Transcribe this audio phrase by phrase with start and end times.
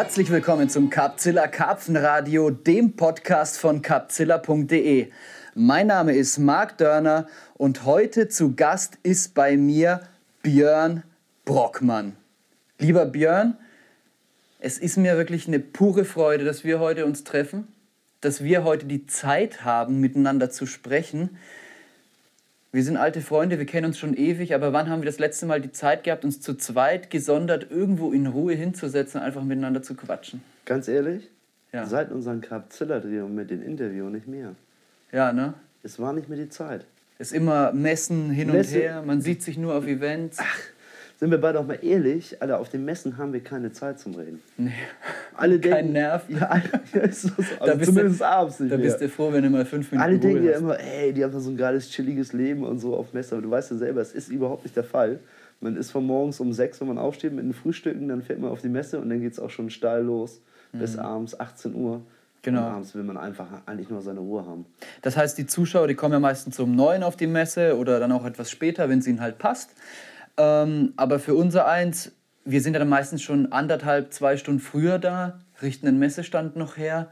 [0.00, 5.10] Herzlich willkommen zum Carpzilla Karpfenradio, dem Podcast von carpzilla.de.
[5.56, 10.02] Mein Name ist Marc Dörner und heute zu Gast ist bei mir
[10.40, 11.02] Björn
[11.44, 12.16] Brockmann.
[12.78, 13.56] Lieber Björn,
[14.60, 17.66] es ist mir wirklich eine pure Freude, dass wir heute uns treffen,
[18.20, 21.38] dass wir heute die Zeit haben, miteinander zu sprechen.
[22.70, 25.46] Wir sind alte Freunde, wir kennen uns schon ewig, aber wann haben wir das letzte
[25.46, 29.94] Mal die Zeit gehabt, uns zu zweit gesondert irgendwo in Ruhe hinzusetzen, einfach miteinander zu
[29.94, 30.42] quatschen?
[30.66, 31.30] Ganz ehrlich?
[31.72, 31.86] Ja.
[31.86, 34.54] Seit unserem Carpzilla-Trio mit dem Interview nicht mehr.
[35.12, 35.54] Ja, ne?
[35.82, 36.84] Es war nicht mehr die Zeit.
[37.18, 40.38] Es ist immer Messen hin Messe- und her, man sieht sich nur auf Events.
[41.18, 44.14] Sind wir beide auch mal ehrlich, Alter, auf den Messen haben wir keine Zeit zum
[44.14, 44.40] Reden.
[44.56, 44.72] Nee.
[45.34, 46.22] Alle Kein denken, Nerv.
[46.28, 47.30] Ja, Alter, ja, ist so.
[47.36, 48.86] Da Also bist zumindest du, abends nicht Da mehr.
[48.86, 50.60] bist du froh, wenn du mal fünf Minuten Alle denken Ruhe ja hast.
[50.60, 53.34] immer, ey, die haben da so ein geiles, chilliges Leben und so auf Messe.
[53.34, 55.18] Aber du weißt ja selber, es ist überhaupt nicht der Fall.
[55.60, 58.50] Man ist von morgens um sechs, wenn man aufsteht, mit den Frühstücken, dann fährt man
[58.52, 60.40] auf die Messe und dann geht es auch schon steil los
[60.72, 61.96] bis abends 18 Uhr.
[61.98, 62.02] Mhm.
[62.42, 62.60] Genau.
[62.60, 64.66] Und abends will man einfach eigentlich nur seine Ruhe haben.
[65.02, 68.12] Das heißt, die Zuschauer, die kommen ja meistens um neun auf die Messe oder dann
[68.12, 69.70] auch etwas später, wenn es ihnen halt passt.
[70.38, 72.12] Ähm, aber für unser eins,
[72.44, 76.76] wir sind ja dann meistens schon anderthalb, zwei Stunden früher da, richten den Messestand noch
[76.76, 77.08] her.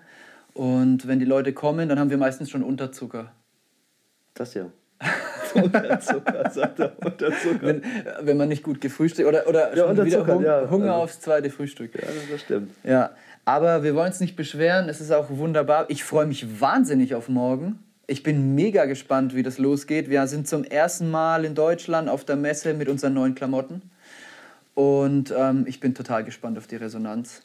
[0.54, 3.32] Und wenn die Leute kommen, dann haben wir meistens schon Unterzucker.
[4.34, 4.66] Das ja.
[5.54, 7.60] Unterzucker, sagt er, Unterzucker.
[7.60, 7.82] Wenn,
[8.22, 10.70] wenn man nicht gut gefrühstückt oder, oder Ja, schon wieder Hung, ja.
[10.70, 11.94] Hunger Also- aufs zweite Frühstück.
[11.94, 12.70] Ja, das stimmt.
[12.84, 13.10] Ja,
[13.44, 14.88] aber wir wollen uns nicht beschweren.
[14.88, 15.86] Es ist auch wunderbar.
[15.88, 17.78] Ich freue mich wahnsinnig auf morgen.
[18.08, 20.08] Ich bin mega gespannt, wie das losgeht.
[20.08, 23.82] Wir sind zum ersten Mal in Deutschland auf der Messe mit unseren neuen Klamotten.
[24.74, 27.42] Und ähm, ich bin total gespannt auf die Resonanz.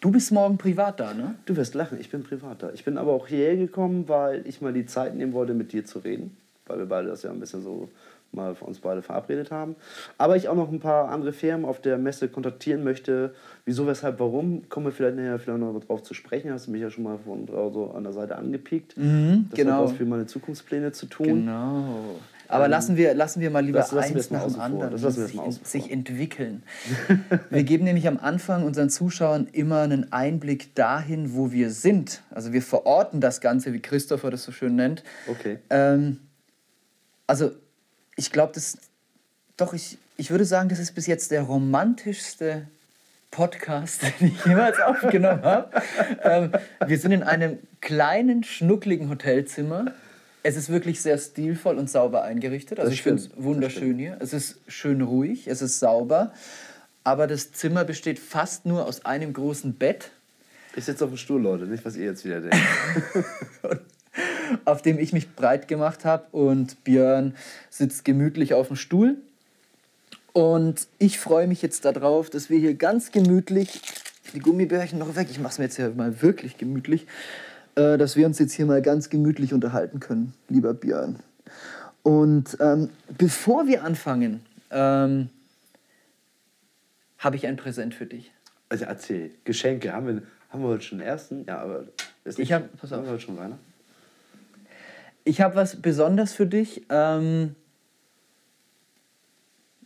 [0.00, 1.34] Du bist morgen privat da, ne?
[1.46, 2.72] Du wirst lachen, ich bin Privater.
[2.74, 5.84] Ich bin aber auch hierher gekommen, weil ich mal die Zeit nehmen wollte, mit dir
[5.84, 6.36] zu reden.
[6.66, 7.88] Weil wir beide das ja ein bisschen so
[8.36, 9.76] mal für uns beide verabredet haben.
[10.18, 13.34] Aber ich auch noch ein paar andere Firmen auf der Messe kontaktieren möchte.
[13.64, 16.52] Wieso, weshalb, warum, kommen wir vielleicht nachher vielleicht noch drauf zu sprechen.
[16.52, 18.96] Hast du mich ja schon mal von draußen so an der Seite angepiekt.
[18.96, 19.72] Mhm, das genau.
[19.72, 21.26] hat was für meine Zukunftspläne zu tun.
[21.26, 22.16] Genau.
[22.48, 26.62] Aber lassen, wir, lassen wir mal lieber das eins nach dem anderen sich, sich entwickeln.
[27.50, 32.22] wir geben nämlich am Anfang unseren Zuschauern immer einen Einblick dahin, wo wir sind.
[32.30, 35.02] Also wir verorten das Ganze, wie Christopher das so schön nennt.
[35.26, 35.58] Okay.
[35.70, 36.20] Ähm,
[37.26, 37.50] also
[38.16, 38.78] ich glaube, das
[39.56, 42.66] doch, ich, ich würde sagen, das ist bis jetzt der romantischste
[43.30, 45.82] Podcast, den ich jemals aufgenommen habe.
[46.22, 46.52] Ähm,
[46.86, 49.92] wir sind in einem kleinen, schnuckligen Hotelzimmer.
[50.42, 52.78] Es ist wirklich sehr stilvoll und sauber eingerichtet.
[52.78, 54.16] Also Das ich finde es wunderschön hier.
[54.20, 56.32] Es ist schön ruhig, es ist sauber.
[57.02, 60.10] Aber das Zimmer besteht fast nur aus einem großen Bett,
[60.74, 62.56] Ich sitze auf dem Stuhl, Leute, nicht was ihr jetzt wieder denkt.
[64.64, 67.34] auf dem ich mich breit gemacht habe und Björn
[67.70, 69.16] sitzt gemütlich auf dem Stuhl.
[70.32, 73.80] Und ich freue mich jetzt darauf, dass wir hier ganz gemütlich,
[74.34, 77.06] die Gummibärchen noch weg, ich mache es mir jetzt hier mal wirklich gemütlich,
[77.74, 81.20] äh, dass wir uns jetzt hier mal ganz gemütlich unterhalten können, lieber Björn.
[82.02, 84.40] Und ähm, bevor wir anfangen,
[84.70, 85.30] ähm,
[87.18, 88.30] habe ich ein Präsent für dich.
[88.68, 91.44] Also erzähl, Geschenke, haben wir, haben wir heute schon den ersten?
[91.46, 91.84] Ja, aber
[92.24, 92.98] ist Ich hab- pass auf.
[92.98, 93.64] Haben wir heute schon Weihnachten?
[95.26, 96.86] Ich habe was Besonderes für dich.
[96.88, 97.56] Ähm,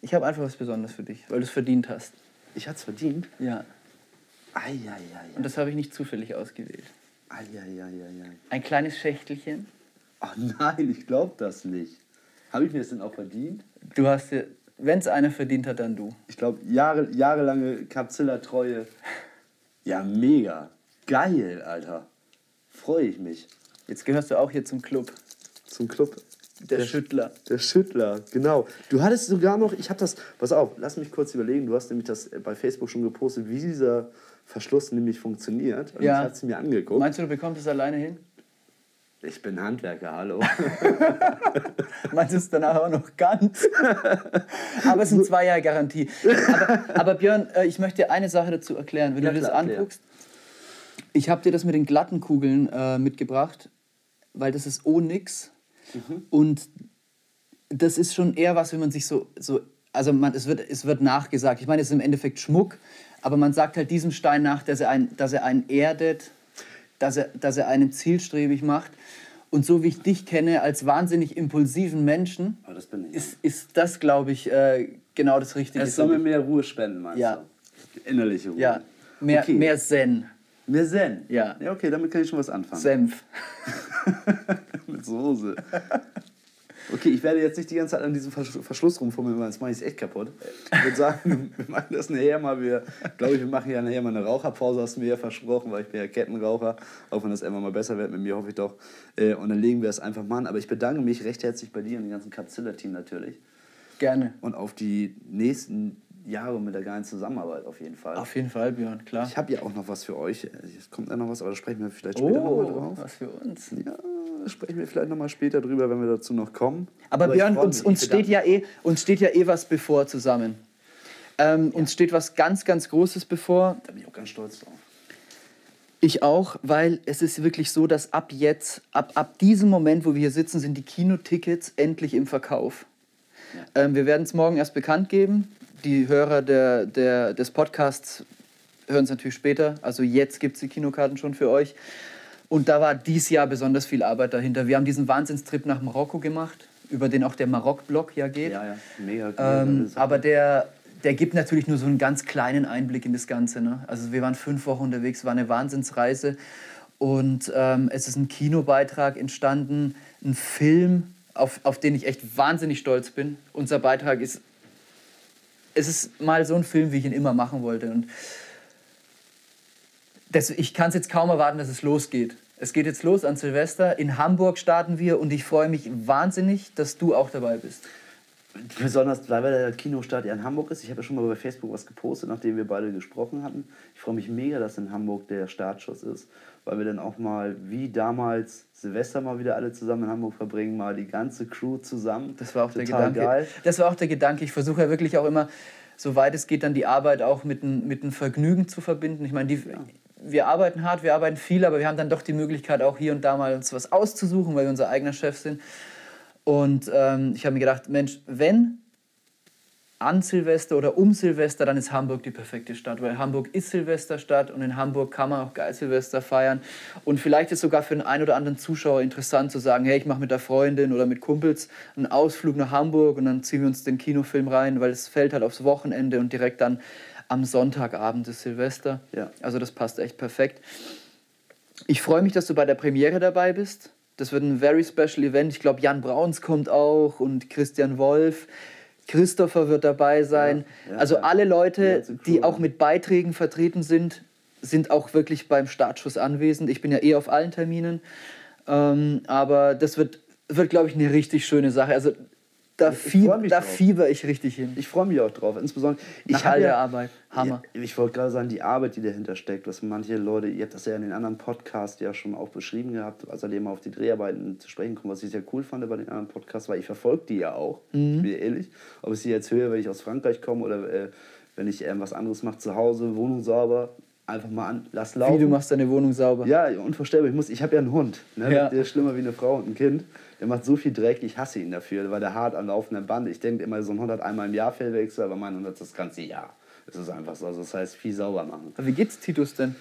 [0.03, 2.13] ich habe einfach was Besonderes für dich, weil du es verdient hast.
[2.55, 3.27] Ich hatte es verdient.
[3.39, 3.65] Ja.
[4.53, 5.01] Eieiei.
[5.35, 6.85] Und das habe ich nicht zufällig ausgewählt.
[7.31, 7.91] Eieiei.
[8.51, 9.67] Ein kleines Schächtelchen.
[10.21, 11.97] Ach nein, ich glaube das nicht.
[12.53, 13.65] Habe ich mir das denn auch verdient?
[13.95, 14.47] Du hast dir,
[14.77, 16.15] wenn es einer verdient hat, dann du.
[16.29, 18.87] Ich glaube, Jahre, jahrelange Capzilla-Treue.
[19.85, 20.69] Ja, mega.
[21.07, 22.07] Geil, Alter.
[22.69, 23.49] Freue ich mich.
[23.87, 25.11] Jetzt gehörst du auch hier zum Club.
[25.81, 26.15] Zum Club.
[26.69, 27.31] Der, Schüttler.
[27.49, 28.67] Der Schüttler, genau.
[28.91, 31.89] Du hattest sogar noch, ich habe das, pass auf, lass mich kurz überlegen, du hast
[31.89, 34.11] nämlich das bei Facebook schon gepostet, wie dieser
[34.45, 35.95] Verschluss nämlich funktioniert.
[35.97, 36.19] Und Ja.
[36.19, 37.01] ich hatte es mir angeguckt.
[37.01, 38.19] Meinst du, du bekommst es alleine hin?
[39.23, 40.41] Ich bin Handwerker, hallo.
[42.13, 43.67] Meinst du es danach auch noch ganz?
[44.87, 46.11] aber es sind zwei Jahre Garantie.
[46.53, 49.17] Aber, aber Björn, äh, ich möchte dir eine Sache dazu erklären.
[49.17, 50.03] Wenn Ja, du dir das klar, anguckst,
[51.15, 53.71] ich habe dir das mit den glatten Kugeln äh, mitgebracht,
[54.35, 55.53] weil das ist Onyx.
[55.95, 56.27] Mhm.
[56.31, 56.69] Und
[57.69, 59.61] das ist schon eher was, wenn man sich so, so
[59.93, 61.61] also man, es, wird, es wird nachgesagt.
[61.61, 62.79] Ich meine, es ist im Endeffekt Schmuck,
[63.23, 66.31] aber man sagt halt diesem Stein nach, dass er, ein, dass er einen erdet,
[66.99, 68.91] dass er, dass er einen zielstrebig macht.
[69.51, 73.99] Und so wie ich dich kenne, als wahnsinnig impulsiven Menschen, Aber das ist, ist das,
[73.99, 75.83] glaube ich, äh, genau das Richtige.
[75.83, 77.43] es soll mir mehr Ruhe spenden, meinst Ja.
[78.05, 78.09] du?
[78.09, 78.61] Innerliche Ruhe.
[78.61, 78.81] ja,
[79.21, 79.55] mehr, Okay.
[79.55, 80.27] mehr Zen,
[80.69, 81.23] Mehr Zen.
[81.29, 81.57] Ja.
[81.59, 82.81] Ja, okay, damit kann ich schon was anfangen.
[82.81, 83.25] Senf.
[84.87, 85.57] Mit Soße.
[86.93, 89.71] Okay, ich werde jetzt nicht die ganze Zeit an diesem Verschluss rumfummeln, weil sonst mache
[89.71, 90.33] ich es echt kaputt.
[90.73, 92.61] Ich würde sagen, wir machen das nachher mal.
[92.61, 92.83] Wir,
[93.17, 95.83] glaube ich, wir machen ja nachher mal eine Raucherpause, hast du mir ja versprochen, weil
[95.83, 96.77] ich bin ja Kettenraucher.
[97.11, 98.75] Auch wenn das immer mal besser wird, mit mir hoffe ich doch.
[99.17, 100.47] Äh, und dann legen wir es einfach mal an.
[100.47, 103.39] Aber ich bedanke mich recht herzlich bei dir und dem ganzen Capzilla-Team natürlich.
[103.99, 104.35] Gerne.
[104.41, 106.01] Und auf die nächsten
[106.31, 108.17] Jahre mit der geilen Zusammenarbeit auf jeden Fall.
[108.17, 109.27] Auf jeden Fall, Björn, klar.
[109.27, 110.49] Ich habe ja auch noch was für euch.
[110.79, 112.99] Es kommt ja noch was, aber da sprechen wir vielleicht später oh, nochmal drauf.
[113.01, 113.71] was für uns.
[113.85, 113.97] Ja,
[114.49, 116.89] sprechen wir vielleicht nochmal später drüber, wenn wir dazu noch kommen.
[117.11, 120.55] Aber, aber Björn, uns, uns, steht ja eh, uns steht ja eh was bevor zusammen.
[121.39, 121.79] Ähm, ja.
[121.79, 123.77] Uns steht was ganz, ganz Großes bevor.
[123.87, 124.75] Da bin ich auch ganz stolz drauf.
[126.03, 130.15] Ich auch, weil es ist wirklich so, dass ab jetzt, ab, ab diesem Moment, wo
[130.15, 132.87] wir hier sitzen, sind die Kinotickets endlich im Verkauf.
[133.55, 133.83] Ja.
[133.83, 135.49] Ähm, wir werden es morgen erst bekannt geben
[135.85, 138.25] die Hörer der, der, des Podcasts
[138.89, 139.77] hören es natürlich später.
[139.83, 141.75] Also jetzt gibt es die Kinokarten schon für euch.
[142.49, 144.67] Und da war dieses Jahr besonders viel Arbeit dahinter.
[144.67, 148.53] Wir haben diesen Wahnsinnstrip nach Marokko gemacht, über den auch der Marok-Blog ja geht.
[148.53, 149.63] Ja, ja, mega.
[149.63, 150.69] Ähm, aber der,
[151.05, 153.61] der gibt natürlich nur so einen ganz kleinen Einblick in das Ganze.
[153.61, 153.85] Ne?
[153.87, 156.37] Also wir waren fünf Wochen unterwegs, war eine Wahnsinnsreise.
[156.99, 162.81] Und ähm, es ist ein Kinobeitrag entstanden, ein Film, auf, auf den ich echt wahnsinnig
[162.81, 163.39] stolz bin.
[163.53, 164.43] Unser Beitrag ist
[165.75, 167.91] es ist mal so ein Film, wie ich ihn immer machen wollte.
[167.91, 168.07] Und
[170.31, 172.37] das, ich kann es jetzt kaum erwarten, dass es losgeht.
[172.57, 173.99] Es geht jetzt los an Silvester.
[173.99, 177.85] In Hamburg starten wir und ich freue mich wahnsinnig, dass du auch dabei bist.
[178.79, 180.83] Besonders, weil der Kinostart ja in Hamburg ist.
[180.83, 183.65] Ich habe ja schon mal bei Facebook was gepostet, nachdem wir beide gesprochen hatten.
[183.95, 186.29] Ich freue mich mega, dass in Hamburg der Startschuss ist,
[186.65, 190.77] weil wir dann auch mal, wie damals, Silvester mal wieder alle zusammen in Hamburg verbringen,
[190.77, 192.35] mal die ganze Crew zusammen.
[192.39, 193.21] Das war auch Total der Gedanke.
[193.21, 193.49] Geil.
[193.65, 194.45] Das war auch der Gedanke.
[194.45, 195.49] Ich versuche ja wirklich auch immer,
[195.97, 199.25] soweit es geht, dann die Arbeit auch mit einem mit Vergnügen zu verbinden.
[199.25, 199.81] Ich meine, die, ja.
[200.23, 203.13] wir arbeiten hart, wir arbeiten viel, aber wir haben dann doch die Möglichkeit, auch hier
[203.13, 205.61] und da mal uns was auszusuchen, weil wir unser eigener Chef sind.
[206.45, 208.80] Und ähm, ich habe mir gedacht, Mensch, wenn
[210.01, 214.51] an Silvester oder um Silvester, dann ist Hamburg die perfekte Stadt, weil Hamburg ist Silvesterstadt
[214.51, 216.63] und in Hamburg kann man auch geil Silvester feiern.
[217.05, 220.07] Und vielleicht ist sogar für den einen oder anderen Zuschauer interessant zu sagen, hey, ich
[220.07, 223.69] mache mit der Freundin oder mit Kumpels einen Ausflug nach Hamburg und dann ziehen wir
[223.69, 226.81] uns den Kinofilm rein, weil es fällt halt aufs Wochenende und direkt dann
[227.29, 229.01] am Sonntagabend ist Silvester.
[229.13, 229.31] Ja.
[229.43, 230.65] Also das passt echt perfekt.
[231.87, 233.91] Ich freue mich, dass du bei der Premiere dabei bist.
[234.17, 235.53] Das wird ein very special Event.
[235.53, 238.49] Ich glaube, Jan Brauns kommt auch und Christian Wolf.
[239.11, 240.65] Christopher wird dabei sein.
[240.87, 244.23] Ja, ja, also alle Leute, die auch mit Beiträgen vertreten sind,
[244.63, 246.71] sind auch wirklich beim Startschuss anwesend.
[246.71, 248.01] Ich bin ja eh auf allen Terminen.
[248.69, 251.93] Ähm, aber das wird, wird glaube ich, eine richtig schöne Sache.
[251.93, 252.13] Also
[252.81, 254.73] da, fieb, da fieber ich richtig hin.
[254.77, 255.57] Ich freue mich auch drauf.
[255.61, 257.11] Insbesondere nach all der Arbeit.
[257.31, 257.63] Hammer.
[257.73, 260.75] Ich, ich wollte gerade sagen, die Arbeit, die dahinter steckt, was manche Leute, ihr habt
[260.75, 263.81] das ja in den anderen Podcasts ja schon auch beschrieben gehabt, als er mal auf
[263.81, 266.81] die Dreharbeiten zu sprechen kommt, was ich sehr cool fand bei den anderen Podcasts, weil
[266.81, 268.17] ich verfolge die ja auch, mhm.
[268.17, 268.69] ich bin ehrlich.
[269.03, 271.09] Ob ich sie jetzt höre, wenn ich aus Frankreich komme oder äh,
[271.57, 273.91] wenn ich äh, was anderes mache zu Hause, Wohnung sauber,
[274.27, 275.39] einfach mal an, lass laufen.
[275.39, 276.47] Wie, du machst deine Wohnung sauber?
[276.47, 277.31] Ja, unvorstellbar.
[277.33, 278.53] Ich, ich habe ja einen Hund, ne?
[278.53, 278.69] ja.
[278.69, 280.05] der ist schlimmer wie eine Frau und ein Kind.
[280.41, 283.29] Der macht so viel Dreck, ich hasse ihn dafür, weil der hart am laufenden Band.
[283.29, 285.79] Ich denke immer, so ein Hund hat einmal im Jahr Fellwechsel, aber mein Hund hat
[285.79, 286.55] das ganze Jahr.
[286.87, 287.47] Das ist einfach so.
[287.47, 288.73] Also das heißt, viel sauber machen.
[288.75, 289.77] Aber wie geht's Titus denn?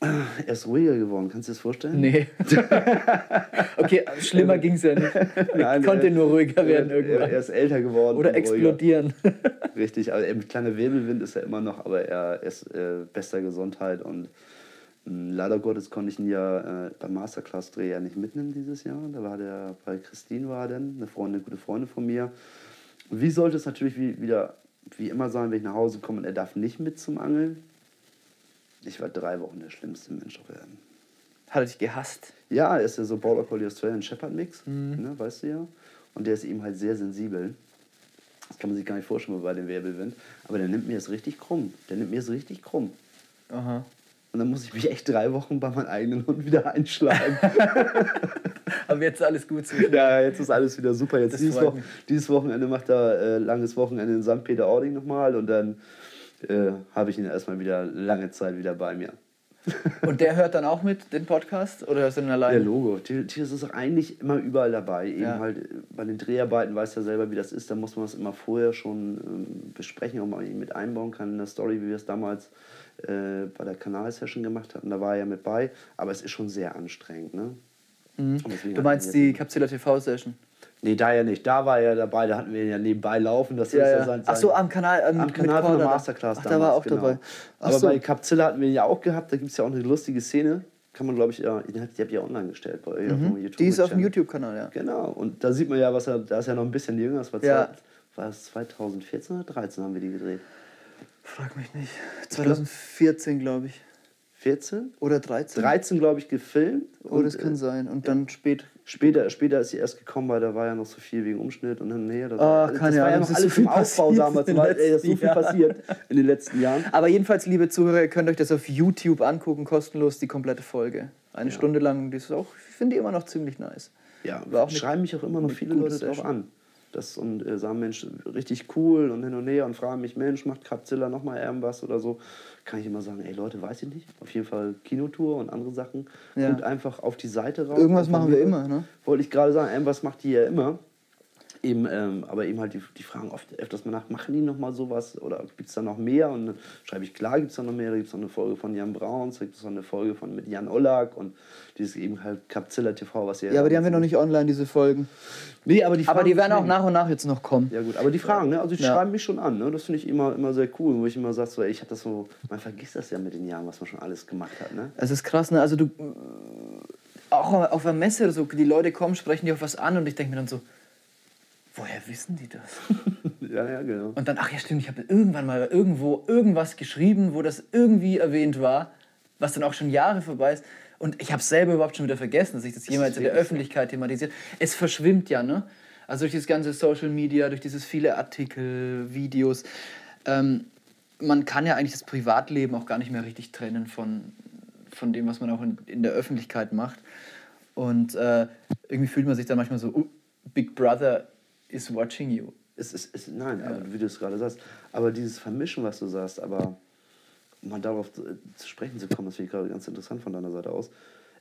[0.00, 2.00] Er ist ruhiger geworden, kannst du dir das vorstellen?
[2.00, 2.28] Nee.
[3.76, 5.12] okay, schlimmer ging es ja nicht.
[5.56, 7.28] Nein, konnte er, nur ruhiger werden irgendwann.
[7.28, 8.16] Er ist älter geworden.
[8.16, 9.12] Oder explodieren.
[9.76, 14.00] Richtig, also ein kleiner Wirbelwind ist er immer noch, aber er ist äh, bester Gesundheit
[14.00, 14.28] und
[15.04, 19.00] leider Gottes konnte ich ihn ja äh, beim Masterclass-Dreh ja nicht mitnehmen dieses Jahr.
[19.12, 22.32] Da war der, bei Christine war denn, eine Freundin, eine gute Freundin von mir.
[23.10, 24.54] Wie sollte es natürlich wie, wieder,
[24.96, 27.62] wie immer sein, wenn ich nach Hause komme und er darf nicht mit zum Angeln?
[28.84, 30.78] Ich war drei Wochen der schlimmste Mensch auf Erden.
[31.50, 32.32] Hat er dich gehasst?
[32.50, 35.02] Ja, er ist ja so Border Collie Australian Shepherd Mix, mhm.
[35.02, 35.68] ne, weißt du ja.
[36.14, 37.54] Und der ist eben halt sehr sensibel.
[38.48, 40.14] Das kann man sich gar nicht vorstellen bei dem Wirbelwind.
[40.44, 41.72] Aber der nimmt mir das richtig krumm.
[41.88, 42.90] Der nimmt mir das richtig krumm.
[43.50, 43.84] Aha.
[44.32, 47.38] Und dann muss ich mich echt drei Wochen bei meinem eigenen Hund wieder einschlagen.
[48.88, 51.18] Aber jetzt ist alles gut zwischen Ja, jetzt ist alles wieder super.
[51.18, 54.44] Jetzt dieses, Wo dieses, Wochenende macht er äh, langes Wochenende in St.
[54.44, 55.78] Peter-Ording nochmal und dann
[56.46, 59.12] äh, habe ich ihn erstmal wieder lange Zeit wieder bei mir.
[60.06, 62.58] Und der hört dann auch mit den Podcast oder hörst du ihn alleine?
[62.58, 62.98] Der Logo.
[62.98, 65.08] Tiers ist eigentlich immer überall dabei.
[65.08, 65.38] Eben ja.
[65.38, 67.70] halt bei den Dreharbeiten weiß er selber, wie das ist.
[67.70, 71.32] Da muss man es immer vorher schon ähm, besprechen, ob man ihn mit einbauen kann
[71.32, 72.50] in der Story, wie wir es damals
[73.06, 74.90] äh, bei der Kanalsession gemacht hatten.
[74.90, 75.70] Da war er ja mit bei.
[75.96, 77.34] Aber es ist schon sehr anstrengend.
[77.34, 77.54] Ne?
[78.16, 78.38] Mhm.
[78.74, 80.34] Du meinst die Capsula TV-Session?
[80.82, 81.46] Nee, da ja nicht.
[81.46, 83.56] Da war er dabei, da hatten wir ihn ja nebenbei laufen.
[83.56, 85.02] Das ja, ist ja, sein, sein Ach so, am Kanal.
[85.10, 86.38] Ähm, am Kanal von der Masterclass.
[86.38, 86.96] Ach, damals, da war auch genau.
[86.96, 87.18] dabei.
[87.60, 87.86] Ach Aber so.
[87.88, 89.32] bei Capzilla hatten wir ihn ja auch gehabt.
[89.32, 90.62] Da gibt es ja auch eine lustige Szene.
[90.92, 93.24] kann man, glaube ich, ja, die habt ihr ja online gestellt bei euch auf Mhm.
[93.34, 93.56] dem YouTube.
[93.58, 94.66] Die ist auf dem YouTube-Kanal, ja.
[94.72, 97.18] Genau, und da sieht man ja, was er, da ist ja noch ein bisschen jünger,
[97.18, 97.68] das war, Ja.
[98.14, 100.40] zwei- war es 2014 oder 13 haben wir die gedreht?
[101.34, 101.90] Frag mich nicht.
[102.30, 103.80] 2014, glaube ich.
[104.34, 104.92] 14?
[105.00, 105.62] Oder 13.
[105.62, 106.84] 13, glaube ich, gefilmt.
[107.02, 107.88] Oh, das und, kann äh, sein.
[107.88, 108.64] Und dann spät.
[108.84, 111.80] Später, später ist sie erst gekommen, weil da war ja noch so viel wegen Umschnitt
[111.80, 112.28] und hin und her.
[112.30, 114.56] Das, Ah, das keine war ja Ahnung, noch alles so viel im Aufbau damals.
[114.56, 115.42] War, ey, das ist so viel Jahren.
[115.42, 115.76] passiert
[116.08, 116.84] in den letzten Jahren.
[116.92, 121.10] Aber jedenfalls, liebe Zuhörer, ihr könnt euch das auf YouTube angucken, kostenlos, die komplette Folge.
[121.34, 121.56] Eine Ja.
[121.56, 123.90] Stunde lang, das ist auch, ich finde die immer noch ziemlich nice.
[124.24, 126.48] Ja, auch schreiben mich auch immer noch viele Leute drauf an.
[126.92, 130.46] Das, und äh, sagen, Mensch, richtig cool und hin und her und fragen mich, Mensch,
[130.46, 132.18] macht Capzilla nochmal irgendwas oder so.
[132.64, 134.06] Kann ich immer sagen, ey Leute, weiß ich nicht.
[134.20, 136.06] Auf jeden Fall Kinotour und andere Sachen.
[136.34, 136.48] Ja.
[136.48, 137.78] Guckt einfach auf die Seite raus.
[137.78, 138.84] Irgendwas machen wir immer, ne?
[139.04, 140.78] Wollte ich gerade sagen, irgendwas macht die ja immer.
[141.62, 144.56] Eben, ähm, aber eben halt die, die fragen oft öfters mal nach, machen die noch
[144.58, 146.28] mal sowas oder gibt es da noch mehr?
[146.30, 148.28] Und dann schreibe ich, klar gibt es da noch mehr, da gibt es noch eine
[148.28, 151.34] Folge von Jan Brauns, da gibt es noch eine Folge von mit Jan Ollack und
[151.76, 154.46] dieses eben halt Capzilla TV, was ihr Ja, aber die haben wir noch nicht online,
[154.46, 155.08] diese Folgen.
[155.64, 157.70] Nee, aber die, Aber fragen die werden auch nach und nach jetzt noch kommen.
[157.72, 158.60] ja gut, aber die fragen, ne?
[158.60, 158.94] Also die Ja.
[158.94, 159.70] schreiben mich schon an, ne?
[159.70, 161.90] Das finde ich immer, immer sehr cool, wo ich immer sage, so, ey, ich habe
[161.90, 164.72] das so, man vergisst das ja mit den Jahren, was man schon alles gemacht hat,
[164.74, 164.92] ne?
[164.96, 165.60] Es ist krass, ne?
[165.60, 165.90] Also du,
[167.30, 170.14] auch auf der Messe, so, die Leute kommen, sprechen die auf was an und ich
[170.14, 170.60] denke mir dann so,
[171.78, 172.78] woher wissen die das?
[173.40, 174.12] ja, ja, genau.
[174.14, 178.18] Und dann, ach ja, stimmt, ich habe irgendwann mal irgendwo irgendwas geschrieben, wo das irgendwie
[178.18, 178.92] erwähnt war,
[179.38, 180.64] was dann auch schon Jahre vorbei ist.
[180.98, 183.32] Und ich habe es selber überhaupt schon wieder vergessen, dass ich das jemals in der.
[183.32, 184.32] Öffentlichkeit thematisiert.
[184.58, 185.62] Es verschwimmt ja, ne?
[186.08, 189.62] Also durch dieses ganze Social Media, durch dieses viele Artikel, Videos.
[190.24, 190.64] Ähm,
[191.20, 194.32] man kann ja eigentlich das Privatleben auch gar nicht mehr richtig trennen von,
[194.90, 196.98] von dem, was man auch in, in der Öffentlichkeit macht.
[197.74, 198.48] Und äh,
[198.88, 200.08] irgendwie fühlt man sich dann manchmal so, uh,
[200.54, 201.28] Big Brother
[201.68, 202.52] is watching you.
[202.76, 204.60] Es ist, es, nein, aber wie du es gerade sagst,
[204.92, 206.78] aber dieses Vermischen, was du sagst, aber
[207.62, 210.32] um mal darauf zu, zu sprechen zu kommen, das finde ich gerade ganz interessant von
[210.32, 210.90] deiner Seite aus,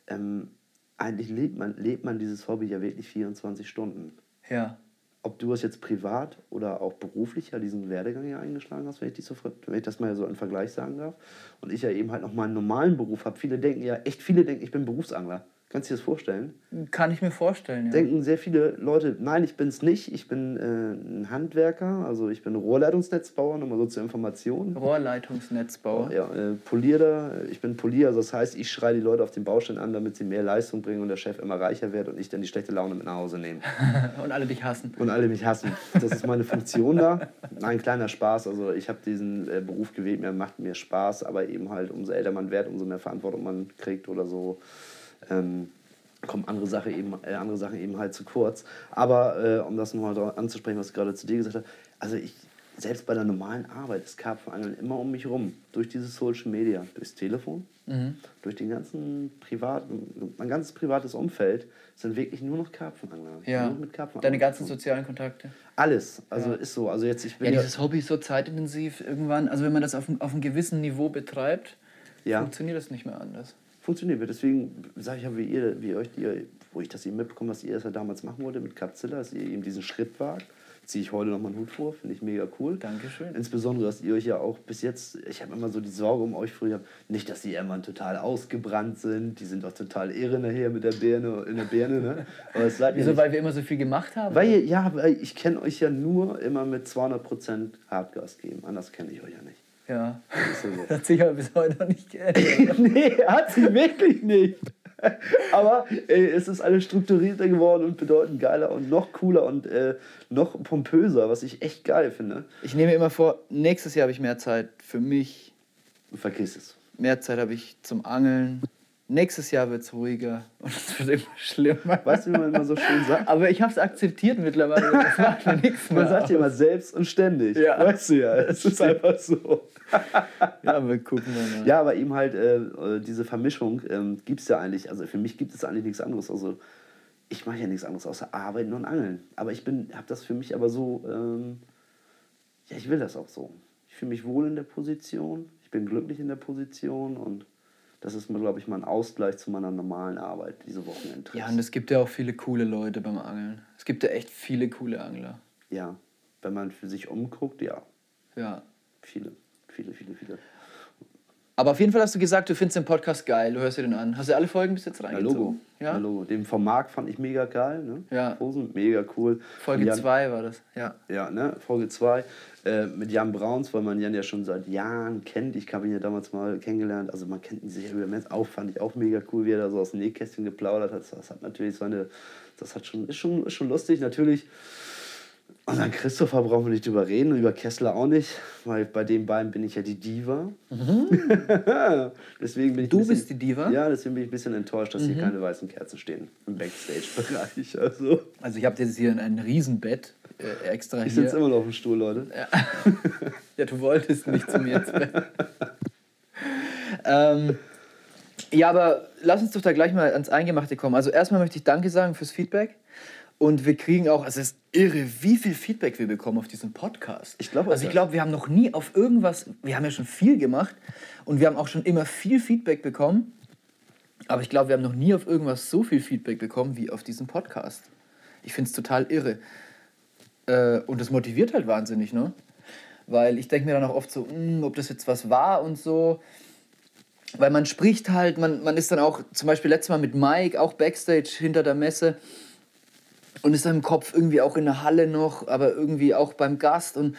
[0.07, 0.49] ähm,
[0.97, 4.13] eigentlich lebt man, lebt man dieses Hobby ja wirklich 24 Stunden.
[4.49, 4.79] Ja.
[5.23, 9.11] ob du es jetzt privat oder auch beruflich ja diesen Werdegang ja eingeschlagen hast, wenn
[9.11, 11.15] ich, so, wenn ich das mal so im Vergleich sagen darf.
[11.59, 13.37] Und ich ja eben halt noch mal einen normalen Beruf habe.
[13.37, 15.45] Viele denken ja, echt viele denken, ich bin Berufsangler.
[15.69, 16.53] Kannst du dir das vorstellen?
[16.91, 17.91] Kann ich mir vorstellen, ja.
[17.91, 20.13] Denken sehr viele Leute, nein, ich bin es nicht.
[20.13, 24.77] Ich bin äh, ein Handwerker, also ich bin Rohrleitungsnetzbauer, nochmal so zur Information.
[24.77, 26.13] Rohrleitungsnetzbauer.
[26.13, 29.43] Ja, äh, Polierer, ich bin Polier, also das heißt, ich schreie die Leute auf den
[29.43, 32.29] Baustellen an, damit sie mehr Leistung bringen und der Chef immer reicher wird und ich
[32.29, 33.59] dann die schlechte Laune mit nach Hause nehme.
[34.23, 34.93] Und alle dich hassen.
[34.97, 35.73] Und alle mich hassen.
[35.93, 37.27] Das ist meine Funktion da.
[37.59, 38.47] Nein, kleiner Spaß.
[38.47, 42.13] Also ich habe diesen äh, Beruf gewählt, mir macht mir Spaß, aber eben halt, umso
[42.13, 44.59] älter man wird, umso mehr Verantwortung man kriegt oder so,
[45.29, 45.69] ähm,
[46.25, 48.63] kommen andere, Sache eben, äh, andere Sachen eben halt zu kurz.
[48.91, 51.65] Aber äh, um das nochmal anzusprechen, was ich gerade zu dir gesagt habe,
[51.99, 52.33] also ich,
[52.77, 55.53] selbst bei der normalen Arbeit ist Karpfenangeln immer um mich rum.
[55.71, 57.65] Durch dieses Social Media, durchs Telefon,
[58.41, 61.65] durch den ganzen privaten, mein ganzes privates Umfeld
[61.95, 63.41] sind wirklich nur noch Karpfenangler.
[63.45, 63.67] Ja.
[63.69, 65.49] Nur mit Karpfenangeln Deine ganzen sozialen Kontakte.
[65.77, 66.21] Alles.
[66.29, 66.55] Also Ja.
[66.57, 66.89] ist so.
[66.89, 69.47] Also jetzt, ich bin Ja, ja, dieses Hobby ist so zeitintensiv irgendwann.
[69.47, 71.77] Also wenn man das auf, einem- auf einem gewissen Niveau betreibt,
[72.25, 72.41] Ja.
[72.41, 73.55] funktioniert das nicht mehr anders.
[73.87, 74.21] Funktioniert.
[74.27, 77.63] Deswegen sage ich ja, wie ihr, wie euch, ihr, wo ich das eben mitbekomme, was
[77.63, 80.45] ihr das ja damals machen wolltet mit Capzilla, dass ihr eben diesen Schritt wagt.
[80.83, 82.77] Ziehe ich heute nochmal einen Hut vor, finde ich mega cool.
[82.77, 83.33] Dankeschön.
[83.33, 86.35] Insbesondere, dass ihr euch ja auch bis jetzt, ich habe immer so die Sorge um
[86.35, 90.69] euch früher, nicht, dass die irgendwann total ausgebrannt sind, die sind doch total irre nachher
[90.69, 92.25] mit der Birne, in der Birne, ne?
[92.53, 94.35] Aber das seid Wieso, weil wir immer so viel gemacht haben?
[94.35, 98.91] Weil ihr, ja, weil ich kenne euch ja nur immer mit 200% Hardgas geben, anders
[98.91, 99.66] kenne ich euch ja nicht.
[99.87, 100.21] Ja.
[100.61, 100.89] So.
[100.95, 102.77] Hat sich aber bis heute noch nicht geändert.
[102.79, 104.59] nee, hat sie wirklich nicht.
[105.51, 109.95] Aber ey, es ist alles strukturierter geworden und bedeutend geiler und noch cooler und äh,
[110.29, 112.45] noch pompöser, was ich echt geil finde.
[112.63, 115.53] Ich nehme mir immer vor, nächstes Jahr habe ich mehr Zeit für mich,
[116.15, 116.75] Vergiss es.
[116.97, 118.63] mehr Zeit habe ich zum Angeln.
[119.09, 121.99] Nächstes Jahr wird es ruhiger und es wird immer schlimmer.
[122.03, 123.27] Weißt du, wie man immer so schön sagt?
[123.27, 124.91] Aber ich habe es akzeptiert mittlerweile.
[124.91, 126.01] Das macht mir nichts mehr.
[126.03, 127.55] Man sagt ja immer selbst und ständig.
[127.55, 127.79] Ja.
[127.79, 129.69] Weißt du ja, es ist einfach so.
[130.63, 131.67] Ja, wir gucken mal.
[131.67, 135.17] Ja, aber eben halt äh, äh, diese Vermischung ähm, gibt es ja eigentlich, also für
[135.17, 136.29] mich gibt es eigentlich nichts anderes.
[136.29, 136.59] Also
[137.29, 139.23] ich mache ja nichts anderes außer arbeiten und angeln.
[139.35, 141.59] Aber ich bin, habe das für mich aber so, ähm,
[142.67, 143.51] ja, ich will das auch so.
[143.87, 147.45] Ich fühle mich wohl in der Position, ich bin glücklich in der Position und
[147.99, 151.37] das ist mir, glaube ich, mein Ausgleich zu meiner normalen Arbeit, diese Wochenendtrips.
[151.37, 153.61] Ja, und es gibt ja auch viele coole Leute beim Angeln.
[153.77, 155.39] Es gibt ja echt viele coole Angler.
[155.69, 155.95] ja,
[156.43, 157.81] wenn man für sich umguckt, ja,
[158.35, 158.61] Ja.
[159.01, 159.31] viele,
[159.77, 160.37] viele, viele, viele.
[161.59, 163.81] Aber auf jeden Fall hast du gesagt, du findest den Podcast geil, du hörst dir
[163.81, 164.15] den an.
[164.15, 165.35] Hast du alle Folgen bis jetzt reingezogen?
[165.39, 165.55] Logo.
[165.79, 165.93] Ja?
[165.93, 166.23] Ja, Logo.
[166.23, 167.81] Den vom Marc fand ich mega geil.
[167.83, 168.03] Ne?
[168.11, 168.37] Ja.
[168.39, 169.39] Hosen, mega cool.
[169.59, 170.93] Folge Jan- 2 war das, ja.
[171.09, 171.55] Ja, ne?
[171.65, 172.23] Folge 2
[172.65, 175.55] äh, mit Jan Brauns, weil man Jan ja schon seit Jahren kennt.
[175.55, 177.11] Ich habe ihn ja damals mal kennengelernt.
[177.11, 179.51] Also man kennt ihn sich ja über Mensch auch, fand ich auch mega cool, wie
[179.53, 181.01] er da so aus dem Nähkästchen geplaudert hat.
[181.11, 182.07] Das hat natürlich seine,
[182.59, 183.99] das hat schon, ist schon, ist schon lustig.
[183.99, 184.47] Natürlich,
[185.67, 188.29] und an Christopher brauchen wir nicht drüber reden, und über Kessler auch nicht,
[188.63, 190.49] weil bei den beiden bin ich ja die Diva.
[192.41, 193.69] deswegen bin ich Du bisschen, bist die Diva?
[193.69, 197.77] Ja, deswegen bin ich ein bisschen enttäuscht, dass hier keine weißen Kerzen stehen im Backstage-Bereich.
[197.79, 201.23] Also, Also ich habe jetzt hier ein Riesenbett äh, extra ich hier.
[201.23, 202.27] sitze immer noch auf dem Stuhl, Leute.
[203.57, 205.11] Ja, du wolltest nicht zu mir ins Bett.
[207.03, 207.57] ähm,
[208.53, 210.95] ja, aber lass uns doch da gleich mal ans Eingemachte kommen.
[210.95, 212.75] Also erstmal möchte ich Danke sagen fürs Feedback.
[213.39, 216.73] Und wir kriegen auch, also es ist irre, wie viel Feedback wir bekommen auf diesen
[216.73, 217.35] Podcast.
[217.37, 220.05] Ich glaube Also ich glaube, wir haben noch nie auf irgendwas, wir haben ja schon
[220.05, 220.75] viel gemacht
[221.25, 223.33] und wir haben auch schon immer viel Feedback bekommen.
[224.27, 227.03] Aber ich glaube, wir haben noch nie auf irgendwas so viel Feedback bekommen wie auf
[227.03, 227.83] diesen Podcast.
[228.43, 229.37] Ich finde es total irre.
[230.47, 232.33] Äh, und das motiviert halt wahnsinnig, ne?
[233.05, 235.77] Weil ich denke mir dann auch oft so, "Hm, ob das jetzt was war und
[235.77, 236.21] so.
[237.37, 240.59] Weil man spricht halt, man, man ist dann auch, zum Beispiel letztes Mal mit Mike,
[240.59, 242.17] auch Backstage hinter der Messe
[243.47, 246.59] und ist dann im Kopf irgendwie auch in der Halle noch, aber irgendwie auch beim
[246.59, 247.15] Gast und,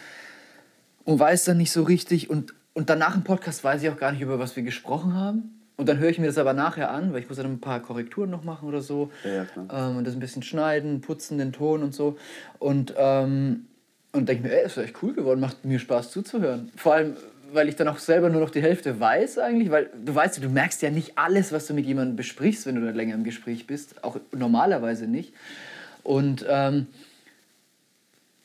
[1.03, 2.29] und weiß dann nicht so richtig.
[2.29, 5.59] Und, und danach im Podcast weiß ich auch gar nicht, über was wir gesprochen haben.
[5.75, 7.79] Und dann höre ich mir das aber nachher an, weil ich muss dann ein paar
[7.79, 9.09] Korrekturen noch machen oder so.
[9.23, 9.47] Ja.
[9.73, 12.15] Ähm, und das ein bisschen schneiden, putzen, den Ton und so.
[12.59, 13.65] Und, ähm,
[14.11, 16.71] und denke mir, ey, ist echt cool geworden, macht mir Spaß zuzuhören.
[16.75, 17.17] Vor allem,
[17.51, 20.49] weil ich dann auch selber nur noch die Hälfte weiß eigentlich, weil du weißt, du
[20.49, 23.65] merkst ja nicht alles, was du mit jemandem besprichst, wenn du da länger im Gespräch
[23.65, 24.03] bist.
[24.03, 25.33] Auch normalerweise nicht.
[26.09, 26.87] Und, ähm,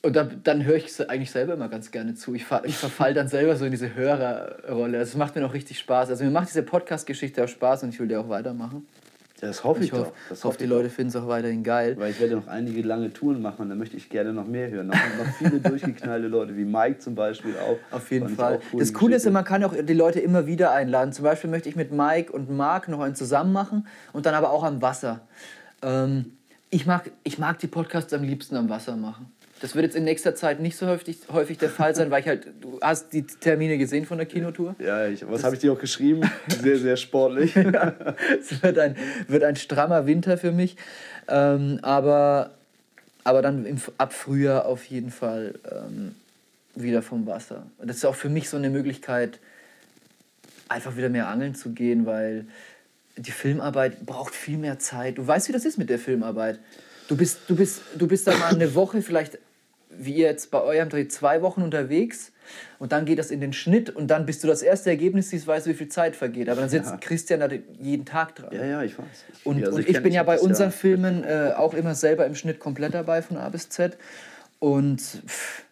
[0.03, 2.35] und da, dann höre ich es eigentlich selber immer ganz gerne zu.
[2.35, 4.99] Ich, ich verfall dann selber so in diese Hörerrolle.
[4.99, 6.11] Also es macht mir noch richtig Spaß.
[6.11, 8.87] Also mir macht diese Podcast-Geschichte auch Spaß und ich will die auch weitermachen.
[9.41, 10.13] Das hoffe ich, Ich hoffe, doch.
[10.29, 11.97] Das ich hoffe die Leute finden es auch weiterhin geil.
[11.99, 14.69] Weil ich werde noch einige lange Touren machen und da möchte ich gerne noch mehr
[14.69, 14.89] hören.
[14.89, 17.79] Noch, noch viele durchgeknallte Leute, wie Mike zum Beispiel auch.
[17.97, 18.61] Auf jeden Fand Fall.
[18.75, 21.15] cool, das Coole ist, man kann auch die Leute immer wieder einladen.
[21.15, 24.51] Zum Beispiel möchte ich mit Mike und Marc noch einen zusammen machen und dann aber
[24.51, 25.23] auch am Wasser.
[25.81, 26.37] Ähm,
[26.75, 29.33] ich, mag, ich mag die Podcasts am liebsten am Wasser machen.
[29.61, 32.27] Das wird jetzt in nächster Zeit nicht so häufig, häufig der Fall sein, weil ich
[32.27, 34.75] halt, du hast die Termine gesehen von der Kinotour.
[34.81, 36.29] Ja, ich, was habe ich dir auch geschrieben?
[36.49, 37.55] Sehr, sehr sportlich.
[37.57, 38.97] Es wird ein,
[39.29, 40.77] wird ein strammer Winter für mich.
[41.29, 42.51] Ähm, aber,
[43.23, 46.17] aber dann im, ab Frühjahr auf jeden Fall ähm,
[46.75, 47.67] wieder vom Wasser.
[47.79, 49.39] Und das ist auch für mich so eine Möglichkeit,
[50.69, 52.47] einfach wieder mehr angeln zu gehen, weil
[53.17, 55.19] die Filmarbeit braucht viel mehr Zeit.
[55.19, 56.59] Du weißt, wie das ist mit der Filmarbeit.
[57.09, 59.39] Du bist, du bist, du bist da mal eine Woche, vielleicht
[59.97, 62.33] wie ihr jetzt bei eurem Dreh, zwei Wochen unterwegs
[62.81, 65.47] und dann geht das in den Schnitt und dann, bis du das erste Ergebnis siehst,
[65.47, 66.49] weißt du, wie viel Zeit vergeht.
[66.49, 66.97] Aber dann sitzt Ja.
[66.97, 67.49] Christian da
[67.81, 68.49] jeden Tag dran.
[68.53, 69.07] Ja, ja, ich weiß.
[69.45, 72.35] Und, also und ich, kenn- bin ja bei unseren Filmen äh, auch immer selber im
[72.35, 73.97] Schnitt komplett dabei von A bis Z.
[74.59, 75.63] Und, pff,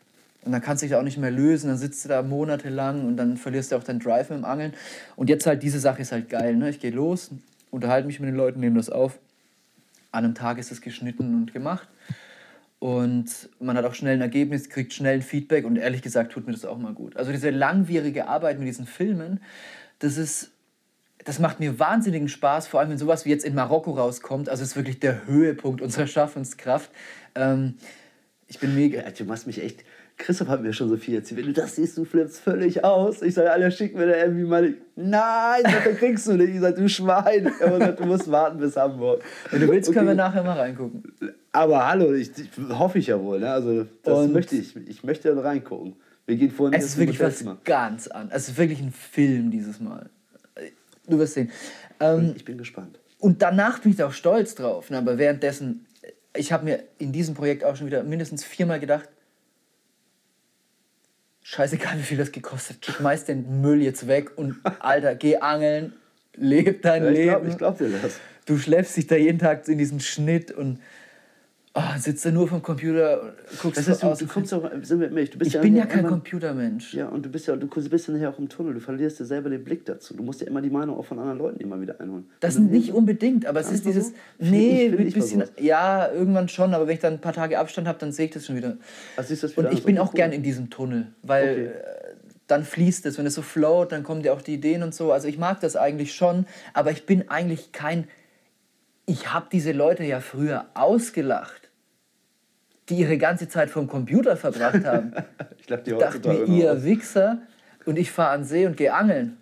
[0.45, 1.69] und dann kannst du dich auch nicht mehr lösen.
[1.69, 4.73] Dann sitzt du da monatelang und dann verlierst du auch deinen Drive mit dem Angeln.
[5.15, 6.57] Und jetzt halt, diese Sache ist halt geil.
[6.57, 6.71] Ne?
[6.71, 7.31] Ich gehe los,
[7.71, 9.19] unterhalte mich mit den Leuten, nehme das auf.
[10.11, 11.89] An einem Tag ist es geschnitten und gemacht.
[12.81, 16.47] Und man hat auch schnell ein Ergebnis, kriegt schnell ein Feedback und ehrlich gesagt tut
[16.47, 17.17] mir das auch mal gut.
[17.17, 19.41] Also diese langwierige Arbeit mit diesen Filmen,
[20.01, 20.51] das ist,
[21.25, 24.49] das macht mir wahnsinnigen Spaß, vor allem wenn sowas wie jetzt in Marokko rauskommt.
[24.49, 26.91] Also es ist wirklich der Höhepunkt unserer Schaffenskraft.
[27.37, 27.75] Ähm,
[28.49, 29.01] ich bin mega.
[29.01, 29.85] Ja, du machst mich echt.
[30.19, 31.41] Christoph hat mir schon so viel erzählt.
[31.41, 33.23] Wenn du das siehst, du flippst völlig aus.
[33.23, 34.75] Ich sage, Alter, schick mir da irgendwie mal.
[34.95, 36.55] Nein, dann kriegst du nicht.
[36.55, 37.51] Ich sage, du Schwein.
[37.61, 39.23] Er sagt, du musst warten bis Hamburg.
[39.51, 40.17] Wenn du willst, können wir Okay.
[40.19, 41.03] nachher mal reingucken.
[41.51, 43.41] Aber hallo, ich, ich hoffe ich ja wohl.
[43.41, 43.51] Ne?
[43.51, 44.77] Also, das Und- möchte ich.
[44.89, 45.97] Ich möchte da reingucken.
[46.27, 48.43] Wir gehen vorhin Es ist wirklich was ganz anderes.
[48.45, 50.09] Es ist wirklich ein Film dieses Mal.
[51.09, 51.51] Du wirst sehen.
[51.99, 53.01] Ähm, Ich bin gespannt.
[53.19, 54.89] Und danach bin ich da auch stolz drauf.
[54.91, 54.99] Ne?
[54.99, 55.85] Aber währenddessen,
[56.37, 59.09] ich habe mir in diesem Projekt auch schon wieder mindestens viermal gedacht,
[61.43, 65.93] scheißegal wie viel das gekostet, schmeiß den Müll jetzt weg und Alter, geh angeln,
[66.37, 67.29] leb dein Ja, ich Leben.
[67.31, 68.19] glaube ich glaub dir das.
[68.47, 70.81] Du schleppst dich da jeden Tag in diesen Schnitt und
[71.75, 75.01] oh, sitzt da nur vom Computer und guckst Das heißt, du, du kommst auch, sind
[75.01, 76.95] wir ehrlich, du bist ich ja bin ja kein Computermensch.
[76.95, 78.75] Ja, und du bist ja, du bist ja nachher auch im Tunnel.
[78.75, 80.15] Du verlierst dir selber den Blick dazu.
[80.15, 82.29] Du musst ja immer die Meinung auch von anderen Leuten immer wieder einholen.
[82.41, 84.15] Das Und ist nicht unbedingt, aber es ist dieses, so?
[84.39, 87.59] Nee, ich- mit ich bisschen, ja, irgendwann schon, aber wenn ich dann ein paar Tage
[87.59, 88.77] Abstand habe, dann sehe ich das schon wieder.
[89.17, 90.17] Also das Und wieder ich an, bin auch cool.
[90.17, 91.65] gern in diesem Tunnel, weil Okay.
[91.67, 91.73] äh,
[92.49, 95.11] dann fließt es, wenn es so float, dann kommen dir auch die Ideen und so.
[95.13, 98.09] Also ich mag das eigentlich schon, aber ich bin eigentlich kein,
[99.07, 101.62] ich habe diese Leute ja früher ausgelacht,
[102.89, 105.13] die ihre ganze Zeit vom Computer verbracht haben.
[105.59, 106.83] Ich glaube, die dachte mir, ihr.
[106.83, 107.39] Wichser,
[107.87, 109.39] und ich fahre an See und gehe angeln.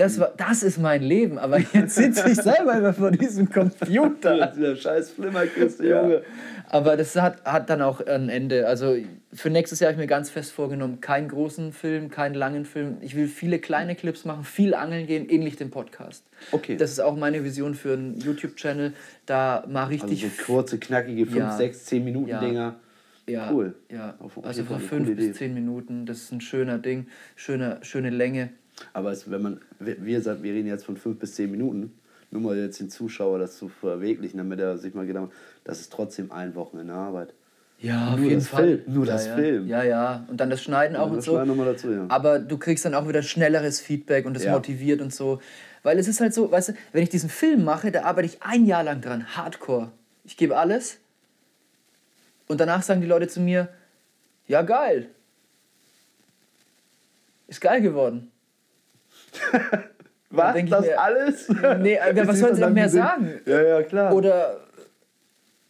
[0.00, 4.46] Das, war, das ist mein Leben, aber jetzt sitze ich selber immer vor diesem Computer.
[4.56, 6.22] Dieser scheiß Flimmerkiste, Junge.
[6.68, 8.66] Aber das hat, hat dann auch ein Ende.
[8.68, 8.96] Also
[9.32, 12.96] für nächstes Jahr habe ich mir ganz fest vorgenommen, keinen großen Film, keinen langen Film.
[13.00, 16.24] Ich will viele kleine Clips machen, viel angeln gehen, ähnlich dem Podcast.
[16.52, 16.76] Okay.
[16.76, 18.92] Das ist auch meine Vision für einen YouTube-Channel.
[19.26, 20.30] Da mal Also richtig...
[20.36, 21.56] so kurze, knackige 5, Ja.
[21.56, 22.40] 6, 10 Minuten Ja.
[22.40, 22.76] Dinger.
[23.28, 23.74] ja, cool.
[23.90, 25.32] Ja, also fünf coole bis Idee.
[25.32, 26.06] zehn Minuten.
[26.06, 28.50] Das ist ein schöner Ding, schöne, schöne Länge.
[28.92, 31.92] Aber es, wenn man, wir, wir reden jetzt von 5 bis 10 Minuten,
[32.30, 35.32] nur mal jetzt den Zuschauer das zu verwirklichen, damit er sich mal gedacht hat,
[35.64, 37.34] das ist trotzdem ein Wochenende Arbeit.
[37.80, 39.34] Ja, Nur das Film, nur ja, das ja.
[39.36, 39.66] Film.
[39.66, 40.26] Ja, ja.
[40.28, 41.36] Und dann das Schneiden auch Ja, und so.
[41.38, 41.88] Dazu.
[42.08, 45.40] Aber du kriegst dann auch wieder schnelleres Feedback und das motiviert und so.
[45.82, 48.42] Weil es ist halt so, weißt du, wenn ich diesen Film mache, da arbeite ich
[48.42, 49.92] ein Jahr lang dran, hardcore.
[50.24, 50.98] Ich gebe alles.
[52.48, 53.68] Und danach sagen die Leute zu mir,
[54.46, 55.08] ja geil.
[57.48, 58.30] Ist geil geworden.
[60.30, 60.56] Was?
[60.68, 61.48] Das mir- alles?
[61.78, 63.40] Nee, was sollen sie mehr sagen?
[63.46, 64.14] Ja, ja, klar.
[64.14, 64.60] Oder.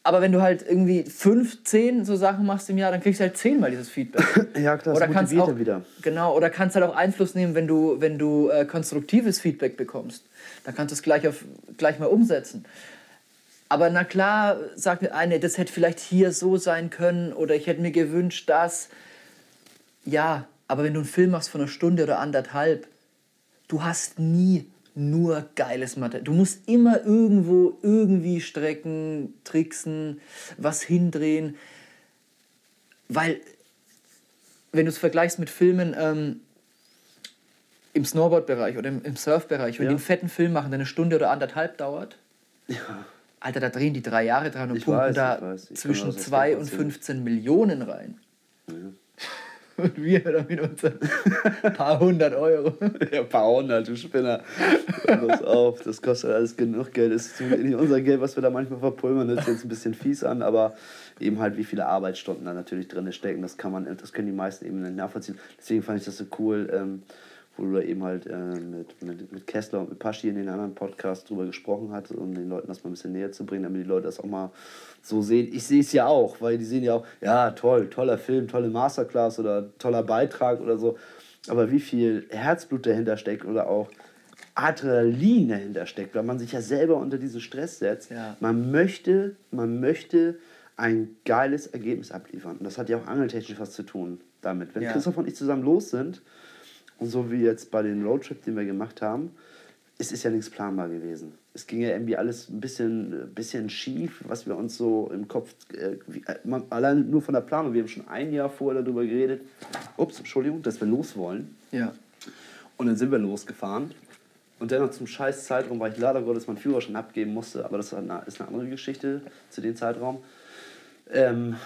[0.03, 3.25] Aber wenn du halt irgendwie fünf, zehn so Sachen machst im Jahr, dann kriegst du
[3.25, 4.49] halt zehnmal dieses Feedback.
[4.57, 5.83] ja, klar, das oder kannst motiviert auch, wieder.
[6.01, 10.25] Genau, oder kannst halt auch Einfluss nehmen, wenn du, wenn du äh, konstruktives Feedback bekommst.
[10.65, 11.45] Dann kannst du es gleich, auf,
[11.77, 12.65] gleich mal umsetzen.
[13.69, 17.67] Aber na klar, sagt mir eine, das hätte vielleicht hier so sein können oder ich
[17.67, 18.89] hätte mir gewünscht, dass.
[20.05, 22.87] Ja, aber wenn du einen Film machst von einer Stunde oder anderthalb,
[23.71, 26.25] du hast nie nur geiles Material.
[26.25, 30.21] Du musst immer irgendwo irgendwie strecken, tricksen,
[30.59, 31.57] was hindrehen.
[33.09, 33.41] Weil,
[34.73, 36.41] wenn du es vergleichst mit Filmen ähm,
[37.93, 39.91] im Snowboard-Bereich oder im, im Surf-Bereich, wenn Ja.
[39.91, 42.17] die einen fetten Film machen, der eine Stunde oder anderthalb dauert,
[43.41, 45.71] Alter, da drehen die drei Jahre dran und Ich pumpen weiß, da ich.
[45.71, 46.81] Ich zwischen 2 und erzählen.
[46.91, 48.19] 15 Millionen rein.
[49.83, 50.99] Und wir da mit unseren
[51.77, 52.75] paar hundert Euro.
[53.13, 54.43] Ja, paar hundert, du Spinner.
[55.07, 57.13] Pass auf, das kostet alles genug Geld.
[57.13, 59.29] Das ist nicht unser Geld, was wir da manchmal verpulvern.
[59.29, 60.75] Das ist jetzt ein bisschen fies an, aber
[61.19, 64.35] eben halt, wie viele Arbeitsstunden da natürlich drin stecken, das kann man, das können die
[64.35, 65.39] meisten eben nicht nachvollziehen.
[65.59, 67.03] Deswegen fand ich das so cool, ähm,
[67.57, 70.49] wo du da eben halt äh, mit, mit, mit Kessler und mit Paschi in den
[70.49, 73.65] anderen Podcast drüber gesprochen hast, um den Leuten das mal ein bisschen näher zu bringen,
[73.65, 74.51] damit die Leute das auch mal
[75.03, 75.49] so sehen.
[75.53, 78.71] Ich sehe es ja auch, weil die sehen ja auch, ja, toll, toller Film, tolle
[78.71, 80.97] Masterclass oder toller Beitrag oder so.
[81.49, 83.89] Aber wie viel Herzblut dahinter steckt oder auch
[84.55, 88.11] Adrenalin dahinter steckt, weil man sich ja selber unter diesen Stress setzt.
[88.11, 88.37] Ja.
[88.41, 90.39] Man möchte, man möchte
[90.77, 92.57] ein geiles Ergebnis abliefern.
[92.59, 94.75] Und das hat ja auch angeltechnisch was zu tun damit.
[94.75, 94.93] Wenn Ja.
[94.93, 96.23] Christoph und ich zusammen los sind,
[97.01, 99.33] so wie jetzt bei dem Roadtrip, den wir gemacht haben,
[100.01, 101.35] es ist ja nichts planbar gewesen.
[101.53, 105.55] Es ging ja irgendwie alles ein bisschen, bisschen schief, was wir uns so im Kopf,
[105.75, 108.83] äh, wie, äh, man, allein nur von der Planung, wir haben schon ein Jahr vorher
[108.83, 109.43] darüber geredet,
[109.97, 111.55] ups, Entschuldigung, dass wir los wollen.
[111.71, 111.93] Ja.
[112.79, 113.91] Und dann sind wir losgefahren.
[114.59, 117.87] Und dennoch zum scheiß Zeitraum, weil ich leider Gottes meinen Führerschein abgeben musste, aber das
[117.87, 120.19] ist eine, ist eine andere Geschichte zu dem Zeitraum,
[121.11, 121.57] ähm,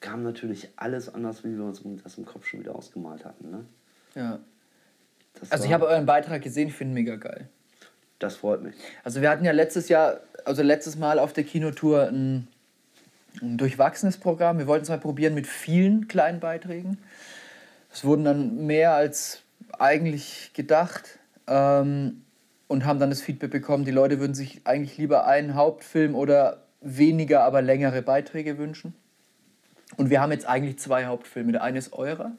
[0.00, 3.50] kam natürlich alles anders, wie wir uns das im Kopf schon wieder ausgemalt hatten.
[3.50, 3.64] Ne?
[4.14, 4.38] Ja.
[5.40, 7.48] Das Also ich habe euren Beitrag gesehen, ich finde ihn mega geil.
[8.18, 8.74] Das freut mich.
[9.02, 12.48] Also wir hatten ja letztes Jahr, also letztes Mal auf der Kinotour ein,
[13.42, 14.58] ein durchwachsenes Programm.
[14.58, 16.98] Wir wollten es mal probieren mit vielen kleinen Beiträgen.
[17.92, 19.42] Es wurden dann mehr als
[19.78, 22.22] eigentlich gedacht ähm,
[22.68, 26.62] und haben dann das Feedback bekommen, die Leute würden sich eigentlich lieber einen Hauptfilm oder
[26.80, 28.94] weniger, aber längere Beiträge wünschen.
[29.96, 31.52] Und wir haben jetzt eigentlich zwei Hauptfilme.
[31.52, 32.32] Der eine ist eurer,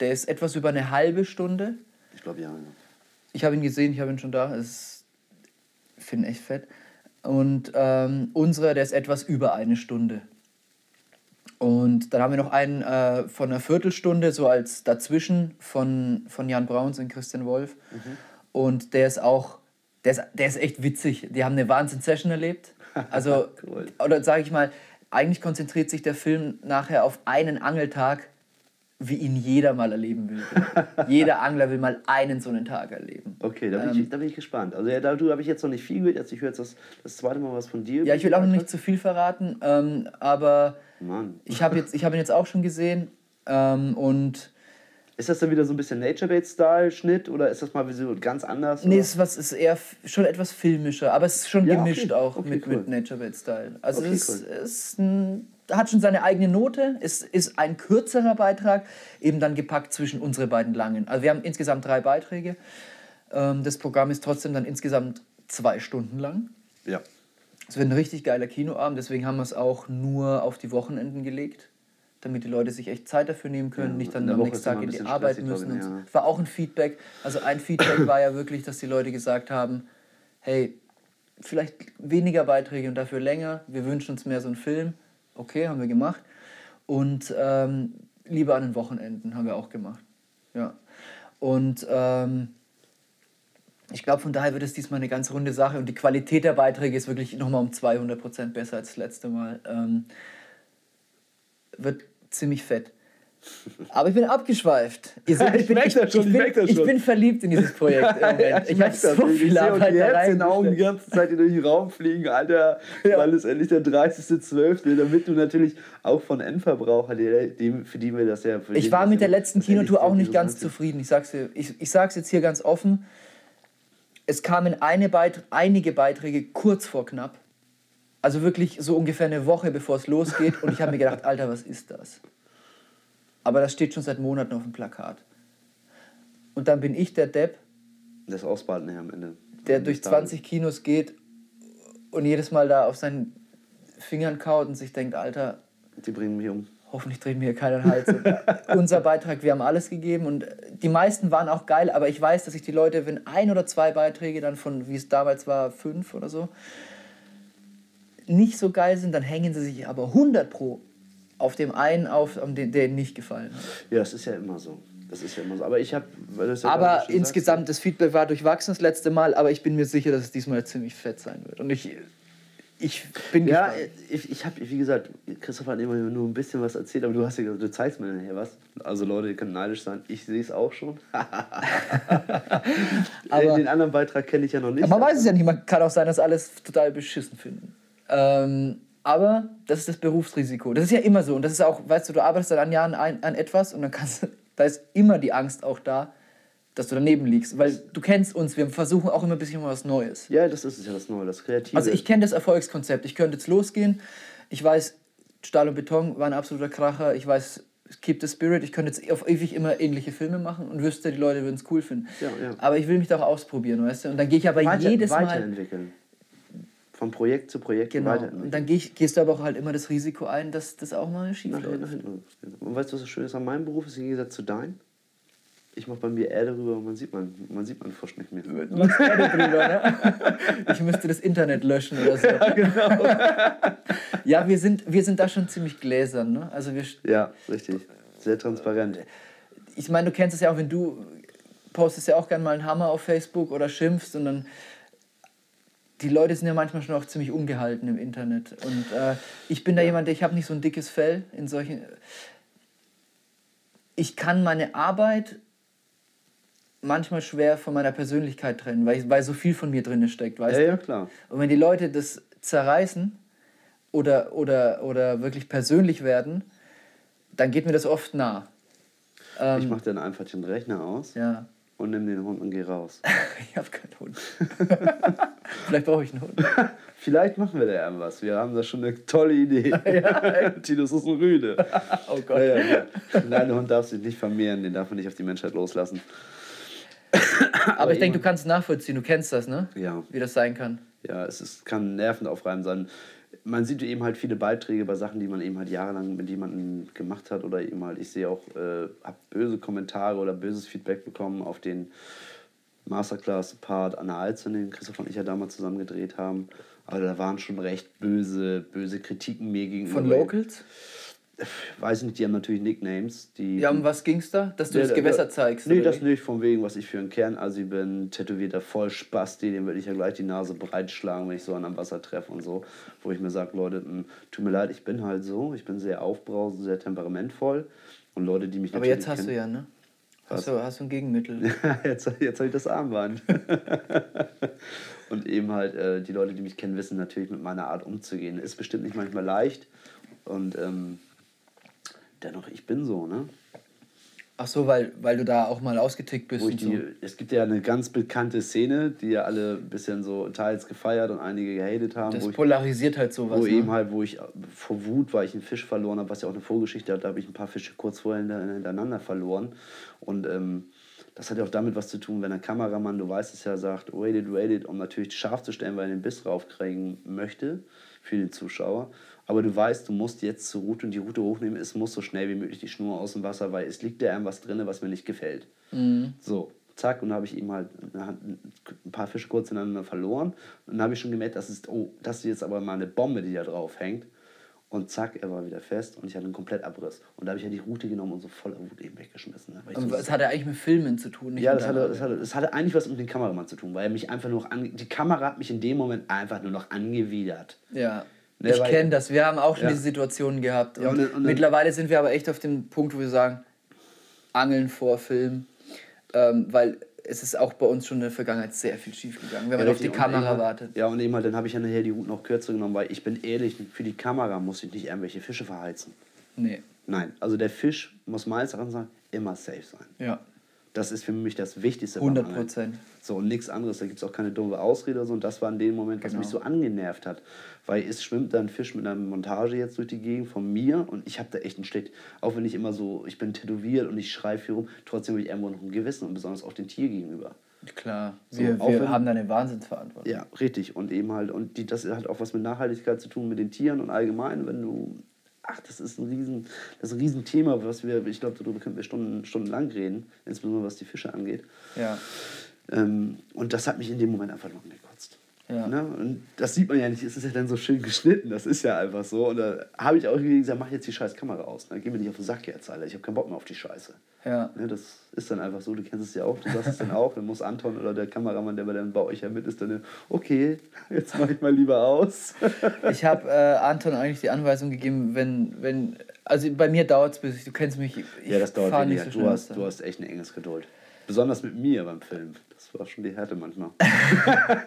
[0.00, 1.74] der ist etwas über eine halbe Stunde.
[2.14, 2.54] Ich glaube, ja.
[3.32, 4.54] Ich habe ihn gesehen, ich habe ihn schon da.
[4.54, 5.04] Ist-
[5.98, 6.66] Ich finde ihn echt fett.
[7.22, 10.20] Und ähm, unserer, der ist etwas über eine Stunde.
[11.58, 16.48] Und dann haben wir noch einen äh, von einer Viertelstunde, so als dazwischen von, von
[16.48, 17.76] Jan Brauns und Christian Wolf.
[18.52, 19.58] Und der ist auch,
[20.04, 21.28] der ist, der ist echt witzig.
[21.30, 22.72] Die haben eine Wahnsinn-Session erlebt.
[23.10, 23.86] Also, Cool.
[23.98, 24.70] oder sage ich mal,
[25.10, 28.28] eigentlich konzentriert sich der Film nachher auf einen Angeltag,
[28.98, 30.42] wie ihn jeder mal erleben will.
[31.08, 33.36] jeder Angler will mal einen so einen Tag erleben.
[33.40, 34.00] Okay, da bin, Ähm.
[34.02, 34.74] ich, da bin ich gespannt.
[34.74, 36.16] Also ja, darüber habe ich jetzt noch nicht viel gehört.
[36.16, 38.04] Jetzt, ich höre jetzt das, das zweite Mal was von dir.
[38.04, 41.40] Ja, ich will auch noch nicht zu viel verraten, ähm, aber Mann.
[41.44, 43.08] ich habe habe ihn jetzt auch schon gesehen
[43.46, 44.50] ähm, und
[45.18, 48.84] Ist das dann wieder so ein bisschen Nature-Bait-Style-Schnitt oder ist das mal so ganz anders?
[48.84, 49.00] nee, oder?
[49.02, 52.12] es ist, was, ist eher schon etwas filmischer, aber es ist schon Ja, gemischt okay,
[52.14, 52.76] auch okay, mit, cool.
[52.78, 53.76] mit Nature Bait Style.
[53.82, 54.56] Also Okay, es ist, cool.
[54.64, 58.86] ist ein, hat schon seine eigene Note, es ist ein kürzerer Beitrag,
[59.20, 61.08] eben dann gepackt zwischen unsere beiden langen.
[61.08, 62.56] Also wir haben insgesamt drei Beiträge.
[63.32, 66.50] Ähm, das Programm ist trotzdem dann insgesamt zwei Stunden lang.
[66.84, 67.00] Ja.
[67.68, 71.24] Es wird ein richtig geiler Kinoabend, deswegen haben wir es auch nur auf die Wochenenden
[71.24, 71.68] gelegt,
[72.20, 74.82] damit die Leute sich echt Zeit dafür nehmen können, ja, nicht dann am nächsten Tag
[74.82, 75.68] in die Arbeit müssen.
[75.68, 76.04] Bin, ja.
[76.12, 76.98] War auch ein Feedback.
[77.24, 79.88] Also ein Feedback war ja wirklich, dass die Leute gesagt haben,
[80.40, 80.78] hey,
[81.40, 83.62] vielleicht weniger Beiträge und dafür länger.
[83.66, 84.94] Wir wünschen uns mehr so einen Film.
[85.36, 86.20] Okay, haben wir gemacht.
[86.86, 87.94] Und ähm,
[88.24, 90.04] lieber an den Wochenenden haben wir auch gemacht.
[90.54, 90.74] Ja.
[91.38, 92.54] Und ähm,
[93.92, 96.54] ich glaube, von daher wird es diesmal eine ganz runde Sache und die Qualität der
[96.54, 99.60] Beiträge ist wirklich nochmal um 200 Prozent besser als das letzte Mal.
[99.66, 100.06] Ähm,
[101.76, 102.92] wird ziemlich fett.
[103.90, 105.14] Aber ich bin abgeschweift.
[105.26, 108.20] Ihr seht, ich, bin, ich, ich, bin, ich, bin, verliebt in dieses Projekt.
[108.20, 110.30] ja, ich habe so viel Arbeit da rein.
[110.30, 113.18] den Augen die ganze Zeit durch den Raum fliegen, Alter, ja.
[113.18, 117.18] weil es endlich der 30.12., damit du natürlich auch von Endverbrauchern,
[117.84, 118.60] für die wir das ja...
[118.72, 121.00] Ich war mit der letzten Kinotour auch nicht ganz zufrieden.
[121.00, 123.04] Ich sag's, dir, ich, ich sag's jetzt hier ganz offen.
[124.26, 127.38] Es kamen eine Beit einige Beiträge kurz vor knapp.
[128.22, 130.62] Also wirklich so ungefähr eine Woche, bevor es losgeht.
[130.62, 132.20] Und ich habe mir gedacht, Alter, was ist das?
[133.46, 135.18] Aber das steht schon seit Monaten auf dem Plakat.
[136.54, 137.58] Und dann bin ich der Depp.
[138.26, 139.36] Das Ausbaden her am Ende.
[139.68, 141.14] Der durch 20 Kinos geht
[142.10, 143.36] und jedes Mal da auf seinen
[144.00, 145.58] Fingern kaut und sich denkt, Alter.
[146.04, 146.66] Die bringen mich um.
[146.90, 148.12] Hoffentlich drehen mir keinen Hals.
[148.76, 150.44] unser Beitrag, wir haben alles gegeben und
[150.82, 153.64] die meisten waren auch geil, aber ich weiß, dass sich die Leute, wenn ein oder
[153.64, 156.48] zwei Beiträge dann von, wie es damals war, fünf oder so,
[158.26, 160.80] nicht so geil sind, dann hängen sie sich aber 100 pro
[161.38, 163.62] auf dem einen auf, der ihnen nicht gefallen hat.
[163.90, 164.78] Ja, das ist ja immer so.
[165.08, 165.64] Das ist ja immer so.
[165.64, 166.06] Aber ich habe.
[166.36, 169.86] Ja aber insgesamt, sagst, das Feedback war durchwachsen das letzte Mal, aber ich bin mir
[169.86, 171.60] sicher, dass es diesmal ziemlich fett sein wird.
[171.60, 171.96] Und ich.
[172.78, 173.90] Ich bin Ja, gespannt.
[174.10, 175.08] ich, ich habe, wie gesagt,
[175.40, 178.00] Christoph hat immer nur ein bisschen was erzählt, aber du hast ja gesagt, du zeigst
[178.00, 178.50] mir nachher was.
[178.84, 180.02] Also Leute, ihr könnt neidisch sein.
[180.08, 180.98] Ich sehe es auch schon.
[183.30, 184.84] aber den anderen Beitrag kenne ich ja noch nicht.
[184.84, 185.44] Aber man weiß es ja nicht.
[185.44, 187.74] Man kann auch sein, dass alles total beschissen finden.
[188.10, 190.74] Ähm, aber das ist das Berufsrisiko.
[190.74, 191.36] Das ist ja immer so.
[191.36, 193.92] Und das ist auch, weißt du, du arbeitest seit Jahren an, an etwas und dann
[193.92, 196.12] kannst da ist immer die Angst auch da,
[196.74, 197.56] dass du daneben liegst.
[197.56, 200.28] Weil du kennst uns, wir versuchen auch immer ein bisschen was Neues.
[200.28, 201.76] Ja, das ist es ja das Neue, das Kreative.
[201.76, 203.04] Also ich kenne das Erfolgskonzept.
[203.04, 204.00] Ich könnte jetzt losgehen.
[204.48, 204.96] Ich weiß,
[205.44, 207.14] Stahl und Beton war ein absoluter Kracher.
[207.14, 207.62] Ich weiß,
[208.02, 208.64] Keep the Spirit.
[208.64, 211.64] Ich könnte jetzt auf ewig immer ähnliche Filme machen und wüsste, die Leute würden es
[211.70, 212.08] cool finden.
[212.20, 212.54] Ja, ja.
[212.58, 214.08] Aber ich will mich doch ausprobieren, weißt du?
[214.08, 215.28] Und dann gehe ich aber Weiter, jedes Mal...
[215.28, 215.92] Weiterentwickeln
[216.96, 218.10] von Projekt zu Projekt genau.
[218.10, 218.44] weiterentwickeln.
[218.44, 221.10] Und dann geh gehst du aber auch halt immer das Risiko ein, dass das auch
[221.10, 221.82] mal schief läuft.
[222.60, 224.76] Und weißt du, was das Schöne ist an meinem Beruf ist, im Gegensatz zu deinem?
[225.74, 228.32] Ich mache bei mir Erde drüber und man sieht man, man sieht man Frosch nicht
[228.32, 228.42] mehr.
[228.64, 230.38] Du machst Erde drüber, ne?
[230.72, 232.26] Ich müsste das Internet löschen oder so.
[232.28, 233.04] Ja, genau.
[234.24, 236.50] ja, wir sind, wir sind da schon ziemlich gläsern, ne?
[236.50, 237.86] Also wir ja, richtig.
[238.18, 239.00] Sehr transparent.
[239.76, 241.04] Ich meine, du kennst es ja auch, wenn du
[241.74, 244.46] postest ja auch gerne mal einen Hammer auf Facebook oder schimpfst und dann
[246.02, 248.52] die Leute sind ja manchmal schon auch ziemlich ungehalten im Internet.
[248.64, 249.14] Und äh,
[249.48, 249.86] ich bin da ja.
[249.86, 251.82] jemand, der ich habe nicht so ein dickes Fell in solchen.
[253.94, 255.36] Ich kann meine Arbeit
[256.82, 260.58] manchmal schwer von meiner Persönlichkeit trennen, weil, weil so viel von mir drin steckt, weißt
[260.58, 260.70] ja, du?
[260.72, 261.10] Ja, klar.
[261.30, 263.18] Und wenn die Leute das zerreißen
[263.90, 266.44] oder, oder, oder wirklich persönlich werden,
[267.32, 268.48] dann geht mir das oft nah.
[269.40, 271.14] Ähm, ich mache dann einfach den Rechner aus.
[271.14, 271.46] Ja
[271.78, 273.00] und nimm den Hund und geh raus.
[273.50, 274.18] ich habe keinen Hund.
[275.66, 276.44] Vielleicht brauche ich einen Hund.
[276.96, 278.22] Vielleicht machen wir da irgendwas.
[278.22, 279.70] Wir haben da schon eine tolle Idee.
[279.70, 281.56] ja, Titus ist ein Rüde.
[282.08, 282.38] oh Gott.
[282.38, 282.86] Ja, ja,
[283.28, 286.00] Nein, der Hund darf sich nicht vermehren, den darf man nicht auf die Menschheit loslassen.
[287.66, 289.68] Aber, Aber ich denke, du kannst nachvollziehen, du kennst das, ne?
[289.74, 290.02] Ja.
[290.10, 290.78] Wie das sein kann.
[291.06, 292.88] Ja, es ist, kann nervenaufreibend sein
[293.46, 296.92] man sieht eben halt viele Beiträge bei Sachen, die man eben halt jahrelang mit jemandem
[296.94, 301.04] gemacht hat oder eben halt, ich sehe auch, äh, habe böse Kommentare oder böses Feedback
[301.04, 301.92] bekommen auf den
[302.86, 306.48] Masterclass-Part Anna Alzen, den Christoph und ich ja damals zusammen gedreht haben.
[306.86, 310.00] Aber da waren schon recht böse, böse Kritiken mir gegenüber.
[310.00, 310.64] Von Locals?
[311.78, 313.32] Weiß nicht, die haben natürlich Nicknames.
[313.34, 314.54] Die, ja, um was ging's da?
[314.56, 315.66] Dass du der, das Gewässer der, zeigst?
[315.66, 319.78] Nee, das nicht, von wegen, was ich für ein Kernassi bin, tätowierter Vollspasti, dem würde
[319.78, 322.64] ich ja gleich die Nase breitschlagen, wenn ich so einen am Wasser treffe und so.
[323.02, 325.78] Wo ich mir sage, Leute, hm, tut mir leid, ich bin halt so, ich bin
[325.78, 327.66] sehr aufbrausend, sehr temperamentvoll.
[328.14, 329.66] Und Leute, die mich Aber jetzt hast kennen, du ja, ne?
[330.28, 331.52] Hast du, hast du ein Gegenmittel?
[331.84, 333.22] jetzt jetzt habe ich das Armband.
[335.10, 338.38] und eben halt, äh, die Leute, die mich kennen, wissen natürlich mit meiner Art umzugehen.
[338.38, 339.68] Ist bestimmt nicht manchmal leicht.
[340.24, 340.98] Und ähm,
[342.22, 343.28] dennoch, ich bin so, ne?
[344.38, 346.60] Ach so, weil, weil du da auch mal ausgetickt bist.
[346.60, 346.82] Die, so.
[347.00, 351.10] Es gibt ja eine ganz bekannte Szene, die ja alle ein bisschen so teils gefeiert
[351.10, 352.12] und einige gehatet haben.
[352.12, 353.40] Das polarisiert ich, halt sowas.
[353.40, 353.50] Wo ne?
[353.50, 354.18] eben halt, wo ich
[354.54, 357.08] vor Wut, weil ich einen Fisch verloren habe, was ja auch eine Vorgeschichte hat, da
[357.08, 359.52] habe ich ein paar Fische kurz vorher hintereinander verloren.
[360.00, 360.64] Und ähm,
[361.14, 363.56] das hat ja auch damit was zu tun, wenn der Kameramann, du weißt es ja,
[363.56, 366.98] sagt, wait it, wait it, um natürlich scharf zu stellen, weil er den Biss raufkriegen
[367.06, 367.60] möchte
[368.02, 368.90] für den Zuschauer.
[369.26, 371.60] Aber du weißt, du musst jetzt zur Route und die Route hochnehmen.
[371.60, 374.12] Es muss so schnell wie möglich die Schnur aus dem Wasser, weil es liegt da
[374.12, 375.48] irgendwas drin, was mir nicht gefällt.
[375.72, 376.14] Mhm.
[376.20, 380.28] So, zack, und dann habe ich ihm halt ein paar Fische kurz ineinander verloren.
[380.66, 382.86] Und dann habe ich schon gemerkt, das ist, oh, das ist jetzt aber mal eine
[382.86, 384.06] Bombe, die da drauf hängt.
[384.68, 387.00] Und zack, er war wieder fest und ich hatte einen Komplettabriss.
[387.16, 389.54] Und da habe ich ja die Route genommen und so voller Wut eben weggeschmissen.
[389.54, 389.62] Ne?
[389.64, 392.34] Aber das hatte eigentlich mit Filmen zu tun, nicht Ja, das hatte, das, hatte, das
[392.34, 394.74] hatte eigentlich was mit dem Kameramann zu tun, weil er mich einfach nur noch an,
[394.74, 397.58] die Kamera hat mich in dem Moment einfach nur noch angewidert.
[397.72, 398.04] Ja.
[398.38, 399.10] Ne, ich kenne das.
[399.10, 399.70] Wir haben auch schon ja.
[399.70, 400.78] diese Situationen gehabt.
[400.78, 403.40] Ja, und, und, mittlerweile sind wir aber echt auf dem Punkt, wo wir sagen,
[404.32, 405.46] Angeln vor Film.
[406.12, 409.50] Ähm, weil es ist auch bei uns schon in der Vergangenheit sehr viel schief gegangen,
[409.50, 410.76] wenn man auf die Kamera eben, wartet.
[410.76, 412.90] Ja, und eben halt, dann habe ich ja nachher die Route noch kürzer genommen, weil
[412.90, 415.92] ich bin ehrlich, für die Kamera muss ich nicht irgendwelche Fische verheizen.
[416.36, 416.62] Nee.
[416.86, 419.86] Nein, also der Fisch muss meines Erachtens immer safe sein.
[419.98, 420.20] Ja.
[420.76, 422.00] Das ist für mich das Wichtigste.
[422.00, 422.74] 100 Prozent.
[423.00, 423.78] So und nichts anderes.
[423.78, 425.14] Da gibt es auch keine dumme Ausrede oder so.
[425.14, 426.20] Und das war in dem Moment, was genau.
[426.20, 427.22] mich so angenervt hat.
[427.64, 430.86] Weil es schwimmt da ein Fisch mit einer Montage jetzt durch die Gegend von mir
[430.88, 431.90] und ich habe da echt einen Schlecht.
[432.20, 435.22] Auch wenn ich immer so, ich bin tätowiert und ich schreibe hier rum, trotzdem habe
[435.22, 437.34] ich irgendwo noch ein Gewissen und besonders auch dem Tier gegenüber.
[437.74, 440.12] Klar, so, wir, wir wenn, haben da eine Wahnsinnsverantwortung.
[440.12, 440.76] Ja, richtig.
[440.76, 443.50] Und eben halt, und die, das hat auch was mit Nachhaltigkeit zu tun, mit den
[443.50, 445.02] Tieren und allgemein, wenn du
[445.46, 446.46] ach, das ist ein riesen,
[446.80, 450.64] das ist ein Riesenthema, was wir, ich glaube, darüber könnten wir Stunden, stundenlang reden, insbesondere
[450.64, 451.44] was die Fische angeht.
[451.76, 451.98] Ja.
[452.72, 455.18] Ähm, und das hat mich in dem Moment einfach nur angekotzt.
[455.48, 455.68] Ja.
[455.68, 455.82] Ne?
[455.82, 458.64] Und das sieht man ja nicht, es ist ja dann so schön geschnitten, das ist
[458.64, 459.28] ja einfach so.
[459.28, 461.68] Und da habe ich auch gesagt, mach jetzt die scheiß Kamera aus.
[461.68, 461.84] Dann ne?
[461.84, 462.86] geh mir nicht auf den Sack jetzt, Alter.
[462.86, 463.94] Ich habe keinen Bock mehr auf die Scheiße.
[464.24, 464.50] Ja.
[464.56, 464.66] Ne?
[464.66, 464.80] Das
[465.12, 467.26] ist dann einfach so, du kennst es ja auch, du sagst es dann auch, dann
[467.26, 470.58] muss Anton oder der Kameramann, der bei, dann bei euch ja mit ist, dann, okay,
[470.90, 472.34] jetzt mache ich mal lieber aus.
[472.90, 477.18] ich habe äh, Anton eigentlich die Anweisung gegeben, wenn, wenn also bei mir dauert es
[477.20, 480.00] bis, du kennst mich, ich Ja, das dauert weniger, so du, hast, du hast echt
[480.00, 480.66] ein enges Geduld.
[481.06, 482.34] Besonders mit mir beim Film.
[482.76, 483.70] Das war schon die Härte manchmal.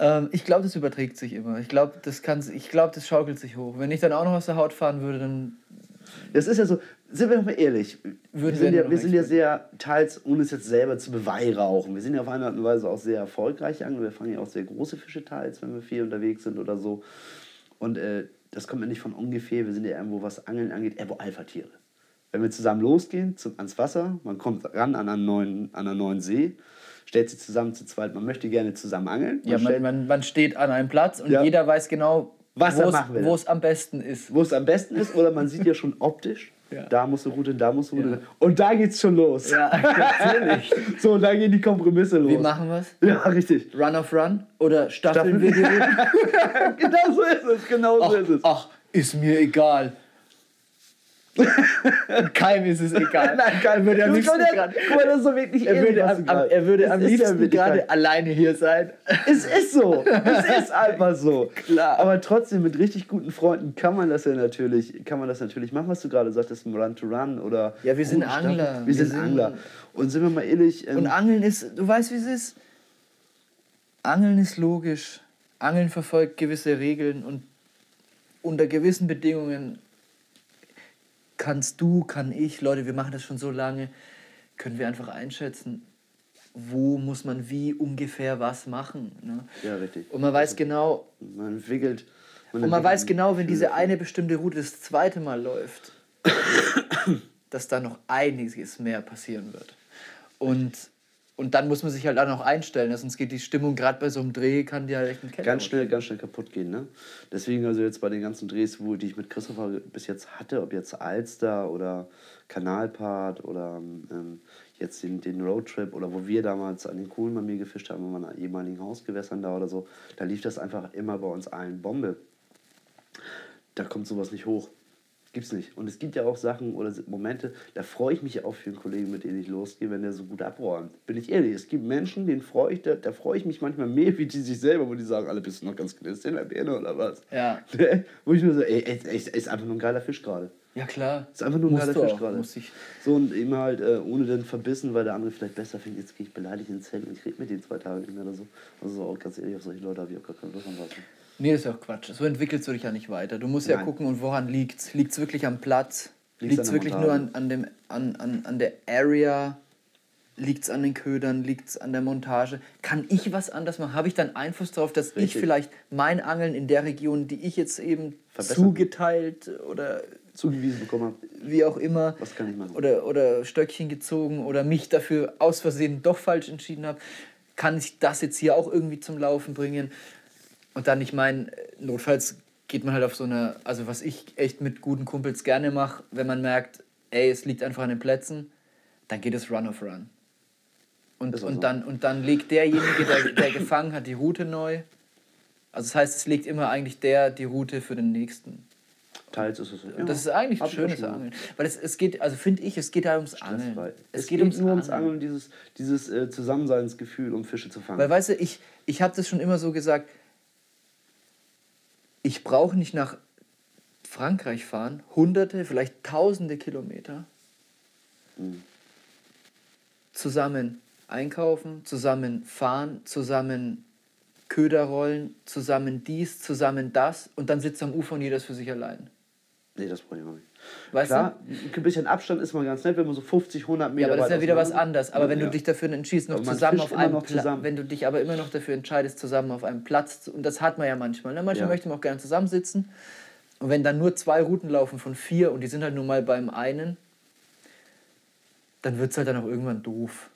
[0.00, 1.60] ähm, ich glaube, das überträgt sich immer.
[1.60, 3.78] Ich glaube, das, glaub, das schaukelt sich hoch.
[3.78, 5.56] Wenn ich dann auch noch aus der Haut fahren würde, dann.
[6.32, 6.80] Das ist ja so,
[7.12, 7.98] sind wir doch mal ehrlich.
[8.32, 12.02] wir sind, ja, wir sind ja sehr, teils, ohne es jetzt selber zu beweihräuchen, wir
[12.02, 14.02] sind ja auf eine Art und Weise auch sehr erfolgreich an.
[14.02, 17.04] Wir fangen ja auch sehr große Fische teils, wenn wir viel unterwegs sind oder so.
[17.78, 19.64] Und äh, das kommt ja nicht von ungefähr.
[19.64, 21.70] Wir sind ja irgendwo, was Angeln angeht, irgendwo Alpha-Tiere
[22.34, 25.98] wenn wir zusammen losgehen zum, ans Wasser, man kommt ran an einen neuen, an einen
[25.98, 26.56] neuen See,
[27.06, 29.40] stellt sich zusammen zu zweit, man möchte gerne zusammen angeln.
[29.44, 31.44] Man ja, man, man, man steht an einem Platz und ja.
[31.44, 34.34] jeder weiß genau, wo es am besten ist.
[34.34, 36.82] Wo es am besten ist, oder man sieht ja schon optisch, ja.
[36.86, 38.08] Da musst du Route, da musst du Route.
[38.08, 38.18] Ja.
[38.40, 39.48] Und da geht's schon los.
[39.48, 39.70] Ja,
[40.24, 40.74] natürlich.
[40.98, 42.32] so, und da gehen die Kompromisse los.
[42.32, 42.96] Wie machen wir es?
[43.00, 43.68] Ja, richtig.
[43.78, 44.44] Run of Run?
[44.58, 45.62] Oder staffeln wir die
[46.82, 48.40] Genau so ist es, genau so ach, ist es.
[48.42, 49.92] Ach, ist mir egal.
[52.34, 53.34] Keinem ist es egal.
[53.36, 54.74] Nein, Keim würde am liebsten gerade.
[54.86, 57.88] Guck mal, das ist so wirklich Er würde am, am, er würde am liebsten gerade
[57.90, 58.90] alleine hier sein.
[59.26, 60.04] Es ist so.
[60.06, 61.50] es ist einfach so.
[61.54, 61.98] Klar.
[61.98, 65.72] Aber trotzdem mit richtig guten Freunden kann man das ja natürlich, kann man das natürlich
[65.72, 67.74] machen, was du gerade sagtest, Run to Run oder.
[67.82, 68.80] Ja, wir sind Angler.
[68.80, 69.54] Wir, wir sind, sind, Angler.
[69.92, 70.86] Und sind wir mal ehrlich.
[70.86, 72.56] Ähm, und Angeln ist, du weißt, wie es ist.
[74.02, 75.20] Angeln ist logisch.
[75.58, 77.42] Angeln verfolgt gewisse Regeln und
[78.42, 79.78] unter gewissen Bedingungen
[81.44, 83.90] kannst du, kann ich, Leute, wir machen das schon so lange,
[84.56, 85.82] können wir einfach einschätzen,
[86.54, 89.12] wo muss man wie ungefähr was machen.
[89.20, 89.44] Ne?
[89.62, 90.10] Ja, richtig.
[90.10, 91.06] Und man weiß genau.
[91.20, 92.06] Man entwickelt.
[92.54, 95.92] Man und man weiß genau, wenn diese eine bestimmte Route das zweite Mal läuft,
[97.50, 99.76] dass da noch einiges mehr passieren wird.
[100.38, 100.72] Und
[101.36, 104.08] und dann muss man sich halt auch noch einstellen, sonst geht die Stimmung gerade bei
[104.08, 106.70] so einem Dreh, kann die halt echt einen Keller Ganz schnell, ganz schnell kaputt gehen,
[106.70, 106.86] ne?
[107.32, 110.62] Deswegen also jetzt bei den ganzen Drehs, wo, die ich mit Christopher bis jetzt hatte,
[110.62, 112.08] ob jetzt Alster oder
[112.46, 114.40] Kanalpart oder ähm,
[114.78, 118.14] jetzt den, den Roadtrip oder wo wir damals an den Kuhlen bei mir gefischt haben,
[118.24, 122.16] an ehemaligen Hausgewässern da oder so, da lief das einfach immer bei uns allen Bombe.
[123.74, 124.68] Da kommt sowas nicht hoch.
[125.34, 125.76] Gibt's nicht.
[125.76, 128.78] Und es gibt ja auch Sachen oder Momente, da freue ich mich auch für einen
[128.78, 131.04] Kollegen, mit dem ich losgehe, wenn der so gut abräumt.
[131.06, 131.52] Bin ich ehrlich.
[131.52, 134.40] Es gibt Menschen, denen freue ich, da, da freue ich mich manchmal mehr, wie die
[134.40, 136.96] sich selber, wo die sagen, alle bist du noch ganz gnädig in der Birne oder
[136.96, 137.20] was.
[137.32, 137.60] Ja.
[138.24, 140.52] wo ich nur so, ey, ey, ey, ist einfach nur ein geiler Fisch gerade.
[140.76, 141.26] Ja, klar.
[141.32, 142.42] Ist einfach nur ein geiler Fisch gerade.
[143.04, 146.16] So und eben halt äh, ohne den verbissen, weil der andere vielleicht besser findet, jetzt
[146.16, 148.34] gehe ich beleidigt ins Zelt und ich rede mit den zwei Tage nicht mehr oder
[148.34, 148.46] so.
[148.80, 150.90] Also auch ganz ehrlich, auf solche Leute habe ich auch gar keine Lust an was.
[151.38, 152.12] Nee, ist auch Quatsch.
[152.12, 153.38] So entwickelst du dich ja nicht weiter.
[153.38, 153.78] Du musst Nein.
[153.78, 154.94] ja gucken, und woran liegt es.
[154.94, 156.10] Liegt es wirklich am Platz?
[156.40, 157.18] Liegt es wirklich Montage?
[157.18, 159.58] nur an, an, dem, an, an, an der Area?
[160.36, 161.44] Liegt es an den Ködern?
[161.44, 162.60] Liegt es an der Montage?
[162.82, 163.94] Kann ich was anders machen?
[163.94, 165.36] Habe ich dann Einfluss darauf, dass Richtig.
[165.36, 170.02] ich vielleicht mein Angeln in der Region, die ich jetzt eben zugeteilt oder
[170.34, 171.16] zugewiesen bekommen habe.
[171.42, 172.16] wie auch immer.
[172.18, 172.74] Was kann ich machen?
[172.74, 176.98] Oder, oder Stöckchen gezogen oder mich dafür aus Versehen doch falsch entschieden habe.
[177.54, 179.92] Kann ich das jetzt hier auch irgendwie zum Laufen bringen?
[180.74, 184.60] Und dann, ich meine, notfalls geht man halt auf so eine, also was ich echt
[184.60, 188.50] mit guten Kumpels gerne mache, wenn man merkt, ey, es liegt einfach an den Plätzen,
[189.08, 190.08] dann geht es Run of Run.
[191.18, 191.60] Und, und, so.
[191.60, 194.80] dann, und dann legt derjenige, der, der gefangen hat, die Route neu.
[195.72, 198.66] Also das heißt, es legt immer eigentlich der die Route für den nächsten.
[199.32, 199.88] Teils ist es so.
[199.88, 201.32] Und das ist eigentlich ein schönes Angeln.
[201.56, 203.72] Weil es, es geht, also finde ich, es geht da ums Angeln.
[203.72, 203.92] Stressfrei.
[204.12, 205.14] Es, geht, ums nur ums Angeln.
[205.14, 207.98] Angeln, dieses, dieses äh, Zusammenseinsgefühl, um Fische zu fangen.
[207.98, 210.08] Weil weißt du, ich, ich habe das schon immer so gesagt,
[212.24, 213.16] ich brauche nicht nach
[214.02, 217.24] Frankreich fahren, hunderte, vielleicht tausende Kilometer,
[218.36, 218.64] Mhm.
[220.12, 223.84] zusammen einkaufen, zusammen fahren, zusammen
[224.48, 228.54] Köder rollen, zusammen dies, zusammen das und dann sitzt am Ufer und jeder ist für
[228.54, 229.08] sich allein.
[229.76, 230.46] nee, das brauche ich nicht.
[230.92, 231.36] Weißt Klar,
[231.76, 233.94] ein bisschen Abstand ist mal ganz nett, wenn man so 50, 100 du?
[233.94, 235.12] Meter Ja, aber das ist ja wieder was anderes.
[235.12, 235.46] Aber wenn Ja.
[235.46, 237.62] du dich dafür entschließt, noch zusammen auf einem noch Pla- zusammen.
[237.62, 240.60] wenn du dich aber immer noch dafür entscheidest, zusammen auf einem Platz, zu, und das
[240.60, 241.34] hat man ja manchmal.
[241.34, 241.42] Ne?
[241.42, 241.72] Manchmal Ja.
[241.72, 242.88] möchte man auch gerne zusammensitzen.
[243.60, 246.22] Und wenn dann nur zwei Routen laufen von vier und die sind halt nur mal
[246.22, 246.96] beim einen,
[248.82, 250.30] dann wird es halt dann auch irgendwann doof.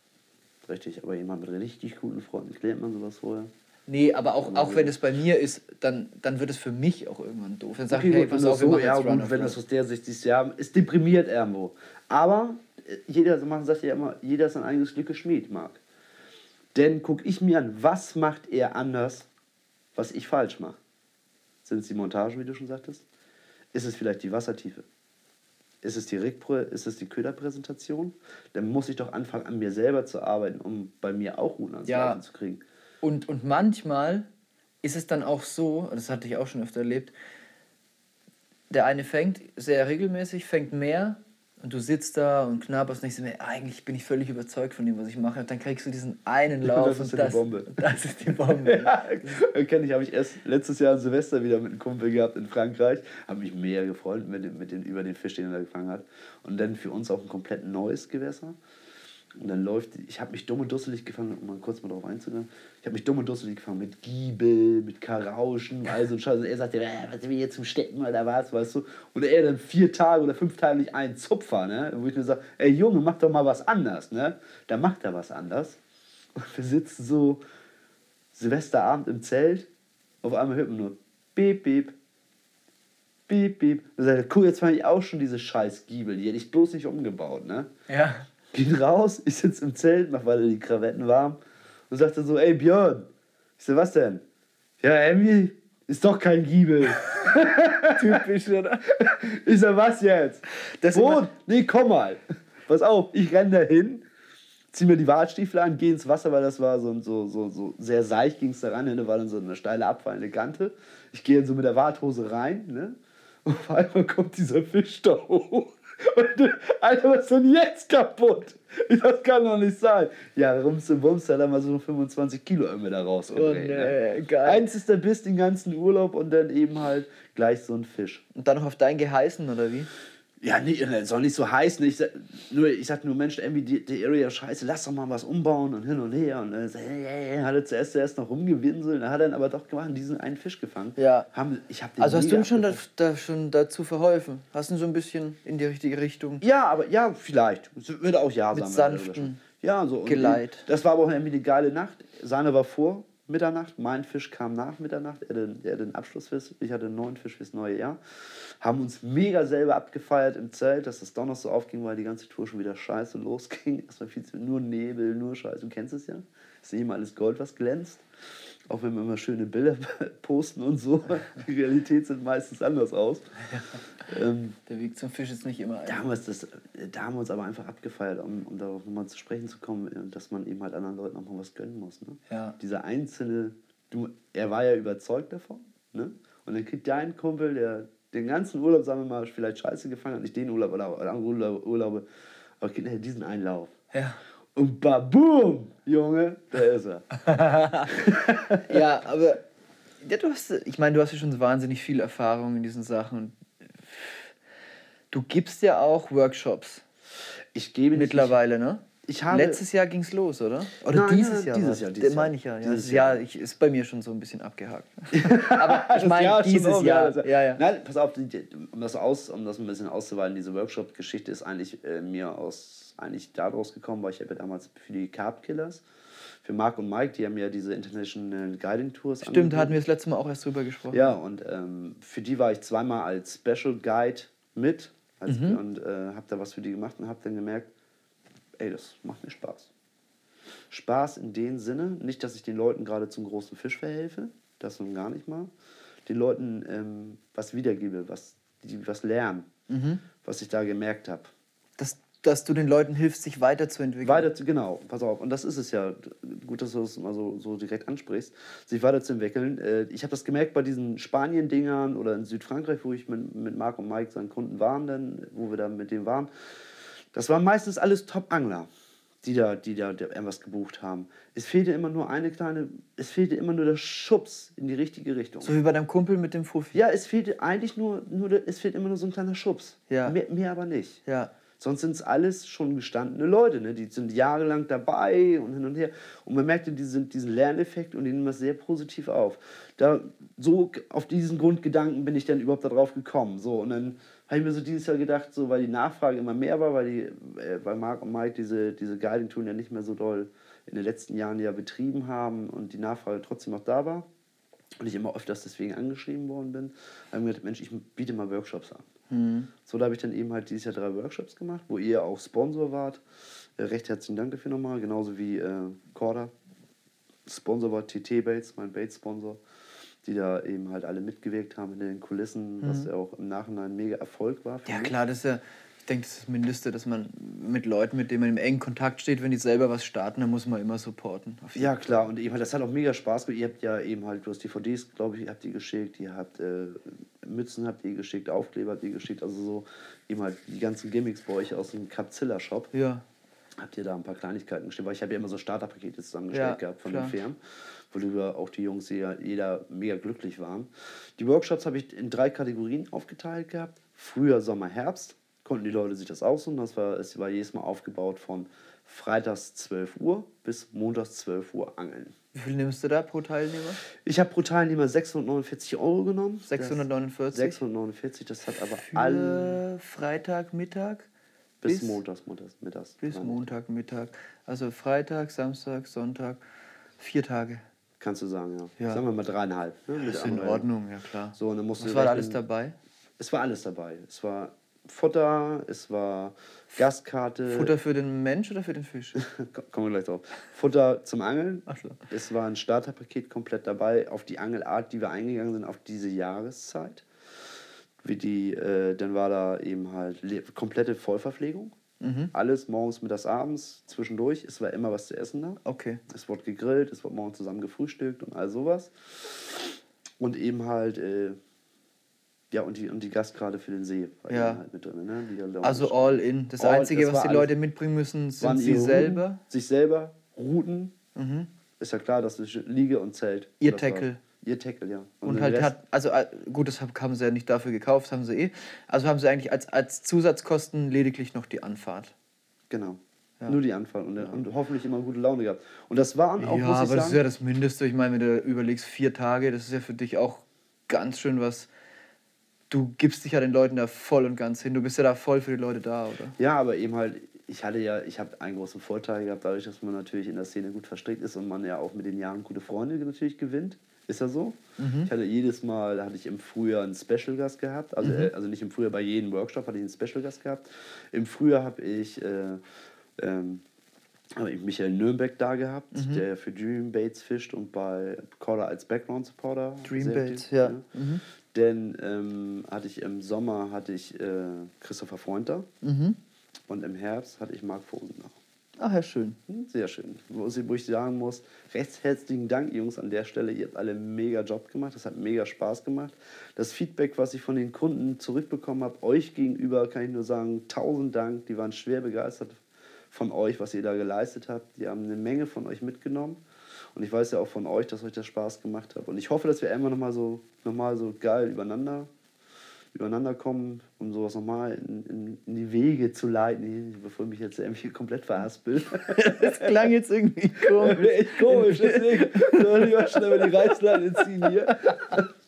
[0.69, 3.45] Richtig, aber jemand mit richtig guten Freunden, klärt man sowas vorher.
[3.91, 7.09] Nee, aber auch, auch wenn es bei mir ist, dann, dann wird es für mich
[7.09, 7.79] auch irgendwann doof.
[7.79, 10.07] Dann sag Okay, ich, hey, pass auf, so, ja gut, wenn das aus der Sicht
[10.09, 11.75] ist, ja, ist deprimiert irgendwo.
[12.07, 12.55] Aber
[12.87, 15.81] äh, jeder, man sagt ja immer, jeder ist sein eigenes Glück geschmied, Marc.
[16.77, 19.25] Denn guck ich mir an, was macht er anders,
[19.95, 20.77] was ich falsch mache?
[21.63, 23.05] Sind es die Montagen, wie du schon sagtest?
[23.73, 24.85] Ist es vielleicht die Wassertiefe?
[25.81, 28.13] Ist es die Rickprö, ist es die Köderpräsentation?
[28.53, 31.77] Dann muss ich doch anfangen, an mir selber zu arbeiten, um bei mir auch Routen
[31.77, 32.21] ans Ja.
[32.21, 32.61] Zu kriegen.
[33.01, 34.25] Und, und manchmal
[34.83, 37.13] ist es dann auch so, das hatte ich auch schon öfter erlebt,
[38.71, 41.17] der eine fängt sehr regelmäßig, fängt mehr
[41.63, 44.87] und du sitzt da und knabberst nicht so mehr, eigentlich bin ich völlig überzeugt von
[44.87, 45.41] dem, was ich mache.
[45.41, 47.67] Und dann kriegst du diesen einen Lauf das ist und ja die das, Bombe.
[47.77, 48.85] das ist die Bombe.
[49.55, 52.47] Ja, kenne ich, habe ich erst letztes Jahr Silvester wieder mit einem Kumpel gehabt in
[52.47, 53.01] Frankreich.
[53.27, 55.89] Habe mich mega gefreut mit dem, mit dem, über den Fisch, den er da gefangen
[55.89, 56.05] hat.
[56.45, 58.55] Und dann für uns auch ein komplett neues Gewässer.
[59.41, 62.05] Und dann läuft, ich habe mich dumm und dusselig gefangen, um mal kurz mal drauf
[62.05, 62.49] einzugehen.
[62.81, 66.39] Ich habe mich dumm und dusselig gefangen mit Giebel, mit Karauschen, all so ein Scheiß.
[66.39, 68.87] Und er sagte, äh, was sind wir hier zum Stecken oder was, weißt du?
[69.15, 71.93] Und er dann vier Tage oder fünf Tage nicht einen Zupfer, ne?
[71.95, 74.39] Wo ich mir sage, ey Junge, mach doch mal was anders, ne?
[74.67, 75.77] Da macht er was anders.
[76.35, 77.41] Und wir sitzen so
[78.33, 79.69] Silvesterabend im Zelt.
[80.23, 80.97] Auf einmal hört man nur
[81.35, 81.93] Beep, Beep.
[83.29, 83.85] Beep, Beep.
[83.97, 86.17] Und sagt, guck, jetzt fand ich auch schon diese scheiß Giebel.
[86.17, 87.67] Die hätte ich bloß nicht umgebaut, ne?
[87.89, 88.15] Ja.
[88.65, 91.37] Geht raus, ich sitze im Zelt, mach weiter die Krawetten warm
[91.91, 93.05] und sagt dann so, ey Björn.
[93.59, 94.21] Ich so, was denn?
[94.83, 95.51] Ja, Emmy,
[95.87, 96.89] ist doch kein Giebel.
[98.01, 98.79] Typisch, oder?
[99.47, 100.43] Ich so, was jetzt?
[100.97, 102.17] Immer- Nee, komm mal.
[102.67, 104.03] Pass auf, ich renne da hin,
[104.73, 107.75] zieh mir die Wartstiefel an, geh ins Wasser, weil das war so, so, so, so
[107.79, 110.73] sehr seicht, ging es da ran, da war dann so eine steile abfallende Kante.
[111.13, 112.95] Ich gehe dann so mit der Warthose rein, ne?
[113.45, 115.73] Und auf einmal kommt dieser Fisch da hoch.
[116.17, 118.55] Und, Alter, was ist denn jetzt kaputt?
[118.89, 120.09] Das kann doch nicht sein.
[120.37, 123.69] Ja, rums und bums, hat er mal so 25 Kilo irgendwie da Oh rausgedreht.
[123.69, 124.13] ne?
[124.17, 124.49] nee, geil.
[124.51, 128.25] Eins ist der Biss den ganzen Urlaub und dann eben halt gleich so ein Fisch.
[128.35, 129.87] Und dann noch auf dein Geheißen, oder wie?
[130.41, 131.85] Ja, nee, das soll nicht so heißen.
[131.85, 132.11] Ich, sag-
[132.53, 135.75] nur, ich sag nur, Mensch, irgendwie die, die Area scheiße, lass doch mal was umbauen
[135.75, 136.41] und hin und her.
[136.41, 139.49] Und dann hey, hey, hat er zuerst, zuerst noch rumgewinselt, dann hat er dann aber
[139.49, 140.93] doch gemacht diesen einen Fisch gefangen.
[140.97, 141.27] Ja.
[141.33, 144.39] Haben, ich hab den Also hast du ihm schon, da, da, schon dazu verholfen?
[144.55, 146.39] Hast du ihn so ein bisschen in die richtige Richtung?
[146.43, 147.71] Ja, aber ja, vielleicht.
[147.77, 148.95] Es Würde auch ja Mit sagen.
[148.95, 149.99] wenn er sanften Ja, so.
[150.01, 150.59] und Geleit.
[150.69, 152.05] Das war aber auch irgendwie eine geile Nacht.
[152.23, 155.23] Seine war vor Mitternacht, mein Fisch kam nach Mitternacht.
[155.23, 157.99] Er hatte, einen Abschlussfisch, ich hatte einen neuen Fisch fürs neue Jahr.
[158.61, 162.29] Haben uns mega selber abgefeiert im Zelt, dass das noch so aufging, weil die ganze
[162.29, 163.85] Tour schon wieder scheiße losging.
[163.99, 165.61] War viel zu, nur Nebel, nur Scheiße.
[165.61, 166.17] Du kennst es ja.
[166.63, 168.01] Ist immer alles Gold, was glänzt.
[168.69, 169.77] Auch wenn wir immer schöne Bilder
[170.23, 171.03] posten und so.
[171.47, 173.21] Die Realität sieht meistens anders aus.
[174.21, 175.97] Ähm, Der Weg zum Fisch ist nicht immer da einfach.
[175.99, 176.47] haben, wir es das,
[176.93, 179.89] da haben wir uns aber einfach abgefeiert, um, um darauf nochmal zu sprechen zu kommen,
[179.89, 182.01] äh, dass man eben halt anderen Leuten auch mal was gönnen muss.
[182.03, 182.17] Ne?
[182.31, 182.55] Ja.
[182.61, 183.53] Dieser einzelne,
[183.91, 185.61] du, er war ja überzeugt davon.
[185.93, 186.11] Ne?
[186.45, 190.17] Und dann kriegt dein Kumpel, der den ganzen Urlaub, sagen wir mal, vielleicht scheiße gefangen
[190.17, 192.07] hat, nicht den Urlaub oder, oder andere Urlaube, Urlaube,
[192.61, 193.69] aber kriegt er diesen Einlauf.
[193.93, 194.15] Ja.
[194.59, 197.03] Und baboom, Junge, da ist er.
[198.73, 199.39] ja, aber
[200.09, 203.33] ja, du hast, ich meine, du hast ja schon wahnsinnig viel Erfahrung in diesen Sachen.
[205.11, 206.83] Du gibst ja auch Workshops
[207.53, 208.79] Ich gebe nicht- mittlerweile, ne?
[209.09, 209.39] Ich habe.
[209.39, 210.65] Letztes Jahr ging es los, oder?
[210.85, 211.57] Oder Nein, dieses Jahr?
[211.57, 211.81] dieses?
[211.81, 212.55] Jahr, dieses meine ich ja.
[212.59, 213.15] ja Dieses das Jahr.
[213.15, 214.87] Jahr ich, ist bei mir schon so ein bisschen abgehakt.
[215.49, 217.11] Aber ich meine, Jahr dieses Jahr.
[217.11, 217.57] das- Ja, ja.
[217.59, 221.83] Nein, pass auf, um das, aus, um das ein bisschen auszuweiten, diese Workshop-Geschichte ist eigentlich
[221.85, 225.83] äh, mir aus, eigentlich daraus gekommen, weil ich habe ja damals für die Carb Killers,
[226.43, 229.79] für Mark und Mike, die haben ja diese International Guiding Tours Stimmt, da hatten wir
[229.81, 230.95] das letzte Mal auch erst drüber gesprochen.
[230.97, 234.21] Ja, und ähm, für die war ich zweimal als Special Guide
[234.55, 234.91] mit
[235.21, 235.59] als, Mhm.
[235.59, 235.83] und äh,
[236.15, 237.69] habe da was für die gemacht und habe dann gemerkt,
[238.59, 239.71] ey, das macht mir Spaß.
[240.71, 244.29] Spaß in dem Sinne, nicht, dass ich den Leuten gerade zum großen Fisch verhelfe,
[244.59, 245.47] das nun gar nicht mal,
[246.09, 249.99] den Leuten ähm, was wiedergebe, was die was lernen, Mhm.
[250.25, 251.23] was ich da gemerkt habe.
[251.77, 254.09] Dass, dass du den Leuten hilfst, sich weiterzuentwickeln.
[254.09, 255.95] Weiter genau, pass auf, und das ist es ja,
[256.47, 258.33] gut, dass du das mal so, so direkt ansprichst,
[258.67, 259.59] sich weiterzuentwickeln.
[259.59, 263.57] Äh, Ich habe das gemerkt bei diesen Spanien-Dingern oder in Südfrankreich, wo ich mit, mit
[263.57, 266.29] Marc und Mike, seinen Kunden waren, dann, wo wir da mit denen waren.
[267.13, 268.69] Das waren meistens alles Top-Angler,
[269.25, 271.09] die da, die da irgendwas gebucht haben.
[271.35, 275.17] Es fehlte immer nur eine kleine, es fehlte immer nur der Schubs in die richtige
[275.17, 275.43] Richtung.
[275.43, 276.79] So wie bei deinem Kumpel mit dem Fuffi.
[276.79, 279.77] Ja, es fehlte eigentlich nur, nur es fehlt immer nur so ein kleiner Schubs.
[279.89, 280.11] Ja.
[280.11, 281.07] Mehr, mehr aber nicht.
[281.07, 281.33] Ja.
[281.61, 283.75] Sonst sind es alles schon gestandene Leute, ne?
[283.75, 285.91] die sind jahrelang dabei und hin und her.
[286.25, 289.41] Und man merkte diesen, diesen Lerneffekt und die nehmen das sehr positiv auf.
[289.77, 290.01] Da,
[290.37, 293.41] so auf diesen Grundgedanken bin ich dann überhaupt darauf gekommen.
[293.41, 293.97] So, und dann
[294.29, 296.91] habe ich mir so dieses Jahr gedacht, so, weil die Nachfrage immer mehr war, weil,
[296.91, 300.31] die, äh, weil Marc und Mike diese, diese Guiding-Touren ja nicht mehr so doll
[300.67, 304.07] in den letzten Jahren ja betrieben haben und die Nachfrage trotzdem noch da war
[304.79, 306.73] und ich immer öfters deswegen angeschrieben worden bin,
[307.11, 308.83] habe ich mir gedacht, Mensch, ich biete mal Workshops an.
[309.11, 309.49] Mhm.
[309.65, 312.21] So, da habe ich dann eben halt dieses Jahr drei Workshops gemacht, wo ihr auch
[312.21, 313.01] Sponsor wart.
[313.57, 316.29] Äh, recht herzlichen Dank dafür nochmal, genauso wie äh, Corda.
[317.27, 319.39] Sponsor war TT Bates, mein Bates-Sponsor,
[320.07, 323.77] die da eben halt alle mitgewirkt haben in den Kulissen, was ja auch im Nachhinein
[323.77, 324.61] mega Erfolg war.
[324.67, 324.89] Ja, mich.
[324.89, 325.41] klar, das ist ja,
[325.81, 327.09] ich denke, das ist das Mindeste, dass man
[327.41, 330.31] mit Leuten, mit denen man im engen Kontakt steht, wenn die selber was starten, dann
[330.31, 331.37] muss man immer supporten.
[331.55, 333.41] Ja, klar, und eben, halt, das hat auch mega Spaß gemacht.
[333.41, 336.41] Ihr habt ja eben halt, du hast DVDs, glaube ich, habt ihr geschickt, ihr habt
[336.41, 336.67] äh,
[337.27, 339.65] Mützen habt ihr geschickt, Aufkleber habt ihr geschickt, also so
[340.09, 342.69] eben halt die ganzen Gimmicks bei euch aus dem Capzilla-Shop.
[342.73, 343.03] Ja,
[343.61, 344.87] Habt ihr da ein paar Kleinigkeiten gestellt?
[344.87, 347.05] Weil ich habe ja immer so Starterpakete zusammengestellt Ja, gehabt von klar.
[347.07, 347.37] den Firmen,
[347.93, 350.69] worüber auch die Jungs jeder, jeder mega glücklich waren.
[351.19, 353.81] Die Workshops habe ich in drei Kategorien aufgeteilt gehabt.
[353.95, 355.17] Frühjahr, Sommer, Herbst.
[355.45, 356.59] Konnten die Leute sich das aussuchen.
[356.59, 358.47] Das war, es war jedes Mal aufgebaut von
[358.85, 362.15] freitags 12 Uhr bis montags 12 Uhr Angeln.
[362.35, 363.71] wie viel nimmst du da pro Teilnehmer?
[364.05, 366.39] Ich habe pro Teilnehmer 649 Euro genommen.
[366.45, 367.27] 649?
[367.29, 371.05] Das, 649, das hat aber Für alle Freitag, Mittag?
[371.61, 372.93] bis, bis- montags, montags, mittags.
[373.01, 374.11] Bis Montag, Mittag.
[374.47, 376.37] Also Freitag, Samstag, Sonntag,
[376.99, 377.61] vier Tage.
[377.99, 378.87] Kannst du sagen, ja.
[378.87, 378.95] Ja.
[378.95, 379.75] Sagen wir mal dreieinhalb.
[379.89, 381.33] Ne, ist in Ordnung, ja klar.
[381.35, 382.73] So, und dann musst Was du war alles dabei?
[383.19, 383.97] Es war alles dabei.
[384.07, 384.53] Es war
[384.87, 386.33] Futter, es war
[386.79, 387.51] Gastkarte.
[387.51, 389.13] Futter für den Mensch oder für den Fisch?
[389.73, 390.21] Kommen wir gleich drauf.
[390.55, 391.63] Futter zum Angeln.
[391.67, 391.91] Ach so.
[392.11, 396.09] Es war ein Starterpaket komplett dabei auf die Angelart, die wir eingegangen sind, auf diese
[396.09, 397.05] Jahreszeit.
[398.05, 401.73] Wie die, äh, dann war da eben halt le- komplette Vollverpflegung.
[402.01, 402.31] Mhm.
[402.33, 404.45] Alles morgens, mittags, abends, zwischendurch.
[404.45, 405.57] Es war immer was zu essen da.
[405.65, 405.99] Okay.
[406.15, 408.91] Es wurde gegrillt, es wurde morgens zusammen gefrühstückt und all sowas.
[410.19, 411.33] Und eben halt, äh,
[412.53, 414.51] ja, und die, und die Gastkarte für den See war Ja.
[414.51, 415.05] eben halt mit drin.
[415.07, 415.61] Ne?
[415.63, 416.49] Also all in.
[416.49, 417.29] Das All- Einzige, das was die.
[417.35, 419.23] Leute mitbringen müssen, sind sie selber.
[419.25, 420.93] Routen, sich selber, Routen.
[421.15, 421.47] Mhm.
[421.81, 423.49] Ist ja klar, dass es Liege und Zelt.
[423.61, 424.17] Ihr Das war- Tackle.
[424.45, 425.05] Ihr Tackle, ja.
[425.21, 428.13] Und den halt hat, also äh, gut, das hab- haben sie ja nicht dafür gekauft,
[428.13, 428.51] haben sie eh.
[428.87, 432.15] Also haben sie eigentlich als, als Zusatzkosten lediglich noch die Anfahrt.
[432.69, 432.99] Genau.
[433.41, 433.51] Ja.
[433.51, 435.63] Nur die Anfahrt und, und hoffentlich immer gute Laune gehabt.
[435.89, 437.87] Und das waren auch, ja, muss ich aber das ist sagen, ja das Mindeste.
[437.87, 440.41] Ich meine, wenn du überlegst, vier Tage, das ist ja für dich auch
[440.89, 441.69] ganz schön was.
[442.71, 444.75] Du gibst dich ja den Leuten da voll und ganz hin.
[444.75, 446.33] Du bist ja da voll für die Leute da, oder?
[446.39, 449.83] Ja, aber eben halt, ich hatte ja, ich habe einen großen Vorteil gehabt, dadurch, dass
[449.83, 452.43] man natürlich in der Szene gut verstrickt ist und man ja auch mit den Jahren
[452.43, 453.79] gute Freunde natürlich gewinnt.
[454.09, 454.55] Ist ja so.
[455.05, 457.97] Ich hatte jedes Mal, hatte ich im Frühjahr einen Special-Gast gehabt.
[457.97, 460.71] Also, äh, also nicht im Frühjahr, bei jedem Workshop hatte ich einen Special-Gast gehabt.
[461.13, 462.57] Im Frühjahr habe ich, äh,
[463.23, 463.61] ähm,
[464.35, 468.85] habe ich Michael Nürnberg da gehabt, der für Dream Baits fischt und bei Caller als
[468.87, 469.77] Background-Supporter.
[469.87, 470.69] Dream sehr Baits, aktiv, ja.
[470.71, 471.21] ne?
[471.57, 474.45] Denn ähm, hatte ich im Sommer hatte ich äh,
[474.81, 476.15] Christopher Freund da Mhm.
[476.69, 478.31] und im Herbst hatte ich Marc da.
[478.81, 479.35] Ach ja, schön.
[479.49, 480.17] Hm, Sehr schön.
[480.29, 481.43] Wo, ich sagen muss,
[481.75, 483.51] recht herzlichen Dank, Jungs, an der Stelle.
[483.51, 484.95] Ihr habt alle einen mega Job gemacht.
[484.95, 486.15] Das hat mega Spaß gemacht.
[486.55, 490.69] Das Feedback, was ich von den Kunden zurückbekommen habe, euch gegenüber, kann ich nur sagen,
[490.69, 491.47] tausend Dank.
[491.47, 492.55] Die waren schwer begeistert
[493.11, 494.67] von euch, was ihr da geleistet habt.
[494.79, 496.37] Die haben eine Menge von euch mitgenommen.
[496.95, 499.09] Und ich weiß ja auch von euch, dass euch das Spaß gemacht hat.
[499.09, 502.07] Und ich hoffe, dass wir einmal nochmal so, noch mal so geil übereinander
[502.99, 507.39] übereinander kommen, um sowas nochmal in, in, in die Wege zu leiten, bevor ich mich
[507.41, 508.83] jetzt irgendwie komplett verhaspel.
[509.41, 510.99] Das klang jetzt irgendwie komisch.
[511.09, 512.27] Echt komisch, deswegen
[512.61, 514.79] soll ich mal schnell mal die Reißleine ziehen hier.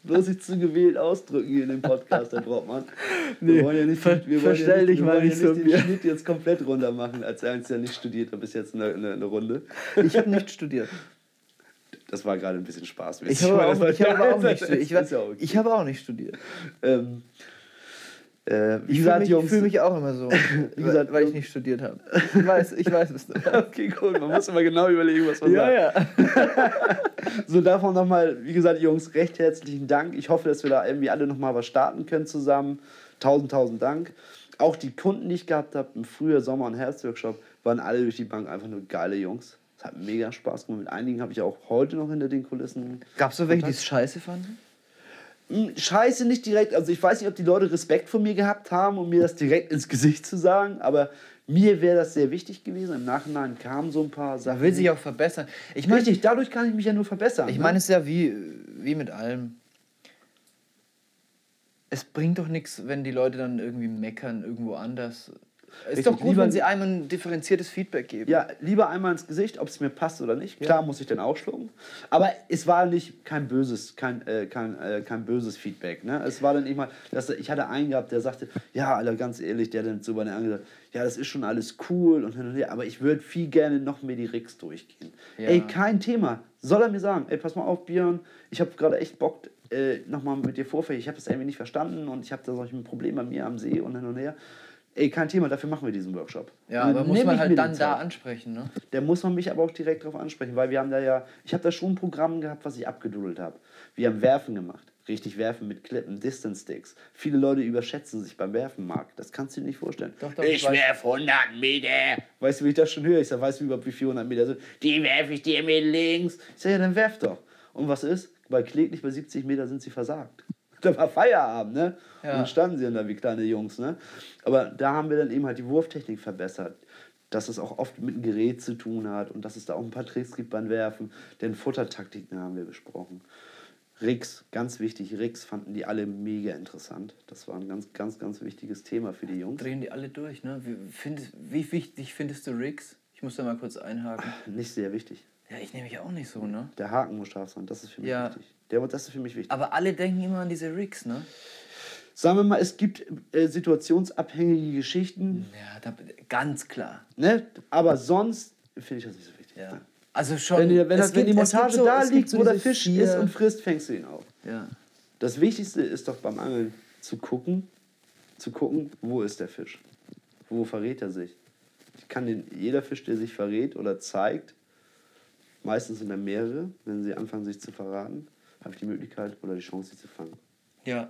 [0.04, 2.84] Bloß sich zu gewählt ausdrücken hier in dem Podcast, Herr Brockmann.
[3.40, 5.48] Wir Nee, wollen ja nicht, ver- wir wollen ja nicht, dich wir wollen nicht ja
[5.48, 5.78] so, nicht den.
[5.80, 9.12] Schnitt jetzt komplett runter machen, als eins, der nicht studiert hat bis jetzt eine, eine,
[9.12, 9.62] eine Runde.
[9.96, 10.88] Ich habe nicht studiert.
[12.10, 13.22] Das war gerade ein bisschen Spaß.
[13.22, 14.82] Ich habe auch, ich aber auch nicht studiert.
[14.82, 15.36] Ich, war, ja okay.
[15.38, 16.36] ich habe auch nicht studiert.
[16.82, 17.22] Ähm,
[18.46, 20.28] äh, wie Ich fühle mich, fühl mich auch immer so.
[20.76, 22.00] Wie gesagt, weil ich nicht studiert habe.
[22.34, 23.28] Ich weiß, ich weiß es.
[23.52, 24.18] Okay, cool.
[24.18, 25.72] Man muss immer genau überlegen, was man sagt.
[25.72, 26.98] ja.
[27.46, 30.14] So, davon nochmal, wie gesagt, Jungs, recht herzlichen Dank.
[30.16, 32.80] Ich hoffe, dass wir da irgendwie alle nochmal was starten können zusammen.
[33.20, 34.12] Tausend, tausend Dank.
[34.58, 38.16] Auch die Kunden, die ich gehabt habe im Frühjahr, Sommer- und Herbstworkshop, waren alle durch
[38.16, 39.59] die Bank einfach nur geile Jungs.
[39.80, 40.84] Es hat mega Spaß gemacht.
[40.84, 43.00] Mit einigen habe ich auch heute noch hinter den Kulissen.
[43.16, 44.58] Gab es so welche, die es scheiße fanden?
[45.48, 46.74] Hm, Scheiße nicht direkt.
[46.74, 49.36] Also ich weiß nicht, ob die Leute Respekt vor mir gehabt haben, um mir das
[49.36, 51.08] direkt ins Gesicht zu sagen, aber
[51.46, 52.94] mir wäre das sehr wichtig gewesen.
[52.94, 54.58] Im Nachhinein kamen so ein paar Sachen.
[54.58, 55.48] Man will sich auch verbessern.
[55.74, 57.48] Ich meine, Richtig, dadurch kann ich mich ja nur verbessern.
[57.48, 57.62] ich ne?
[57.62, 58.36] meine es ist ja wie,
[58.76, 59.56] wie mit allem.
[61.88, 65.32] Es bringt doch nichts, wenn die Leute dann irgendwie meckern irgendwo anders.
[65.90, 68.30] Es ist doch gut, wenn sie einem ein differenziertes Feedback geben.
[68.30, 70.60] Ja, lieber einmal ins Gesicht, ob es mir passt oder nicht.
[70.60, 71.70] Klar muss ich dann ausschlucken.
[72.10, 76.04] Aber es war nicht kein böses, kein, äh, kein, äh, kein böses Feedback.
[76.04, 76.22] Ne?
[76.24, 79.70] Es war dann immer, dass ich hatte einen gehabt, der sagte, ja, Alter, ganz ehrlich,
[79.70, 82.46] der hat dann so bei der gesagt, ja, das ist schon alles cool und hin
[82.46, 85.12] und her, aber ich würde viel gerne noch mehr die Ricks durchgehen.
[85.38, 85.48] Ja.
[85.48, 86.42] Ey, kein Thema.
[86.62, 89.98] Soll er mir sagen, ey, pass mal auf, Björn, ich habe gerade echt Bock, äh,
[90.08, 91.02] nochmal mit dir vorfällig.
[91.02, 93.58] Ich habe das irgendwie nicht verstanden und ich habe da solche Probleme bei mir am
[93.58, 94.34] See und hin und her.
[94.94, 96.50] Ey, kein Thema, dafür machen wir diesen Workshop.
[96.68, 98.70] Ja, aber muss man halt dann da ansprechen, ne?
[98.92, 101.54] Der muss man mich aber auch direkt darauf ansprechen, weil wir haben da ja, ich
[101.54, 103.58] habe da schon ein Programm gehabt, was ich abgedudelt habe.
[103.94, 106.96] Wir haben Werfen gemacht, richtig Werfen mit Klippen, Distance Sticks.
[107.14, 109.14] Viele Leute überschätzen sich beim Werfen, Marc.
[109.14, 110.12] Das kannst du dir nicht vorstellen.
[110.18, 112.22] Doch, doch, ich ich werfe 100 Meter.
[112.40, 113.20] Weißt du, wie ich das schon höre?
[113.20, 114.60] Ich sage, weißt du überhaupt, wie 400 Meter sind?
[114.82, 116.36] Die werfe ich dir mit links.
[116.56, 117.38] Ich sage, ja, dann werf doch.
[117.72, 118.32] Und was ist?
[118.48, 120.44] Bei kläglich bei 70 Meter sind sie versagt.
[120.92, 121.96] Da war Feierabend, ne?
[122.22, 122.32] Ja.
[122.32, 123.96] Und dann standen sie dann da wie kleine Jungs, ne?
[124.44, 126.76] Aber da haben wir dann eben halt die Wurftechnik verbessert.
[127.28, 129.82] Dass es auch oft mit einem Gerät zu tun hat und dass es da auch
[129.82, 131.12] ein paar Tricks gibt beim Werfen.
[131.40, 133.20] Denn Futtertaktiken haben wir besprochen.
[134.02, 137.14] Rigs, ganz wichtig, Rigs fanden die alle mega interessant.
[137.26, 139.60] Das war ein ganz, ganz, ganz wichtiges Thema für die Jungs.
[139.60, 140.60] Drehen die alle durch, ne?
[140.64, 142.96] Wie, findest, wie wichtig findest du Rigs?
[143.14, 144.32] Ich muss da mal kurz einhaken.
[144.46, 145.26] Nicht sehr wichtig.
[145.50, 146.68] Ja, ich nehme mich auch nicht so, ne?
[146.78, 148.28] Der Haken muss scharf sein, das ist für mich Ja.
[148.28, 148.46] wichtig.
[148.70, 149.50] Der, das ist für mich wichtig.
[149.50, 151.24] Aber alle denken immer an diese Rigs, ne?
[152.14, 155.94] Sagen wir mal, es gibt äh, situationsabhängige Geschichten, Ja, da,
[156.28, 157.04] ganz klar.
[157.16, 157.46] ne?
[157.70, 159.56] aber sonst finde ich das nicht so wichtig.
[159.56, 159.80] Ja.
[160.12, 160.58] Also schon.
[160.58, 162.44] Wenn, die, wenn, das, wenn die gibt- es gibt Montage so- da liegt, so wo
[162.44, 164.24] der Fisch vier- ist und frisst, fängst du ihn auf.
[164.44, 164.68] Ja.
[165.18, 167.68] Das Wichtigste ist doch beim Angeln zu gucken,
[168.38, 169.80] zu gucken, wo ist der Fisch?
[170.48, 171.36] Wo verrät er sich?
[171.98, 174.54] Ich kann den, jeder Fisch, der sich verrät oder zeigt,
[175.62, 178.26] meistens sind da mehrere, wenn sie anfangen sich zu verraten,
[178.64, 180.32] habe ich die Möglichkeit oder die Chance, sie zu fangen.
[180.84, 181.08] Ja.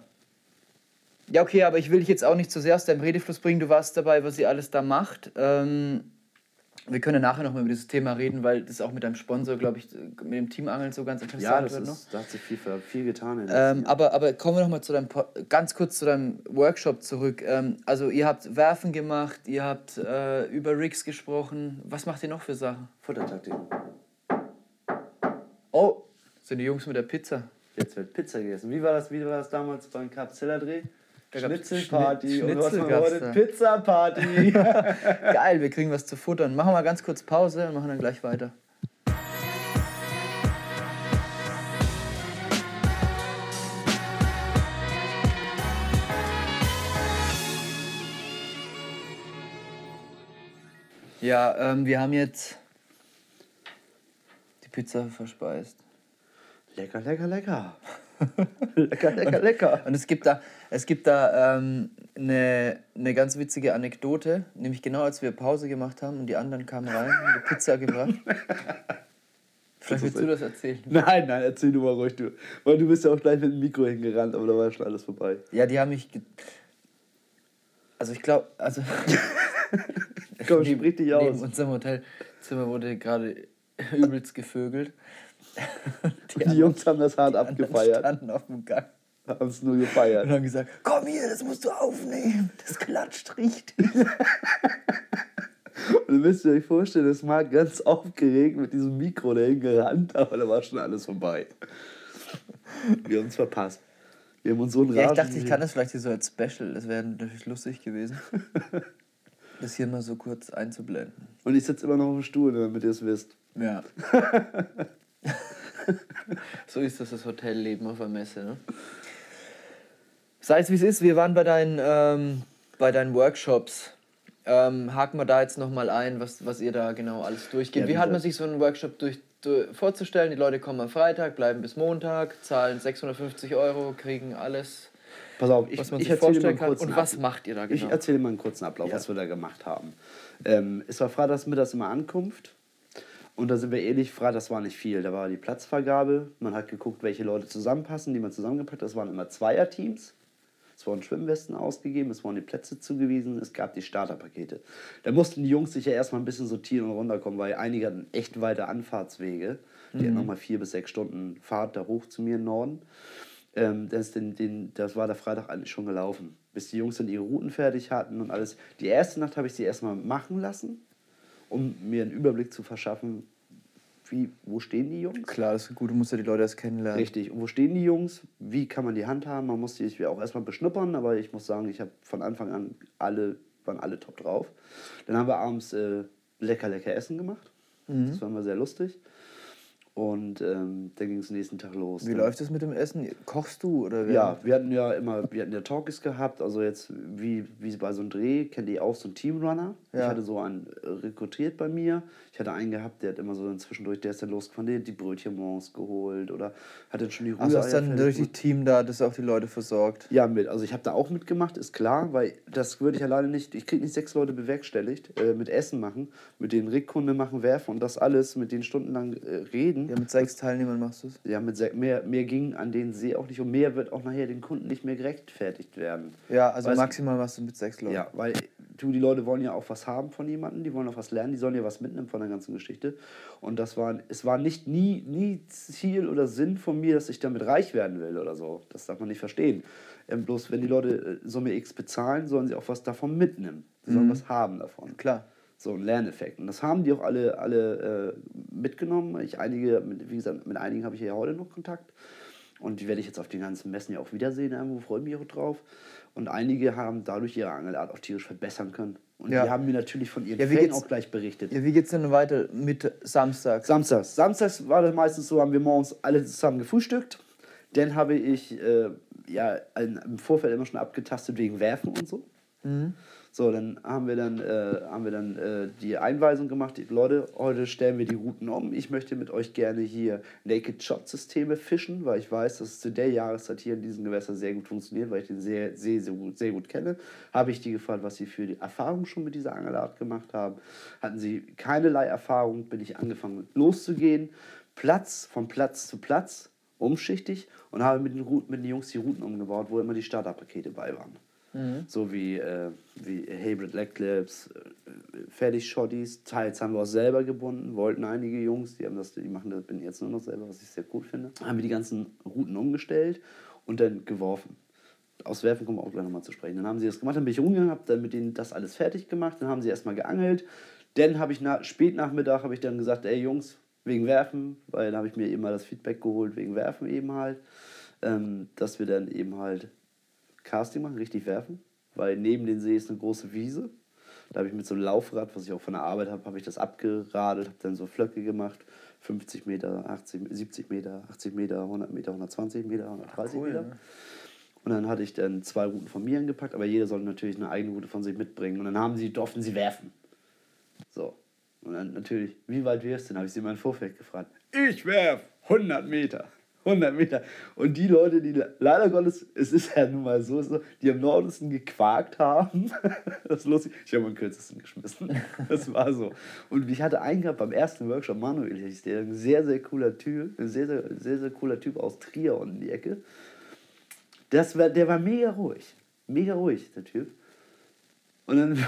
[1.33, 3.61] Ja, okay, aber ich will dich jetzt auch nicht zu sehr aus deinem Redefluss bringen.
[3.61, 5.31] Du warst dabei, was sie alles da macht.
[5.37, 6.11] Ähm,
[6.89, 9.57] wir können nachher noch mal über dieses Thema reden, weil das auch mit deinem Sponsor,
[9.57, 9.89] glaube ich,
[10.25, 11.87] mit dem Teamangeln so ganz interessant Ja, das wird.
[11.87, 11.93] noch.
[11.93, 13.47] ist, da hat sich viel, viel getan.
[13.49, 17.03] Ähm, aber, aber kommen wir noch mal zu deinem, Po- ganz kurz zu deinem Workshop
[17.03, 17.43] zurück.
[17.47, 21.81] Ähm, also ihr habt Werfen gemacht, ihr habt äh, über Rigs gesprochen.
[21.85, 22.89] Was macht ihr noch für Sachen?
[23.03, 23.61] Futtertaktiken.
[25.83, 26.03] Oh,
[26.45, 27.45] sind die Jungs mit der Pizza.
[27.75, 28.71] Jetzt wird Pizza gegessen.
[28.71, 30.83] Wie war das, wie war das damals beim Capzilla-Dreh?
[31.35, 32.27] Schnitzelparty.
[32.27, 33.31] Schni- und was Schnitzel man gab's heute?
[33.33, 34.51] Pizza-Party.
[34.53, 36.55] Geil, wir kriegen was zu futtern.
[36.55, 38.53] Machen wir ganz kurz Pause und machen dann gleich weiter.
[51.23, 52.59] Ja, ähm, wir haben jetzt
[54.73, 55.77] Pizza verspeist.
[56.77, 57.77] lecker, lecker, lecker.
[58.77, 59.81] lecker, lecker, lecker.
[59.87, 65.03] Und es gibt da, es gibt da ähm, eine, eine ganz witzige Anekdote, nämlich genau
[65.03, 68.15] als wir Pause gemacht haben und die anderen kamen rein und die Pizza gebracht.
[69.81, 70.79] Vielleicht willst du das erzählen.
[70.87, 72.33] Nein, nein, erzähl du mal ruhig, du.
[72.65, 75.05] Weil du bist ja auch gleich mit dem Mikro hingerannt, aber da war schon alles
[75.05, 75.39] vorbei.
[75.53, 76.07] Ja, die haben mich.
[77.99, 78.83] Also ich glaube, also
[80.47, 81.43] Komm, neben, sprich dich neben aus.
[81.43, 83.49] unserem Hotelzimmer wurde gerade
[83.97, 84.93] übelst gevögelt.
[86.37, 88.01] Die Jungs haben das hart abgefeiert.
[88.01, 88.87] standen auf dem Gang
[89.27, 90.27] Haben es nur gefeiert.
[90.27, 93.77] und haben gesagt, komm hier, das musst du aufnehmen, das klatscht richtig.
[96.07, 100.37] Und ihr müsst euch vorstellen, das Marc ganz aufgeregt mit diesem Mikro dahin gerannt, aber
[100.37, 101.47] da war schon alles vorbei.
[103.07, 103.81] Wir haben es verpasst.
[104.43, 106.29] Wir haben uns so einen Ja, ich dachte, ich kann das vielleicht hier so als
[106.29, 106.75] Special.
[106.75, 108.19] Das wäre natürlich lustig gewesen.
[109.61, 111.13] das hier mal so kurz einzublenden.
[111.45, 113.37] Und ich sitze immer noch auf dem Stuhl, damit ihr es wisst.
[113.55, 113.83] Ja.
[116.67, 118.57] so ist das das Hotelleben auf der Messe, ne?
[120.41, 122.43] Sei es wie es ist, wir waren bei deinen, ähm,
[122.79, 123.91] bei deinen Workshops.
[124.47, 127.83] Ähm, haken wir da jetzt nochmal ein, was, was ihr da genau alles durchgeht.
[127.83, 130.31] Ja, wie hat man sich so einen Workshop durch, durch, vorzustellen?
[130.31, 134.91] Die Leute kommen am Freitag, bleiben bis Montag, zahlen 650 Euro, kriegen alles,
[135.39, 136.69] Pass auf, ich, was man ich sich vorstellen kann.
[136.75, 137.93] Und was macht ihr da Ich genau?
[137.93, 138.97] erzähle mal einen kurzen Ablauf, Ja.
[138.97, 139.95] was wir da gemacht haben.
[140.45, 142.53] Ähm, es war freitags mittags immer Ankunft.
[143.37, 145.03] Und da sind wir ehrlich, freitags war nicht viel.
[145.03, 146.31] Da war die Platzvergabe.
[146.41, 148.89] Man hat geguckt, welche Leute zusammenpassen, die man zusammengepackt hat.
[148.89, 150.15] Das waren immer Zweierteams.
[150.81, 154.61] Es wurden Schwimmwesten ausgegeben, es wurden die Plätze zugewiesen, es gab die Starterpakete.
[155.03, 158.07] Da mussten die Jungs sich ja erstmal ein bisschen sortieren und runterkommen, weil einige hatten
[158.13, 159.59] echt weite Anfahrtswege.
[159.93, 162.81] Die hatten nochmal vier bis sechs Stunden Fahrt da hoch zu mir im Norden.
[163.57, 166.37] Ähm, das, den, den, das war der Freitag eigentlich schon gelaufen.
[166.55, 168.57] Bis die Jungs dann ihre Routen fertig hatten und alles.
[168.79, 170.81] Die erste Nacht habe ich sie erstmal machen lassen,
[171.51, 173.25] um mir einen Überblick zu verschaffen,
[174.09, 175.27] wie, wo stehen die Jungs.
[175.27, 176.99] Klar, das ist gut, du musst ja die Leute erst kennenlernen.
[176.99, 177.31] Richtig.
[177.31, 178.23] Und wo stehen die Jungs?
[178.39, 179.47] Wie kann man die handhaben?
[179.47, 182.75] Man muss die auch erstmal beschnuppern, aber ich muss sagen, ich habe von Anfang an
[182.99, 184.51] alle, waren alle top drauf.
[185.07, 186.05] Dann haben wir abends äh,
[186.41, 187.53] lecker, lecker Essen gemacht.
[187.87, 188.99] Das war immer sehr lustig.
[189.95, 192.07] Und ähm, dann ging es nächsten Tag los.
[192.07, 193.09] Wie Dann- läuft es mit dem Essen?
[193.27, 194.15] Kochst du oder wer?
[194.15, 197.93] ja, wir hatten ja immer, wir hatten ja Talkies gehabt, also jetzt wie, wie bei
[197.93, 199.75] so einem Dreh, kennt ihr auch so einen Teamrunner.
[199.93, 200.09] Ich Ja.
[200.09, 202.05] hatte so einen rekrutiert bei mir.
[202.33, 204.79] Ich hatte einen gehabt, der hat immer so dann zwischendurch, der ist dann losgefahren, der
[204.79, 206.55] hat die Brötchen morgens geholt oder
[206.91, 209.23] hat dann schon die Also hast Rühreier dann fertig richtig Team da, das auch die
[209.23, 210.07] Leute versorgt.
[210.11, 210.47] ja, mit.
[210.47, 213.67] Also ich habe da auch mitgemacht, ist klar, weil das würde ich alleine nicht, ich
[213.67, 217.81] kriege nicht sechs Leute bewerkstelligt, äh, mit Essen machen, mit den Rickkunde machen, werfen und
[217.81, 219.80] das alles, mit denen stundenlang äh, reden.
[219.89, 221.21] Ja, mit sechs Teilnehmern machst du es.
[221.25, 224.03] Ja, mit se- mehr, mehr ging an den See auch nicht und mehr wird auch
[224.05, 226.15] nachher den Kunden nicht mehr gerechtfertigt werden.
[226.29, 227.95] Ja, also du- maximal machst du mit sechs Leuten.
[227.95, 228.33] Ja, weil
[228.77, 231.33] du, die Leute wollen ja auch was haben von jemandem, die wollen auch was lernen,
[231.33, 232.97] die sollen ja was mitnehmen von der ganzen Geschichte.
[233.41, 237.19] Und das war, es war nicht nie, nie Ziel oder Sinn von mir, dass ich
[237.19, 238.63] damit reich werden will oder so.
[238.71, 239.63] Das darf man nicht verstehen.
[240.09, 243.65] Ähm, bloß wenn die Leute äh, Summe X bezahlen, sollen sie auch was davon mitnehmen.
[243.87, 244.97] Sie sollen was haben davon.
[244.97, 245.25] Klar.
[245.63, 246.39] So ein Lerneffekt.
[246.39, 249.21] Und das haben die auch alle, alle äh, mitgenommen.
[249.21, 251.93] Ich einige, mit, wie gesagt, mit einigen habe ich ja heute noch Kontakt.
[252.61, 255.05] Und die werde ich jetzt auf den ganzen Messen ja auch wiedersehen, irgendwo freue ich
[255.05, 255.59] mich auch drauf.
[256.15, 258.97] Und einige haben dadurch ihre Angelart auch tierisch verbessern können.
[259.19, 259.45] Und Ja.
[259.45, 261.53] die haben mir natürlich von ihren Ja, Fällen auch gleich berichtet.
[261.53, 263.67] Ja, wie geht's denn weiter mit Samstag?
[263.67, 264.15] Samstags.
[264.17, 267.19] Samstags war das meistens so, haben wir morgens alle zusammen gefrühstückt.
[267.75, 268.89] Dann habe ich äh,
[269.27, 272.25] ja im Vorfeld immer schon abgetastet wegen Werfen und so.
[273.33, 276.77] So, dann haben wir dann, äh, haben wir dann äh, die Einweisung gemacht.
[276.77, 278.73] Die, Leute, heute stellen wir die Routen um.
[278.73, 282.81] Ich möchte mit euch gerne hier Naked Shot Systeme fischen, weil ich weiß, dass es
[282.81, 286.01] zu der Jahreszeit hier in diesem Gewässer sehr gut funktioniert, weil ich den sehr, sehr,
[286.01, 286.97] sehr gut, sehr gut kenne.
[287.33, 290.57] Habe ich die gefragt, was sie für die Erfahrung schon mit dieser Angelart gemacht haben.
[291.01, 294.31] Hatten sie keinerlei Erfahrung, bin ich angefangen loszugehen.
[294.75, 299.23] Platz, von Platz zu Platz, umschichtig und habe mit den, mit den Jungs die Routen
[299.23, 301.17] umgebaut, wo immer die Starterpakete bei waren.
[301.89, 306.23] So wie, äh, wie Hybrid Leg Clips, äh, Fertig-Shotties.
[306.23, 309.65] Teils haben wir auch selber gebunden, wollten einige Jungs, die, haben das, die machen das,
[309.65, 311.33] bin jetzt nur noch selber, was ich sehr gut finde.
[311.43, 313.21] Haben wir die ganzen Routen umgestellt
[313.67, 314.57] und dann geworfen.
[315.25, 316.57] Aus Werfen kommen wir auch gleich nochmal zu sprechen.
[316.57, 318.77] Dann haben sie das gemacht, dann bin ich rumgegangen, habe dann mit denen das alles
[318.77, 320.45] fertig gemacht, dann haben sie erstmal geangelt.
[320.95, 324.99] Dann habe ich nach, spät Nachmittag ich dann gesagt, ey Jungs, wegen Werfen, weil dann
[324.99, 327.39] habe ich mir eben mal das Feedback geholt, wegen Werfen eben halt,
[328.03, 329.69] ähm, dass wir dann eben halt
[330.51, 331.63] Casting machen, richtig werfen,
[331.95, 333.71] weil neben den See ist eine große Wiese.
[334.31, 336.37] Da habe ich mit so einem Laufrad, was ich auch von der Arbeit habe, habe
[336.37, 338.59] ich das abgeradelt, habe dann so Flöcke gemacht,
[339.01, 343.63] 50 Meter, 80, 70 Meter, 80 Meter, 100 Meter, 120 Meter, 130 cool, Meter.
[343.63, 343.79] ne?
[344.63, 347.49] Und dann hatte ich dann zwei Routen von mir angepackt, aber jeder sollte natürlich eine
[347.49, 348.59] eigene Route von sich mitbringen.
[348.59, 349.93] Und dann haben sie, durften sie werfen.
[350.91, 351.19] So.
[351.63, 353.19] Und dann natürlich, wie weit wirfst du denn?
[353.19, 354.31] Habe ich sie mal im Vorfeld gefragt.
[354.53, 356.29] Ich werf 100 Meter.
[356.65, 357.23] 100 Meter.
[357.55, 361.51] Und die Leute, die leider Gottes, es ist ja nun mal so, die am lautesten
[361.51, 362.71] gequakt haben,
[363.25, 365.21] das ist lustig, ich habe am kürzesten geschmissen.
[365.49, 366.13] Das war so.
[366.51, 369.97] Und ich hatte einen gehabt beim ersten Workshop, Manuel hieß der, ein sehr, sehr cooler
[369.97, 372.99] Typ, ein sehr, sehr, sehr, sehr cooler Typ aus Trier unten in die Ecke.
[374.31, 375.75] Das war, der war mega ruhig.
[376.07, 377.11] Mega ruhig, der Typ.
[378.27, 378.65] Und dann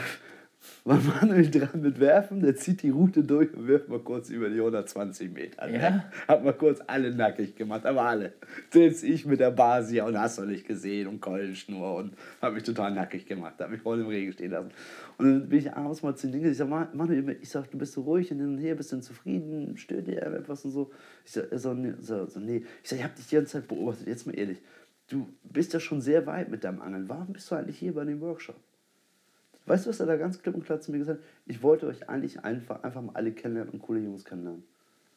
[0.85, 4.49] war Manuel dran mit Werfen, der zieht die Route durch und wirft mal kurz über
[4.49, 5.67] die 120 Meter.
[5.67, 5.79] ne?
[5.81, 6.05] Ja?
[6.29, 8.33] Hat mal kurz alle nackig gemacht, aber alle.
[8.71, 12.63] Selbst ich mit der Basia und hast du nicht gesehen und Keulenschnur und hab mich
[12.63, 14.71] total nackig gemacht, hab mich voll im Regen stehen lassen.
[15.19, 17.71] Und dann bin ich abends mal zu den Dingen, ich sag, "Ma- Manuel, ich sag,
[17.71, 20.71] du bist so ruhig und hin und her, bist du zufrieden, stört dir etwas und
[20.73, 20.91] so.
[21.25, 22.65] Ich sag, so, nee, so, so, nee.
[22.83, 24.59] Ich sag, ich hab dich die ganze Zeit beobachtet, jetzt mal ehrlich.
[25.09, 27.09] du bist ja schon sehr weit mit deinem Angeln.
[27.09, 28.57] Warum bist du eigentlich hier bei dem Workshop?
[29.67, 31.27] Weißt du, was er da ganz klipp und klar zu mir gesagt hat?
[31.47, 34.65] Ich wollte euch eigentlich einfach, einfach mal alle kennenlernen und coole Jungs kennenlernen.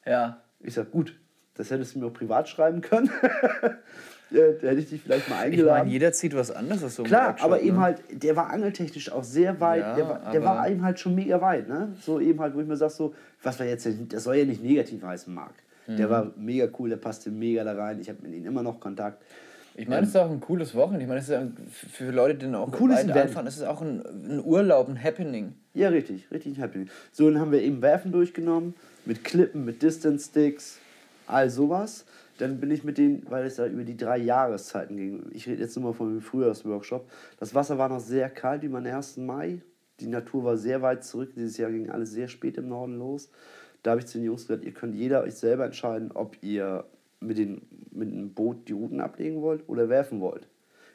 [0.06, 0.42] Ja.
[0.60, 1.18] Ich sag, gut,
[1.56, 3.10] das hättest du mir auch privat schreiben können.
[4.30, 5.78] ja, da hätte ich dich vielleicht mal eingeladen.
[5.78, 7.64] Ich meine, jeder zieht was anderes so Klar, Workshop, aber ne?
[7.64, 9.82] eben halt, der war angeltechnisch auch sehr weit.
[9.82, 11.94] Ja, der, war, der war eben halt schon mega weit, ne?
[12.02, 14.62] So eben halt, wo ich mir sag, so, was war jetzt, das soll ja nicht
[14.62, 15.56] negativ heißen, Marc.
[15.88, 15.98] Mhm.
[15.98, 18.00] Der war mega cool, der passte mega da rein.
[18.00, 19.24] Ich habe mit ihm immer noch Kontakt.
[19.78, 21.04] Ich meine, es ist auch ein cooles Wochenende.
[21.04, 23.58] Ich meine, es ist ja ein- für Leute, die dann auch cooles weit anfahren, es
[23.58, 25.54] ist auch ein, ein Urlaub, ein Happening.
[25.74, 26.86] Ja, richtig, richtig happy.
[27.12, 28.74] So, dann haben wir eben Werfen durchgenommen,
[29.06, 30.80] mit Klippen, mit Distance Sticks,
[31.28, 32.06] all sowas.
[32.38, 35.62] Dann bin ich mit denen, weil es ja über die drei Jahreszeiten ging, ich rede
[35.62, 37.10] jetzt nur mal von dem Frühjahrsworkshop.
[37.40, 39.18] Das Wasser war noch sehr kalt wie mein 1.
[39.18, 39.62] Mai.
[40.00, 41.32] Die Natur war sehr weit zurück.
[41.36, 43.30] Dieses Jahr ging alles sehr spät im Norden los.
[43.84, 46.84] Da habe ich zu den Jungs gesagt, ihr könnt jeder euch selber entscheiden, ob ihr
[47.20, 47.62] mit, den,
[47.92, 50.48] mit einem Boot die Routen ablegen wollt oder werfen wollt.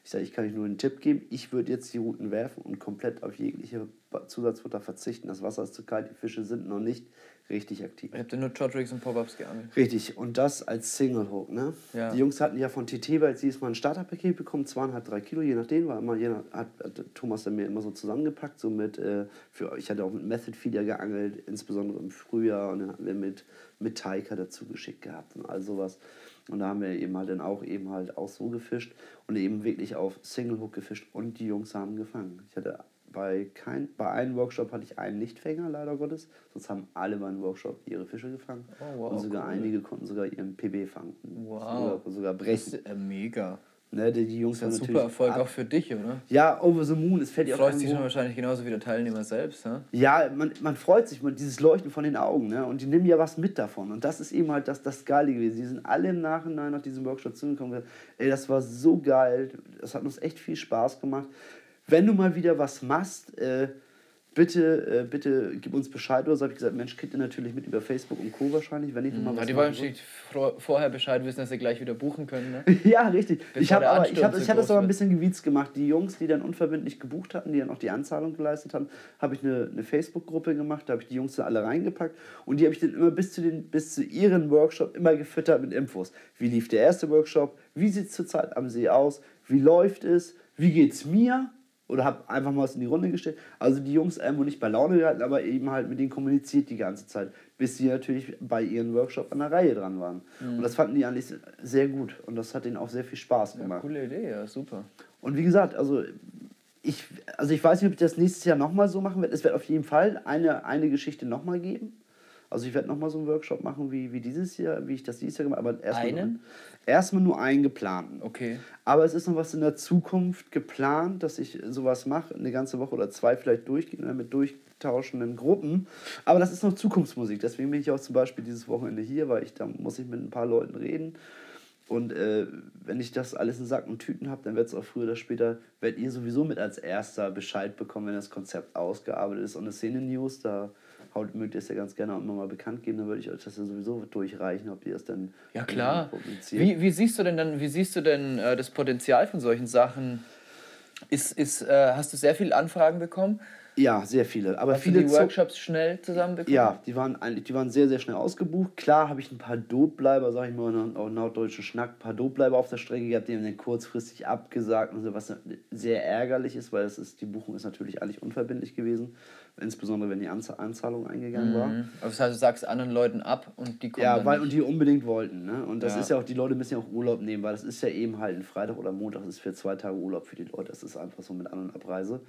[0.04, 1.26] Ich sage, ich kann euch nur einen Tipp geben.
[1.30, 3.88] Ich würde jetzt die Routen werfen und komplett auf jegliche
[4.26, 5.28] Zusatzfutter verzichten.
[5.28, 7.06] Das Wasser ist zu kalt, die Fische sind noch nicht
[7.50, 8.10] richtig aktiv.
[8.12, 9.74] Ich habe dann nur Jodrigs und Pop-Ups geangelt.
[9.76, 11.50] Richtig, und das als Single Hook.
[11.50, 11.74] Ne?
[11.92, 12.10] Ja.
[12.12, 15.42] Die Jungs hatten ja von TT weil sie mal ein Starterpaket bekommen, zweieinhalb, drei Kilo,
[15.42, 18.98] je nachdem, war immer, jeder hat, hat Thomas dann mir immer so zusammengepackt, so mit,
[18.98, 23.06] äh, für, ich hatte auch mit Method Feeder geangelt, insbesondere im Frühjahr, und dann hatten
[23.06, 23.44] wir mit,
[23.78, 25.98] mit Taika dazu geschickt gehabt und all sowas.
[26.48, 28.92] Und da haben wir eben halt dann auch eben halt auch so gefischt
[29.26, 32.42] und eben wirklich auf Single Hook gefischt und die Jungs haben gefangen.
[32.50, 36.28] Ich hatte bei, kein, bei einem Workshop hatte ich einen Nichtfänger, leider Gottes.
[36.52, 38.64] Sonst haben alle beim Workshop ihre Fische gefangen.
[38.80, 39.52] Oh, wow, und sogar cool.
[39.52, 41.14] einige konnten sogar ihren PB fangen.
[41.22, 41.60] Wow.
[41.62, 42.74] Sogar, sogar Das brechen.
[42.74, 43.58] ist äh, mega.
[43.92, 46.20] Ne, die, die Jungs Das ist haben ein super Erfolg ab- auch für dich, oder?
[46.28, 48.78] Ja, Over the Moon, es fällt dir auch freust dich dann wahrscheinlich genauso wie der
[48.78, 49.82] Teilnehmer selbst, ne?
[49.90, 52.64] Ja, man, man freut sich, man, dieses Leuchten von den Augen, ne?
[52.64, 53.90] Und die nehmen ja was mit davon.
[53.90, 55.56] Und das ist eben halt das, das Geile gewesen.
[55.56, 58.96] Die sind alle im Nachhinein nach diesem Workshop zugekommen und gesagt, ey, das war so
[58.96, 59.50] geil,
[59.80, 61.26] das hat uns echt viel Spaß gemacht.
[61.90, 63.68] Wenn du mal wieder was machst, äh,
[64.32, 66.44] bitte, äh, bitte gib uns Bescheid oder so.
[66.44, 68.52] Habe ich gesagt, Mensch, kriegt ihr natürlich mit über Facebook und Co.
[68.52, 71.48] wahrscheinlich, wenn ich mal Ja, was die machen wollen natürlich vor- vorher Bescheid wissen, dass
[71.48, 72.64] sie gleich wieder buchen können, ne?
[72.84, 73.40] Ja, richtig.
[73.40, 75.72] Bevor Ich habe aber ich habe habe groß aber ein bisschen gewitzt gemacht.
[75.74, 78.88] Die Jungs, die dann unverbindlich gebucht hatten, die dann auch die Anzahlung geleistet haben,
[79.18, 82.16] habe ich eine, eine Facebook-Gruppe gemacht, da habe ich die Jungs da alle reingepackt
[82.46, 85.60] und die habe ich dann immer bis zu den bis zu ihren Workshop immer gefüttert
[85.60, 86.12] mit Infos.
[86.38, 87.58] Wie lief der erste Workshop?
[87.74, 89.20] Wie sieht es zurzeit am See aus?
[89.48, 90.36] Wie läuft es?
[90.56, 91.50] Wie geht's mir?
[91.90, 93.36] Oder habe einfach mal was in die Runde gestellt.
[93.58, 96.76] Also die Jungs irgendwo nicht bei Laune gehalten, aber eben halt mit denen kommuniziert die
[96.76, 100.22] ganze Zeit, bis sie natürlich bei ihren Workshop an der Reihe dran waren.
[100.40, 103.54] Und das fanden die eigentlich sehr gut und das hat ihnen auch sehr viel Spaß
[103.54, 103.80] Ja, gemacht.
[103.82, 104.84] coole Idee, ja, super.
[105.20, 106.02] Und wie gesagt, also
[106.82, 107.04] ich,
[107.36, 109.34] also ich weiß nicht, ob ich das nächstes Jahr nochmal so machen werde.
[109.34, 111.92] Es wird auf jeden Fall eine, eine Geschichte nochmal geben.
[112.50, 115.18] Also ich werde nochmal so einen Workshop machen wie, wie dieses Jahr, wie ich das
[115.18, 115.70] dieses Jahr gemacht habe.
[115.70, 116.32] Aber erstmal Einen?
[116.32, 116.40] Nur,
[116.84, 118.22] erstmal nur einen geplanten.
[118.22, 118.58] Okay.
[118.84, 122.80] Aber es ist noch was in der Zukunft geplant, dass ich sowas mache, eine ganze
[122.80, 125.86] Woche oder zwei vielleicht durchgehen oder mit durchtauschenden Gruppen.
[126.24, 127.38] Aber das ist noch Zukunftsmusik.
[127.38, 130.20] Deswegen bin ich auch zum Beispiel dieses Wochenende hier, weil ich da muss ich mit
[130.20, 131.14] ein paar Leuten reden.
[131.86, 132.46] Und äh,
[132.84, 135.16] wenn ich das alles in Sack und Tüten habe, dann wird es auch früher oder
[135.16, 139.56] später, werdet ihr sowieso mit als erster Bescheid bekommen, wenn das Konzept ausgearbeitet ist.
[139.56, 140.70] Und eine Szene-News, da
[141.14, 143.30] haut, mögt ihr es ja ganz gerne auch immer mal bekannt geben, dann würde ich
[143.30, 146.08] euch das ja sowieso durchreichen, ob ihr es dann Ja klar.
[146.08, 146.62] publiziert.
[146.62, 149.66] Wie, wie siehst du denn dann, wie siehst du denn äh, das Potenzial von solchen
[149.66, 150.24] Sachen?
[151.08, 153.40] Ist, ist, äh, hast du sehr viele Anfragen bekommen?
[153.76, 154.58] Ja, sehr viele.
[154.58, 156.54] Aber Hast viele du die Workshops schnell zusammenbekommen?
[156.54, 158.76] Ja, die waren, eigentlich, die waren sehr, sehr schnell ausgebucht.
[158.76, 162.14] Klar habe ich ein paar Dopbleiber, sag ich mal, in auch norddeutschen Schnack, ein paar
[162.14, 165.34] Dopbleiber auf der Strecke gehabt, die haben dann kurzfristig abgesagt und so, was
[165.70, 169.14] sehr ärgerlich ist, weil das ist, die Buchung ist natürlich eigentlich unverbindlich gewesen,
[169.60, 171.66] insbesondere wenn die Anza- Anzahlung eingegangen war.
[171.68, 171.88] Mhm.
[172.00, 174.60] Also das heißt, du sagst anderen Leuten ab und die kommen Ja, weil, und die
[174.62, 175.44] unbedingt wollten.
[175.44, 175.64] Ne?
[175.66, 176.00] Und das Ja.
[176.00, 178.18] ist ja auch, die Leute müssen ja auch Urlaub nehmen, weil das ist ja eben
[178.18, 180.68] halt ein Freitag oder Montag, das ist für zwei Tage Urlaub für die Leute.
[180.70, 182.20] Das ist einfach so mit An- und Abreise.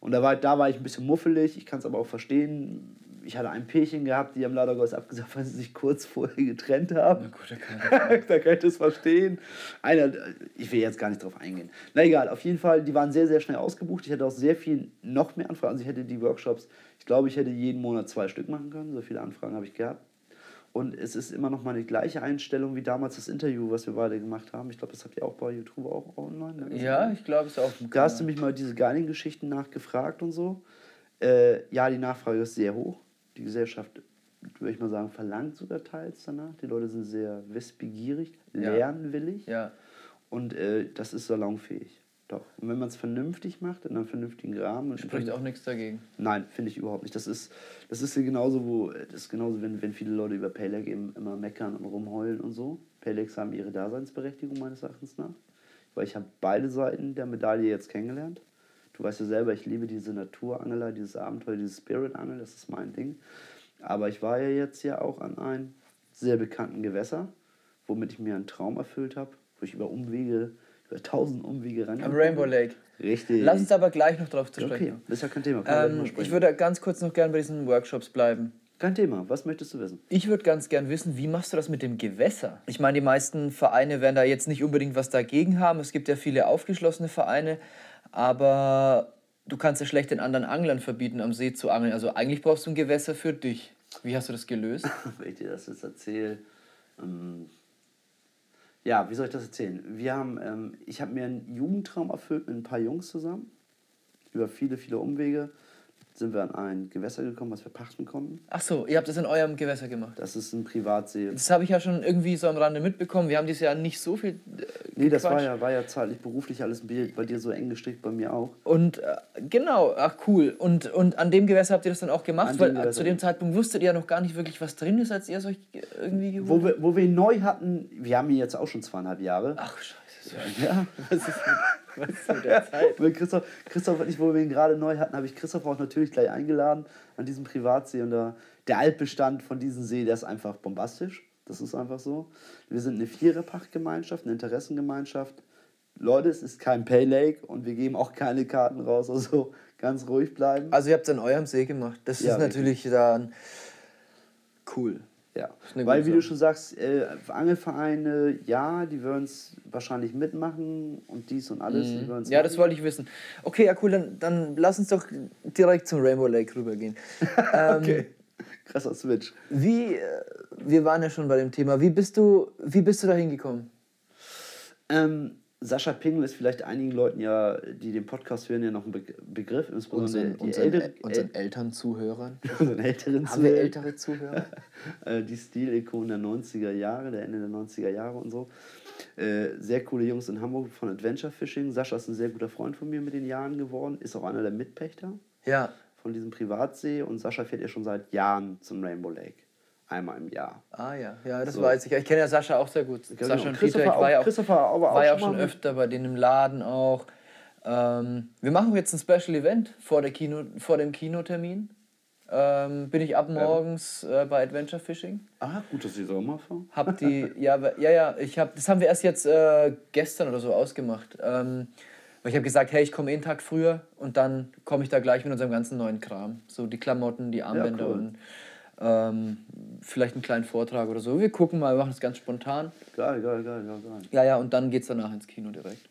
[0.00, 2.96] Und da war, da war ich ein bisschen muffelig, ich kann es aber auch verstehen.
[3.24, 6.36] Ich hatte ein Pärchen gehabt, die haben leider Gottes abgesagt, weil sie sich kurz vorher
[6.44, 7.26] getrennt haben.
[7.30, 9.38] Na gut, da kann ich- da kann ich das verstehen.
[9.82, 10.12] Einer,
[10.56, 11.70] ich will jetzt gar nicht drauf eingehen.
[11.94, 14.04] Na egal, auf jeden Fall, die waren sehr, sehr schnell ausgebucht.
[14.06, 15.72] Ich hätte auch sehr viel noch mehr Anfragen.
[15.72, 16.68] Also ich hätte die Workshops,
[16.98, 18.92] ich glaube, ich hätte jeden Monat zwei Stück machen können.
[18.92, 20.00] So viele Anfragen habe ich gehabt.
[20.74, 23.92] Und es ist immer noch mal die gleiche Einstellung wie damals das Interview, was wir
[23.92, 24.70] beide gemacht haben.
[24.70, 26.66] Ich glaube, das habt ihr auch bei YouTube auch online.
[26.70, 26.82] ne?
[26.82, 27.72] ja, ich glaube, es ist auch.
[27.90, 30.62] Da hast du mich mal diese geilen Geschichten nachgefragt und so.
[31.20, 32.98] Äh, ja, die Nachfrage ist sehr hoch.
[33.36, 34.02] Die Gesellschaft,
[34.58, 36.54] würde ich mal sagen, verlangt sogar teils danach.
[36.56, 38.74] Die Leute sind sehr wissbegierig, Ja.
[38.74, 39.72] lernwillig Ja,
[40.30, 42.00] und äh, das ist salonfähig.
[42.28, 42.44] Doch.
[42.56, 44.96] Und wenn man es vernünftig macht, in einem vernünftigen Rahmen.
[44.96, 46.00] spricht auch nichts dagegen.
[46.16, 47.14] Nein, finde ich überhaupt nicht.
[47.14, 47.52] Das ist,
[47.90, 51.12] das ist ja genauso, wo, das ist genauso, wenn, wenn viele Leute über Payleg eben
[51.14, 52.80] immer meckern und rumheulen und so.
[53.02, 55.34] Paylegs haben ihre Daseinsberechtigung meines Erachtens nach.
[55.94, 58.40] weil ich habe beide Seiten der Medaille jetzt kennengelernt.
[58.94, 62.92] Du weißt ja selber, ich liebe diese Naturangler, dieses Abenteuer, dieses Spirit-Angeln, das ist mein
[62.92, 63.16] Ding.
[63.80, 65.74] Aber ich war ja jetzt ja auch an einem
[66.12, 67.28] sehr bekannten Gewässer,
[67.86, 70.52] womit ich mir einen Traum erfüllt habe, wo ich über Umwege,
[70.90, 72.02] über tausend Umwege ran.
[72.02, 72.74] Am Rainbow Lake.
[73.00, 73.42] Richtig.
[73.42, 74.86] Lass uns aber gleich noch drauf zu sprechen.
[74.88, 75.64] Okay, das ist ja kein Thema.
[75.66, 78.52] Ähm, ich würde ganz kurz noch gerne bei diesen Workshops bleiben.
[78.78, 79.24] kein Thema.
[79.28, 79.98] Was möchtest du wissen?
[80.08, 82.60] Ich würde ganz gern wissen, wie machst du das mit dem Gewässer?
[82.66, 85.80] Ich meine, die meisten Vereine werden da jetzt nicht unbedingt was dagegen haben.
[85.80, 87.58] Es gibt ja viele aufgeschlossene Vereine,
[88.12, 89.14] aber
[89.46, 91.92] du kannst ja schlecht den anderen Anglern verbieten, am See zu angeln.
[91.92, 93.74] Also eigentlich brauchst du ein Gewässer für dich.
[94.02, 94.88] Wie hast du das gelöst?
[95.18, 96.38] Wenn ich dir das jetzt erzähle.
[97.02, 97.50] Ähm,
[98.84, 99.82] ja, wie soll ich das erzählen?
[99.86, 103.50] Wir haben, ähm, ich habe mir einen Jugendtraum erfüllt mit ein paar Jungs zusammen.
[104.32, 105.50] Über viele, viele Umwege
[106.22, 108.38] sind wir an ein Gewässer gekommen, was wir pachten konnten.
[108.48, 110.12] Ach so, ihr habt das in eurem Gewässer gemacht.
[110.16, 111.30] Das ist ein Privatsee.
[111.32, 113.28] Das habe ich ja schon irgendwie so am Rande mitbekommen.
[113.28, 114.40] Wir haben dieses Jahr nicht so viel.
[114.58, 114.64] Äh,
[114.94, 118.02] Nee, das war ja, war ja zeitlich, beruflich alles bei bei dir so eng gestrickt,
[118.02, 118.50] bei mir auch.
[118.62, 119.16] Und äh,
[119.48, 120.54] genau, ach cool.
[120.56, 122.50] Und, und an dem Gewässer habt ihr das dann auch gemacht?
[122.52, 124.98] An Weil dem zu dem Zeitpunkt wusstet ihr ja noch gar nicht wirklich, was drin
[124.98, 125.58] ist, als ihr es euch
[126.00, 128.82] irgendwie geholt Wo wir, wo wir ihn neu hatten, wir haben ihn jetzt auch schon
[128.82, 129.54] zweieinhalb Jahre.
[129.56, 130.01] Ach, scheiße.
[130.62, 131.56] Ja, Was ist mit,
[131.96, 133.00] was ist mit der Zeit?
[133.00, 135.78] Weil Christoph, Christoph und ich, wo wir ihn gerade neu hatten, habe ich Christoph auch
[135.78, 138.02] natürlich gleich eingeladen an diesem Privatsee.
[138.02, 138.34] Und da,
[138.66, 141.22] der Altbestand von diesem See, der ist einfach bombastisch.
[141.44, 142.30] Das ist einfach so.
[142.68, 145.42] Wir sind eine Viererpachtgemeinschaft, eine Interessengemeinschaft.
[145.98, 149.10] Leute, es ist kein Pay Lake und wir geben auch keine Karten raus.
[149.10, 150.72] Also ganz ruhig bleiben.
[150.72, 152.00] Also ihr habt es an eurem See gemacht.
[152.04, 153.32] Das Ja, ist natürlich dann
[154.76, 155.00] cool.
[155.34, 156.28] Ja, weil wie du Sache.
[156.28, 161.88] schon sagst, äh, Angelvereine, ja, die würden es wahrscheinlich mitmachen und dies und alles.
[161.88, 162.24] Mhm.
[162.30, 162.58] Ja, das machen.
[162.60, 163.08] wollte ich wissen.
[163.42, 165.06] Okay, ja cool, dann, dann lass uns doch
[165.42, 166.96] direkt zum Rainbow Lake rübergehen.
[167.54, 168.06] ähm, Okay,
[168.66, 169.32] krasser Switch.
[169.48, 170.22] Wie, äh,
[170.58, 173.70] wir waren ja schon bei dem Thema, wie bist du, wie bist du da hingekommen?
[174.90, 178.92] Ähm, Sascha Pingel ist vielleicht einigen Leuten ja, die den Podcast hören, ja noch ein
[178.92, 182.38] Be Begriff, insbesondere Unseren, die unseren, ältere, äl unseren Elternzuhörern.
[182.58, 183.62] unseren älteren Haben wir Zuhörer.
[183.62, 184.46] ältere Zuhörer?
[185.06, 188.48] äh, die Stilikonen der 90er Jahre, der Ende der 90er Jahre und so.
[189.16, 191.70] Äh, sehr coole Jungs in Hamburg von Adventure Fishing.
[191.72, 194.42] Sascha ist ein sehr guter Freund von mir mit den Jahren geworden, ist auch einer
[194.42, 195.12] der Mitpächter
[195.44, 195.72] Ja.
[195.96, 199.34] von diesem Privatsee und Sascha fährt ja schon seit Jahren zum Rainbow Lake.
[199.92, 200.62] Einmal im Jahr.
[200.70, 201.62] Ah ja, ja, das So.
[201.62, 201.92] weiß ich.
[201.92, 203.02] Ich kenne ja Sascha auch sehr gut.
[203.08, 203.26] genau.
[203.28, 205.28] Sascha und Christopher Peter, ich war ja auch- auch, Christopher aber auch war ja schon
[205.30, 207.06] auch schon öfter bei denen im Laden auch.
[207.64, 211.68] Ähm, wir machen jetzt ein Special Event vor, der Kino, vor dem Kinotermin.
[212.34, 215.20] Ähm, bin ich ab morgens äh, bei Adventure Fishing.
[215.40, 216.68] Ah, gut, dass Sie so immer fahren.
[216.72, 220.38] Hab die, ja, ja, ja, ich hab, das haben wir erst jetzt äh, gestern oder
[220.40, 221.18] so ausgemacht.
[221.22, 221.68] Ähm,
[222.22, 225.00] weil ich habe gesagt, hey, ich komme einen Tag früher und dann komme ich da
[225.00, 226.40] gleich mit unserem ganzen neuen Kram.
[226.46, 227.92] So die Klamotten, die Armbänder cool.
[227.92, 228.18] und
[228.80, 229.38] ähm,
[229.80, 231.18] vielleicht einen kleinen Vortrag oder so.
[231.20, 232.72] Wir gucken mal, wir machen es ganz spontan.
[232.96, 234.00] Geil, geil, geil, geil, geil.
[234.10, 235.88] Ja, ja, und dann geht's danach ins Kino direkt.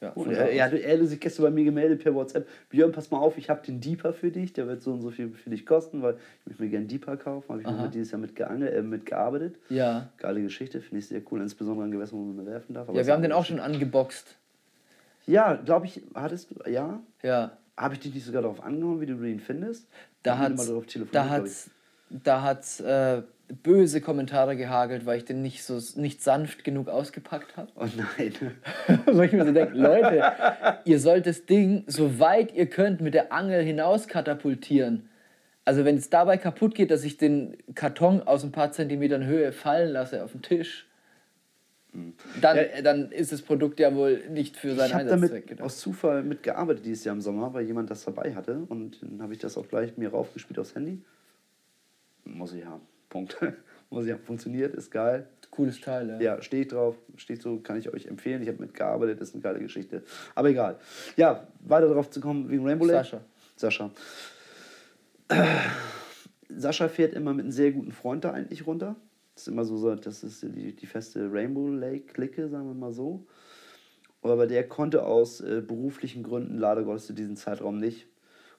[0.00, 0.72] Ja, von er, er, aus.
[0.72, 2.48] hat- er hat sich gestern bei mir gemeldet per WhatsApp.
[2.70, 4.52] Björn, pass mal auf, ich habe den Deeper für dich.
[4.52, 7.16] Der wird so und so viel für dich kosten, weil ich möchte mir gerne Deeper
[7.16, 7.48] kaufen.
[7.50, 7.84] Habe ich Aha.
[7.84, 9.54] mit dieses Jahr mit, geangelt, äh, mitgearbeitet.
[9.68, 10.08] ja.
[10.18, 11.40] Geile Geschichte, finde ich sehr cool.
[11.40, 12.88] Insbesondere an Gewässern, wo man werfen darf.
[12.92, 14.34] ja, wir haben den auch schon angeboxt.
[15.26, 16.98] Ja, glaube ich, hattest du, ja.
[17.22, 19.86] Ja, Habe ich dich nicht sogar darauf angenommen, wie du ihn findest?
[20.24, 20.52] da hat
[21.12, 21.70] da hat's,
[22.24, 23.22] da hat's äh,
[23.62, 27.68] böse Kommentare gehagelt, weil ich den nicht so nicht sanft genug ausgepackt habe.
[27.76, 28.32] Oh nein.
[29.06, 30.22] Wo ich mir so denke, Leute,
[30.84, 35.08] ihr sollt das Ding so weit ihr könnt mit der Angel hinaus katapultieren.
[35.64, 39.52] Also wenn es dabei kaputt geht, dass ich den Karton aus ein paar Zentimetern Höhe
[39.52, 40.88] fallen lasse auf den Tisch,
[42.40, 42.82] dann, Ja.
[42.82, 45.66] dann ist das Produkt ja wohl nicht für Ich seinen habe Einsatzzweck damit gedacht.
[45.66, 48.62] aus Zufall mitgearbeitet dieses Jahr im Sommer, weil jemand das dabei hatte.
[48.68, 51.02] Und dann habe ich das auch gleich mir raufgespielt aufs Handy.
[52.24, 52.82] Muss ich haben.
[53.08, 53.38] Punkt.
[53.90, 54.22] Muss ich haben.
[54.22, 55.26] Funktioniert, ist geil.
[55.50, 56.20] Cooles Teil, ja.
[56.20, 56.96] Ja, stehe ich drauf.
[57.16, 58.40] Steht so, kann ich euch empfehlen.
[58.42, 60.02] Ich habe mitgearbeitet, ist eine geile Geschichte.
[60.34, 60.78] Aber egal.
[61.16, 63.04] Ja, weiter darauf zu kommen wegen Rainbow Lake.
[63.04, 63.20] Sascha.
[63.56, 63.90] Sascha.
[66.48, 68.96] Sascha fährt immer mit einem sehr guten Freund da eigentlich runter.
[69.34, 73.26] Das ist immer so, das ist die, die feste Rainbow Lake-Clique, sagen wir mal so.
[74.22, 78.06] Aber der konnte aus äh, beruflichen Gründen leider Gottes zu diesem Zeitraum nicht.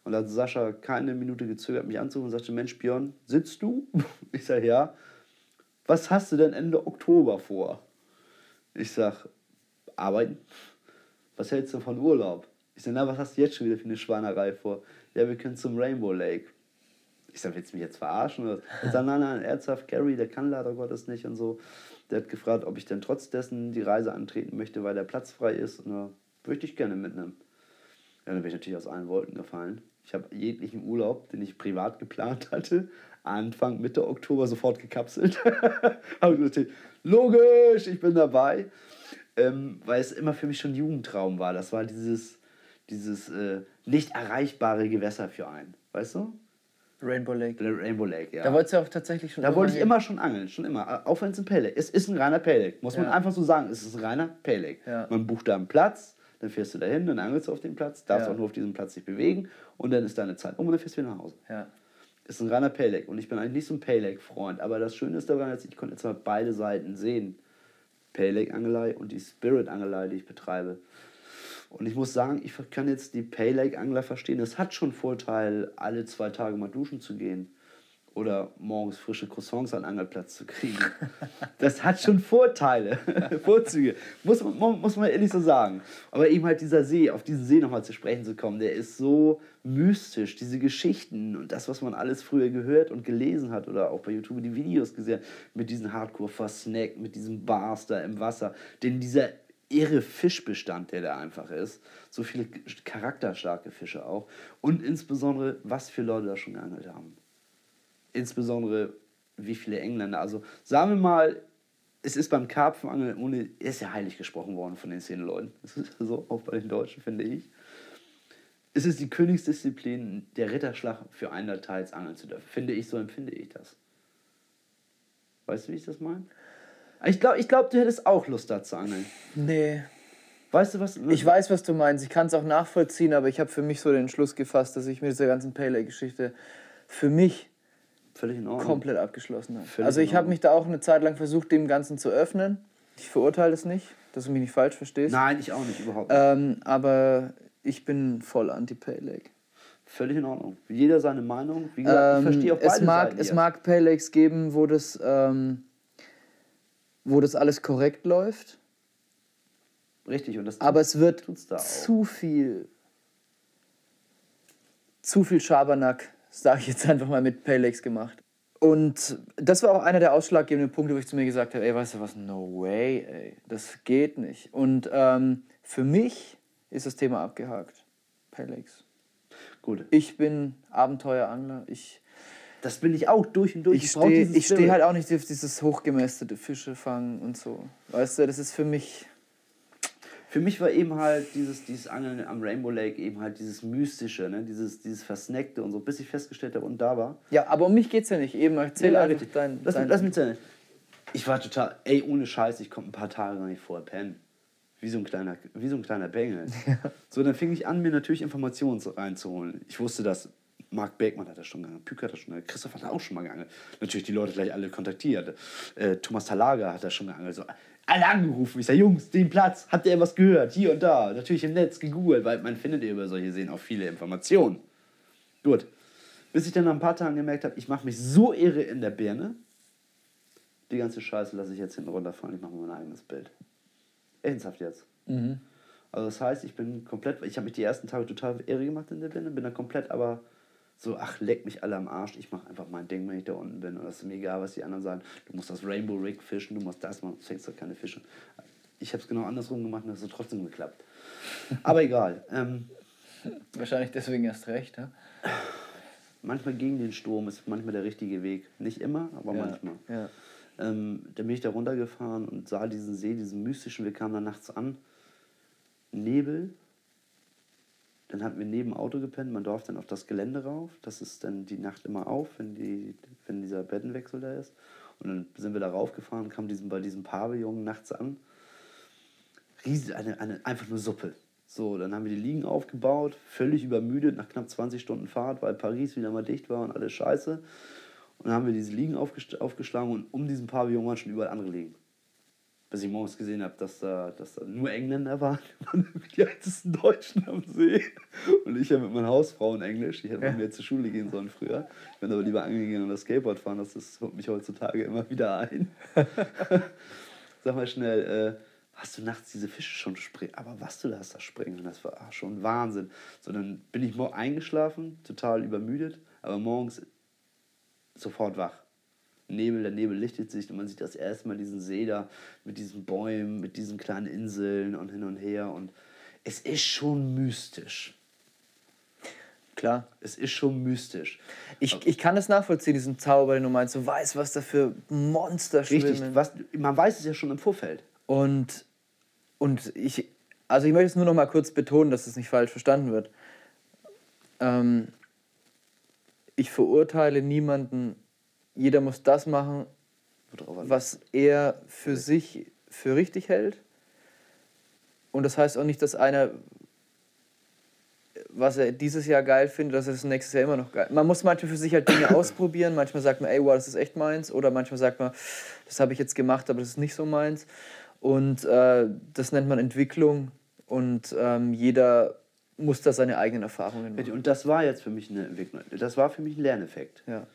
[0.04, 3.88] Und da hat Sascha keine Minute gezögert, mich anzurufen und sagte, Mensch, Björn, sitzt du?
[4.32, 4.94] Ich sage, ja.
[5.86, 7.82] Was hast du denn Ende Oktober vor?
[8.74, 9.28] Ich sag,
[9.96, 10.38] arbeiten.
[11.36, 12.48] Was hältst du von Urlaub?
[12.76, 14.84] Ich sag, na, was hast du jetzt schon wieder für eine Schweinerei vor?
[15.14, 16.46] Ja, wir können zum Rainbow Lake.
[17.32, 18.48] Ich sag, willst du mich jetzt verarschen?
[18.48, 21.60] Er sagt, nein, nein, ernsthaft, Gary, der kann leider Gottes nicht und so.
[22.10, 25.32] Der hat gefragt, ob ich denn trotz dessen die Reise antreten möchte, weil der Platz
[25.32, 25.80] frei ist.
[25.80, 26.10] Und da
[26.44, 27.38] würde ich gerne mitnehmen.
[28.26, 29.82] Ja, dann bin ich natürlich aus allen Wolken gefallen.
[30.06, 32.90] Ich habe jeglichen Urlaub, den ich privat geplant hatte,
[33.24, 35.40] Anfang, Mitte Oktober sofort gekapselt.
[37.04, 38.66] Logisch, ich bin dabei.
[39.36, 41.54] ähm, weil es immer für mich schon Jugendtraum war.
[41.54, 42.38] Das war dieses,
[42.90, 45.74] dieses äh, nicht erreichbare Gewässer für einen.
[45.94, 46.38] Weißt du?
[47.02, 47.58] Rainbow Lake.
[47.64, 48.44] Rainbow Lake, ja.
[48.44, 51.06] Da wolltest du auch tatsächlich schon Da wollte ich immer schon angeln, schon immer.
[51.08, 53.12] Auch wenn es ein Lake Es ist ein reiner Lake, muss man Ja.
[53.12, 53.70] einfach so sagen.
[53.72, 54.80] Es ist ein reiner Lake.
[54.86, 55.08] Ja.
[55.10, 56.13] Man bucht da einen Platz,
[56.44, 58.34] dann fährst du dahin, dann angelst du auf dem Platz, darfst Ja.
[58.34, 60.80] auch nur auf diesem Platz dich bewegen und dann ist deine Zeit um und dann
[60.80, 61.38] fährst du wieder nach Hause.
[61.50, 61.68] Ja.
[62.26, 64.78] ist ein reiner Lake und ich bin eigentlich nicht so ein Pale Lake Freund, aber
[64.78, 67.38] das Schöne ist daran, dass ich konnte jetzt mal beide Seiten sehen.
[68.12, 70.80] Pale Lake Angelei und die Spirit Angelei, die ich betreibe.
[71.70, 74.40] Und ich muss sagen, ich kann jetzt die Pale Lake Angler verstehen.
[74.42, 77.52] Es hat schon Vorteil, alle zwei Tage mal duschen zu gehen
[78.16, 80.78] oder morgens frische Croissants an Angelplatz zu kriegen.
[81.58, 82.98] Das hat schon Vorteile,
[83.44, 85.82] Vorzüge, muss, muss man ehrlich so sagen.
[86.12, 88.98] Aber eben halt dieser See, auf diesen See nochmal zu sprechen zu kommen, der ist
[88.98, 93.92] so mystisch, diese Geschichten und das, was man alles früher gehört und gelesen hat oder
[93.92, 98.20] auch bei YouTube die Videos gesehen hat, mit diesen Hardcore-Versnack, mit diesem Bars da im
[98.20, 99.30] Wasser, denn dieser
[99.70, 102.46] irre Fischbestand, der da einfach ist, so viele
[102.84, 104.28] charakterstarke Fische auch
[104.60, 107.16] und insbesondere, was für Leute da schon geangelt haben
[108.14, 108.94] insbesondere
[109.38, 110.20] wie viele Engländer.
[110.20, 111.42] Also sagen wir mal,
[112.04, 115.54] es ist beim Karpfenangeln ohne, er ist ja heilig gesprochen worden von den zehn Leuten.
[115.62, 117.50] Das ist so, auch bei den Deutschen, finde ich.
[118.74, 122.48] Es ist die Königsdisziplin, der Ritterschlag für einen der Teils angeln zu dürfen.
[122.48, 123.76] Finde ich, so empfinde ich das.
[125.46, 126.26] Weißt du, wie ich das meine?
[127.06, 129.06] Ich glaube, ich glaub, du hättest auch Lust da zu angeln.
[129.36, 129.84] Nee.
[130.52, 130.98] Weißt du was?
[130.98, 132.04] Ich weiß, was du meinst.
[132.04, 134.88] Ich kann es auch nachvollziehen, aber ich habe für mich so den Entschluss gefasst, dass
[134.88, 136.34] ich mit dieser ganzen Pale Lake-Geschichte
[136.88, 137.50] für mich
[138.16, 138.68] Völlig in Ordnung.
[138.68, 139.68] komplett abgeschlossen habe.
[139.68, 142.58] Völlig Also ich habe mich da auch eine Zeit lang versucht, dem Ganzen zu öffnen.
[142.98, 145.12] Ich verurteile es nicht, dass du mich nicht falsch verstehst.
[145.12, 146.20] Nein, ich auch nicht, überhaupt nicht.
[146.22, 147.34] Ähm, aber
[147.64, 149.30] ich bin voll anti-Pale Lake.
[149.86, 150.58] Völlig in Ordnung.
[150.70, 151.70] Jeder seine Meinung.
[151.76, 153.36] Wie gesagt, ich Ähm, verstehe auch beide es mag, Seiten es hier.
[153.36, 155.64] mag Pale Lakes geben, wo das, ähm,
[157.04, 158.58] wo das alles korrekt läuft,
[160.08, 161.24] Richtig, und das aber es wird
[161.60, 162.68] zu viel,
[165.02, 168.24] zu viel Schabernack, sage ich jetzt einfach mal, mit Lakes gemacht.
[168.60, 171.76] Und das war auch einer der ausschlaggebenden Punkte, wo ich zu mir gesagt habe, ey,
[171.76, 174.54] weißt du was, no way, ey, das geht nicht.
[174.54, 176.38] Und ähm, für mich
[176.70, 177.86] ist das Thema abgehakt.
[178.36, 178.84] Lakes.
[179.62, 179.86] Gut.
[179.92, 182.02] Ich bin Abenteuerangler, ich
[182.62, 183.84] Das bin ich auch durch und durch.
[183.84, 187.68] Ich brauch stehe ich steh halt auch nicht auf dieses hochgemästete Fische fangen und so.
[187.90, 189.06] Weißt du, das ist für mich.
[190.34, 194.30] Für mich war eben halt dieses, dieses Angeln am Rainbow Lake eben halt dieses Mystische,
[194.30, 194.42] ne?
[194.42, 197.20] dieses, dieses Versnackte und so, bis ich festgestellt habe und da war.
[197.30, 198.34] Ja, aber um mich geht's ja nicht.
[198.34, 199.60] Eben, erzähl Ja, einfach dein.
[199.64, 200.38] lass, dein lass mich erzählen.
[201.14, 204.20] Ich war total, ey, ohne Scheiß, ich konnte ein paar Tage gar nicht vorher pennen.
[204.80, 206.48] Wie so ein kleiner, wie so ein kleiner Bengel.
[207.12, 209.62] So, dann fing ich an, mir natürlich Informationen reinzuholen.
[209.70, 210.30] Ich wusste, dass
[210.72, 213.00] Marc Beckmann hat das schon geangelt, Püker hat das schon geangelt, Christoph hat das auch
[213.00, 213.50] schon mal geangelt.
[213.80, 215.38] Natürlich die Leute gleich alle kontaktiert.
[215.76, 217.36] Äh, Thomas Talaga hat das schon geangelt.
[217.36, 217.44] So,
[217.86, 218.60] alle angerufen.
[218.60, 220.54] Ich sage, Jungs, den Platz, habt ihr was gehört?
[220.54, 221.14] Hier und da.
[221.14, 224.60] Natürlich im Netz gegoogelt, weil man findet ja über solche Seen auch viele Informationen.
[225.44, 225.66] Gut.
[226.32, 228.82] Bis ich dann nach ein paar Tagen gemerkt habe, ich mache mich so irre in
[228.82, 229.36] der Birne.
[230.72, 232.36] Die ganze Scheiße lasse ich jetzt hinten runterfallen.
[232.36, 233.30] Ich mache mir mein eigenes Bild.
[234.24, 234.86] Ernsthaft jetzt.
[235.92, 238.90] Also das heißt, ich bin komplett, ich habe mich die ersten Tage total irre gemacht
[238.90, 240.22] in der Birne, bin dann komplett aber
[240.78, 243.34] so, ach, leck mich alle am Arsch, ich mache einfach mein Ding, wenn ich da
[243.34, 243.78] unten bin.
[243.78, 245.02] Und es ist mir egal, was die anderen sagen.
[245.26, 248.02] Du musst das Rainbow Rig fischen, du musst das machen, du fängst doch keine Fische.
[248.80, 250.84] Ich habe es genau andersrum gemacht und es hat trotzdem geklappt.
[251.64, 252.26] Aber egal.
[252.32, 252.70] Ähm,
[253.54, 254.92] Wahrscheinlich deswegen erst recht, ja?
[256.22, 258.46] manchmal gegen den Sturm ist manchmal der richtige Weg.
[258.60, 259.76] Nicht immer, aber Ja, manchmal.
[259.88, 260.10] ja.
[260.60, 263.86] Ähm, dann bin ich da runtergefahren und sah diesen See, diesen mystischen.
[263.86, 264.78] Wir kamen da nachts an.
[265.94, 266.54] Nebel.
[268.14, 269.34] Dann hatten wir neben Auto gepennt.
[269.34, 270.70] Man darf dann auf das Gelände rauf.
[270.84, 272.94] Das ist dann die Nacht immer auf, wenn, die,
[273.26, 274.54] wenn dieser Bettenwechsel da ist.
[275.00, 278.18] Und dann sind wir da raufgefahren, kamen diesen, bei diesem Pavillon nachts an.
[279.66, 281.16] Riesig, eine, eine, einfach nur Suppe.
[281.48, 285.56] So, dann haben wir die Liegen aufgebaut, völlig übermüdet nach knapp 20 Stunden Fahrt, weil
[285.56, 287.40] Paris wieder mal dicht war und alles scheiße.
[288.20, 291.50] Und dann haben wir diese Liegen aufgeschlagen und um diesen Pavillon waren schon überall andere
[291.50, 291.74] Liegen.
[292.74, 295.38] Bis ich morgens gesehen habe, dass da, dass da nur Engländer waren,
[296.18, 297.84] die einzigen Deutschen am See.
[298.46, 300.04] Und ich ja mit meiner Hausfrau in Englisch.
[300.04, 301.68] Ich hätte mit mir zur Schule gehen sollen früher.
[301.92, 303.60] Ich bin aber lieber angegangen und das Skateboard fahren.
[303.60, 305.70] Das ist, holt mich heutzutage immer wieder ein.
[307.44, 308.44] Sag mal schnell, äh,
[308.74, 310.34] hast du nachts diese Fische schon springen?
[310.34, 311.60] Aber was du da hast, das springen.
[311.60, 312.90] Und das war schon Wahnsinn.
[313.22, 316.00] So, dann bin ich morgen eingeschlafen, total übermüdet.
[316.24, 316.82] Aber morgens
[317.94, 318.63] sofort wach.
[319.28, 322.10] Nebel, der Nebel lichtet sich und man sieht das erste Mal diesen See da
[322.44, 325.52] mit diesen Bäumen, mit diesen kleinen Inseln und hin und her.
[325.52, 325.72] Und
[326.24, 327.98] es ist schon mystisch.
[329.56, 329.88] Klar.
[330.02, 331.20] Es ist schon mystisch.
[331.60, 333.76] Ich, ich kann das nachvollziehen, diesen Zauber, den du meinst.
[333.76, 336.16] Du weißt, was da für Monster Richtig, schwimmen.
[336.16, 337.84] was, man weiß es ja schon im Vorfeld.
[338.06, 338.66] Und
[339.44, 340.08] und ich,
[340.48, 343.10] also ich möchte es nur noch mal kurz betonen, dass es nicht falsch verstanden wird.
[344.40, 344.88] Ähm,
[346.38, 347.98] ich verurteile niemanden.
[348.56, 349.66] Jeder muss das machen,
[350.48, 353.58] was er für sich für richtig hält.
[355.12, 356.32] Und das heißt auch nicht, dass einer,
[358.30, 360.88] was er dieses Jahr geil findet, dass er das nächstes Jahr immer noch geil.
[360.90, 362.74] Man muss manchmal für sich halt Dinge ausprobieren.
[362.74, 364.32] Manchmal sagt man, ey, wow, das ist echt meins.
[364.32, 365.12] Oder manchmal sagt man,
[365.66, 367.46] das habe ich jetzt gemacht, aber das ist nicht so meins.
[368.00, 370.32] Und äh, das nennt man Entwicklung.
[370.66, 372.16] Und ähm, jeder
[372.58, 374.12] muss da seine eigenen Erfahrungen machen.
[374.12, 375.62] Und das war jetzt für mich eine Entwicklung.
[375.72, 377.04] Das war für mich ein Lerneffekt.
[377.08, 377.28] Ja.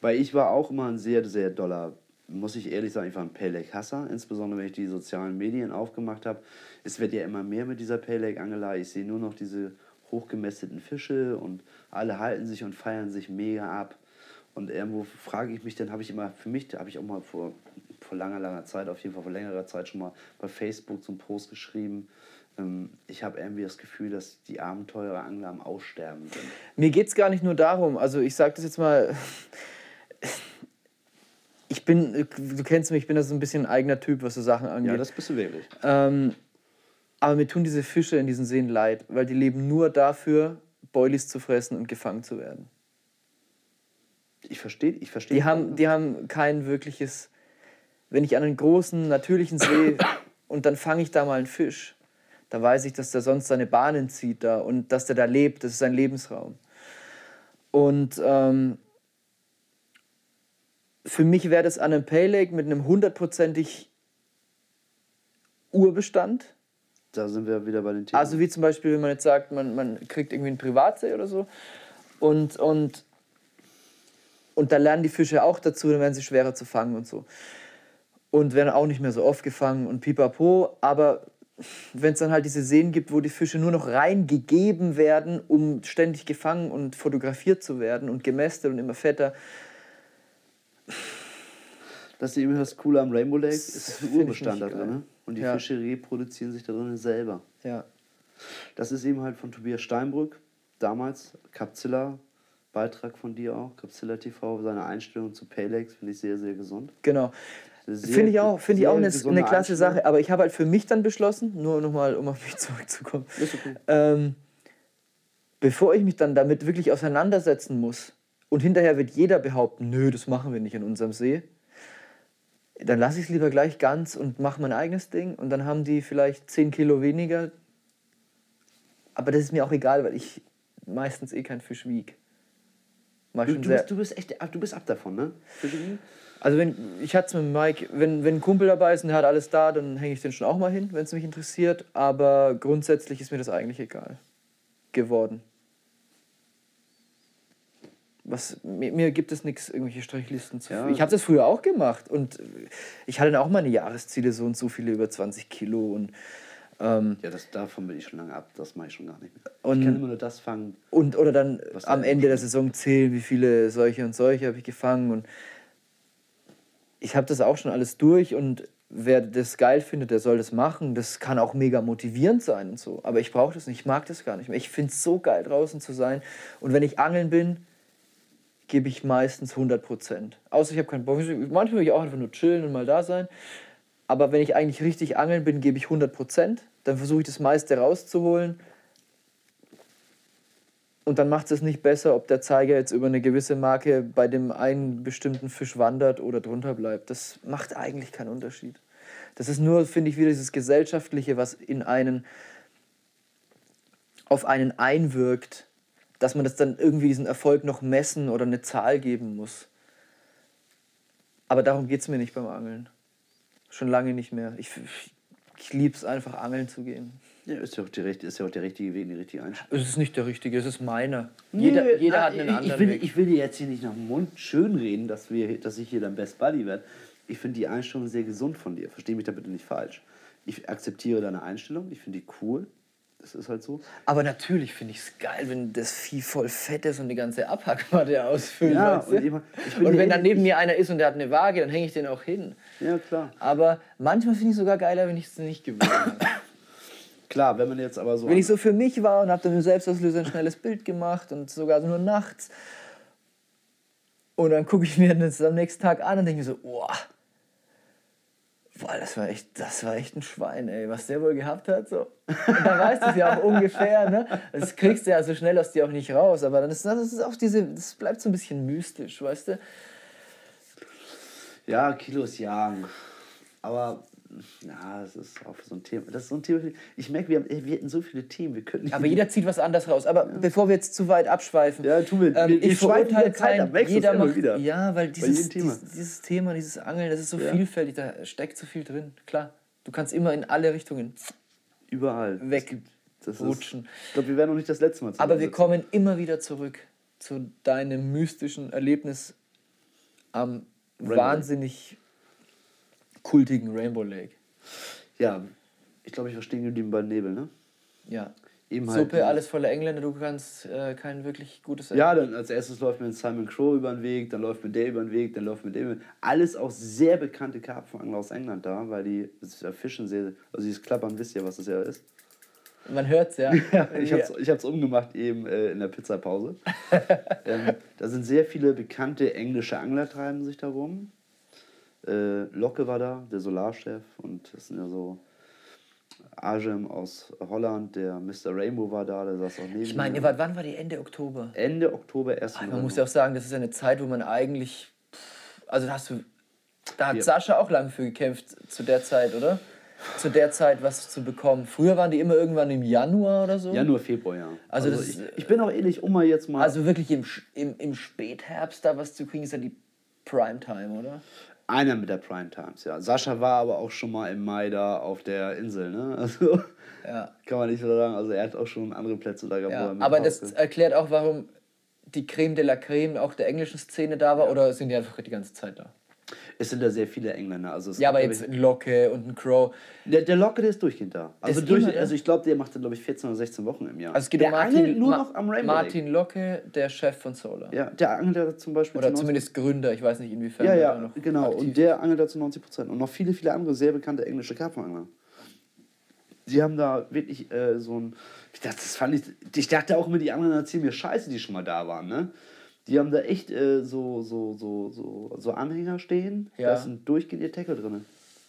[0.00, 1.92] Weil ich war auch immer ein sehr, sehr doller,
[2.28, 6.26] muss ich ehrlich sagen, ich war ein Paylake-Hasser, insbesondere wenn ich die sozialen Medien aufgemacht
[6.26, 6.40] habe.
[6.84, 8.80] Es wird ja immer mehr mit dieser Paylake-Angelei.
[8.80, 9.72] Ich sehe nur noch diese
[10.10, 13.96] hochgemästeten Fische und alle halten sich und feiern sich mega ab.
[14.54, 17.02] Und irgendwo frage ich mich, dann habe ich immer, für mich, da habe ich auch
[17.02, 17.52] mal vor,
[18.00, 21.18] vor langer, langer Zeit, auf jeden Fall vor längerer Zeit schon mal bei Facebook einen
[21.18, 22.08] Post geschrieben.
[22.58, 26.44] Ähm, ich habe irgendwie das Gefühl, dass die Abenteurerangler am Aussterben sind.
[26.76, 29.14] Mir geht es gar nicht nur darum, also ich sage das jetzt mal,
[31.68, 34.34] ich bin, du kennst mich, ich bin da so ein bisschen ein eigener Typ, was
[34.34, 34.92] so Sachen angeht.
[34.92, 35.66] Ja, das bist du wirklich.
[35.82, 36.34] Ähm,
[37.20, 40.60] aber mir tun diese Fische in diesen Seen leid, weil die leben nur dafür,
[40.92, 42.68] Boilies zu fressen und gefangen zu werden.
[44.42, 45.36] Ich verstehe, ich verstehe.
[45.36, 47.30] Die haben, die haben kein wirkliches.
[48.08, 49.98] Wenn ich an einen großen natürlichen See
[50.48, 51.96] und dann fange ich da mal einen Fisch,
[52.48, 55.64] da weiß ich, dass der sonst seine Bahnen zieht da und dass der da lebt.
[55.64, 56.58] Das ist sein Lebensraum.
[57.70, 58.78] Und ähm,
[61.08, 63.90] für mich wäre das an einem Pay Lake mit einem hundertprozentig
[65.72, 66.54] Urbestand.
[67.12, 68.18] Da sind wir wieder bei den Themen.
[68.18, 71.26] Also wie zum Beispiel, wenn man jetzt sagt, man, man kriegt irgendwie einen Privatsee oder
[71.26, 71.46] so
[72.20, 73.04] und, und,
[74.54, 77.24] und da lernen die Fische auch dazu, dann werden sie schwerer zu fangen und so.
[78.30, 81.26] Und werden auch nicht mehr so oft gefangen und pipapo, aber
[81.94, 85.82] wenn es dann halt diese Seen gibt, wo die Fische nur noch reingegeben werden, um
[85.82, 89.32] ständig gefangen und fotografiert zu werden und gemästet und immer fetter.
[92.18, 94.68] Das ist eben das Coole am Rainbow Lake, ist das ein Find ich Urbestand da
[94.68, 94.90] drin.
[94.90, 95.02] Ne?
[95.26, 95.52] Und die Ja.
[95.52, 97.42] Fische reproduzieren sich da drin selber.
[97.62, 97.84] Ja.
[98.74, 100.40] Das ist eben halt von Tobias Steinbrück,
[100.78, 102.18] damals Capzilla,
[102.72, 106.92] Beitrag von dir auch, Capzilla TV, seine Einstellung zu Paylex finde ich sehr, sehr gesund.
[107.02, 107.32] Genau.
[107.86, 109.74] Finde ich auch, finde ich auch eine, eine klasse.
[109.74, 110.04] Sache.
[110.04, 113.54] Aber ich habe halt für mich dann beschlossen, nur nochmal, um auf mich zurückzukommen, Ist
[113.54, 113.74] okay.
[113.86, 114.34] ähm,
[115.60, 118.12] bevor ich mich dann damit wirklich auseinandersetzen muss
[118.48, 121.42] und hinterher wird jeder behaupten, nö, das machen wir nicht in unserem See,
[122.80, 125.84] dann lasse ich es lieber gleich ganz und mache mein eigenes Ding und dann haben
[125.84, 127.50] die vielleicht 10 Kilo weniger.
[129.14, 130.42] Aber das ist mir auch egal, weil ich
[130.86, 132.16] meistens eh keinen Fisch wieg.
[133.32, 135.32] Mach Du, du, bist, du, bist echt, du bist ab davon, ne?
[136.40, 139.16] Also wenn, ich hatte es mit Mike, wenn, wenn ein Kumpel dabei ist und der
[139.16, 141.84] hat alles da, dann hänge ich den schon auch mal hin, wenn es mich interessiert.
[141.94, 144.18] Aber grundsätzlich ist mir das eigentlich egal
[144.92, 145.42] geworden.
[148.30, 150.74] Was, mir, mir gibt es nichts, irgendwelche Strichlisten zu.
[150.74, 150.88] Ja.
[150.88, 152.38] Ich habe das früher auch gemacht und
[153.06, 156.12] ich hatte dann auch meine Jahresziele, so und so viele über 20 Kilo und
[156.78, 158.50] ähm, Ja, das, davon bin ich schon lange ab.
[158.56, 159.52] Das mache ich schon gar nicht mehr.
[159.62, 160.76] Und- ich kann immer nur das fangen.
[160.90, 164.64] Und oder dann am Ende der Saison zählen, wie viele solche und solche habe ich
[164.64, 165.10] gefangen.
[165.10, 165.26] Und
[167.00, 170.52] ich habe das auch schon alles durch und wer das geil findet, der soll das
[170.52, 170.94] machen.
[170.94, 173.00] Das kann auch mega motivierend sein und so.
[173.04, 174.56] Aber ich brauche das nicht, ich mag das gar nicht mehr.
[174.56, 176.22] Ich finde es so geil, draußen zu sein.
[176.60, 177.58] Und wenn ich angeln bin,
[178.68, 180.38] gebe ich meistens 100 Prozent.
[180.50, 181.18] Außer ich habe keinen Bock.
[181.18, 183.28] Manchmal will ich auch einfach nur chillen und mal da sein.
[184.06, 186.62] Aber wenn ich eigentlich richtig angeln bin, gebe ich 100 Prozent.
[186.84, 188.60] Dann versuche ich das meiste rauszuholen.
[191.04, 194.28] Und dann macht es nicht besser, ob der Zeiger jetzt über eine gewisse Marke bei
[194.28, 197.08] dem einen bestimmten Fisch wandert oder drunter bleibt.
[197.08, 198.78] Das macht eigentlich keinen Unterschied.
[199.34, 202.26] Das ist nur, finde ich, wieder dieses Gesellschaftliche, was in einen,
[204.26, 205.67] auf einen einwirkt,
[206.18, 209.68] dass man das dann irgendwie diesen Erfolg noch messen oder eine Zahl geben muss.
[211.48, 212.88] Aber darum geht es mir nicht beim Angeln.
[213.70, 214.54] Schon lange nicht mehr.
[214.58, 214.70] Ich,
[215.58, 217.12] ich liebe es einfach, angeln zu gehen.
[217.46, 219.80] Ja, ist ja auch, ist ja auch der richtige Weg, die richtige Einstellung.
[219.80, 221.30] Es ist nicht der richtige, es ist meiner.
[221.52, 223.02] Jeder, Nee, jeder ah, hat einen ich, anderen ich will, Weg.
[223.02, 225.88] Ich will dir jetzt hier nicht nach dem Mund schön reden, dass, wir, dass ich
[225.88, 226.84] hier dein Best Buddy werde.
[227.26, 228.90] Ich finde die Einstellung sehr gesund von dir.
[228.90, 230.02] Versteh mich da bitte nicht falsch.
[230.44, 231.88] Ich akzeptiere deine Einstellung.
[231.90, 232.66] Ich finde die cool.
[233.20, 233.80] Das ist halt so.
[234.06, 237.48] Aber natürlich finde ich es geil, wenn das Vieh voll fett ist und die ganze
[237.48, 238.74] Abhackmatte ausfüllt.
[238.74, 239.16] Ja, weißt du?
[239.16, 239.42] und immer-
[239.80, 241.92] und wenn dann neben mir einer ist und der hat eine Waage, dann hänge ich
[241.92, 242.54] den auch hin.
[242.78, 243.32] Ja, klar.
[243.40, 246.16] Aber manchmal finde ich es sogar geiler, wenn ich es nicht gewohnt habe.
[247.28, 248.26] Klar, wenn man jetzt aber so.
[248.26, 251.30] wenn ich so für mich war und habe dann mit Selbstauslöser ein schnelles Bild gemacht
[251.30, 252.48] und sogar nur nachts.
[254.34, 256.88] Und dann gucke ich mir das am nächsten Tag an und denke mir so, boah,
[258.80, 261.88] Boah, das war echt, das war echt ein Schwein, ey, was der wohl gehabt hat.
[261.88, 262.06] So.
[262.26, 264.40] Und da weißt du es ja auch ungefähr, ne?
[264.52, 266.44] Das kriegst du ja so schnell aus dir auch nicht raus.
[266.44, 269.58] Aber dann ist das ist auch diese, das bleibt so ein bisschen mystisch, weißt du?
[271.66, 272.86] Ja, Kilos jagen.
[273.62, 274.04] Aber
[274.60, 276.10] ja, das ist auch so ein Thema.
[276.10, 276.60] Das ist so ein Thema.
[276.96, 278.54] Ich merke, wir, haben, wir hätten so viele Themen.
[278.54, 280.06] Wir könnten Aber jeder zieht was anderes raus.
[280.06, 282.36] Aber bevor wir jetzt zu weit abschweifen, Ja, tun wir.
[282.36, 284.56] ähm, Wir- ich verurteile keinen, jeder macht, wieder?
[284.58, 285.72] ja, weil dieses, Thema.
[285.74, 287.52] Dieses, dieses Thema, dieses Angeln, das ist so Ja.
[287.52, 289.54] vielfältig, da steckt so viel drin, klar.
[289.84, 291.14] Du kannst immer in alle Richtungen
[291.90, 292.38] Überall.
[292.50, 292.88] Weg- Es gibt-
[293.24, 293.88] Das ist, rutschen.
[294.08, 296.78] ich glaube, wir werden noch nicht das letzte Mal Aber wir kommen immer wieder zurück
[297.18, 299.34] zu deinem mystischen Erlebnis
[300.32, 300.66] am
[301.00, 301.96] Rainbow wahnsinnig
[303.22, 304.32] kultigen Rainbow Lake.
[305.18, 305.44] Ja,
[306.04, 307.48] ich glaube, ich war stehen geblieben bei Nebel, ne?
[308.08, 308.34] Ja.
[308.70, 312.50] Eben halt Suppe, alles voller Engländer, du kannst äh, kein wirklich gutes Ja, dann als
[312.50, 315.34] erstes läuft mir Simon Crow über den Weg, dann läuft mir der über den Weg,
[315.34, 316.06] dann läuft mir der über den Weg.
[316.20, 319.30] Alles auch sehr bekannte Karpfenangler aus England da, weil die
[319.60, 322.04] ja Fischen sehr, also dieses Klappern, wisst ihr, was das ja ist?
[322.90, 323.52] Man hört's ja.
[323.98, 326.56] ich hab's, ich hab's umgemacht eben äh, in der Pizzapause.
[327.46, 331.10] ähm, da sind sehr viele bekannte englische Angler treiben sich da rum.
[332.06, 335.18] Äh, Locke war da, der Solarchef und das sind ja so
[336.36, 338.54] Ajem aus Holland, der Mr.
[338.54, 341.50] Rainbow war da, der saß auch neben Ich meine, wart, wann war die Ende Oktober?
[341.54, 342.60] Ende Oktober erst.
[342.60, 344.88] Man muss ja auch sagen, das ist eine Zeit, wo man eigentlich.
[345.12, 346.24] pff, Also da hast du.
[346.96, 347.22] Da hat Ja.
[347.22, 349.58] Sascha auch lange für gekämpft zu der Zeit, oder?
[350.16, 351.66] Zu der Zeit was zu bekommen.
[351.66, 353.74] Früher waren die immer irgendwann im Januar oder so.
[353.74, 354.48] Januar, Februar, ja.
[354.68, 356.62] Also das ich, ich bin auch ehrlich, um mal jetzt mal.
[356.62, 359.74] Also wirklich im, im, im Spätherbst da was zu kriegen, ist ja die
[360.24, 361.20] Primetime, oder?
[361.68, 363.00] Einer mit der Prime Times, ja.
[363.00, 366.14] Sascha war aber auch schon mal im Mai da auf der Insel, ne?
[366.18, 366.60] Also
[367.06, 367.30] Ja.
[367.46, 368.14] kann man nicht so sagen.
[368.14, 369.72] Also er hat auch schon andere Plätze da gehabt.
[369.72, 369.92] ja.
[369.92, 370.58] er Aber das rausgeht.
[370.58, 371.48] erklärt auch, warum
[372.06, 375.20] die Creme de la Creme auch der englischen Szene da war, oder sind die einfach
[375.20, 375.92] die ganze Zeit da?
[376.60, 377.72] Es sind da sehr viele Engländer.
[377.72, 379.72] Also es Ja, aber jetzt ein Locke und ein Crow.
[380.04, 381.32] der, der Locke, der ist durchgehend da.
[381.40, 383.86] Also, durch, immer also ich glaube, der macht dann, glaube ich, 14 oder 16 Wochen
[383.86, 384.12] im Jahr.
[384.12, 386.88] Also es geht der um Martin, angelt nur Ma- noch am Rainbow Martin Locke, der
[386.88, 387.60] Chef von Solar.
[387.70, 387.76] Lake.
[387.76, 390.66] Ja, der angelt da zum Beispiel Oder zu 90 zumindest Gründer, ich weiß nicht inwiefern.
[390.66, 391.44] Ja, ja, noch genau.
[391.50, 392.90] aktiv Und der angelt da zu 90 Prozent.
[392.90, 395.06] Und noch viele, viele andere sehr bekannte englische Karpfenangler.
[396.46, 398.16] Die haben da wirklich äh, so ein.
[398.54, 399.22] Ich dachte, das fand ich.
[399.54, 402.30] Ich dachte auch immer, die anderen erzählen mir Scheiße, die schon mal da waren, ne?
[402.88, 406.50] Die haben da echt äh, so, so, so, so, so Anhänger stehen.
[406.56, 406.68] Ja.
[406.68, 408.04] Da ist ein durchgehender Tackle drin.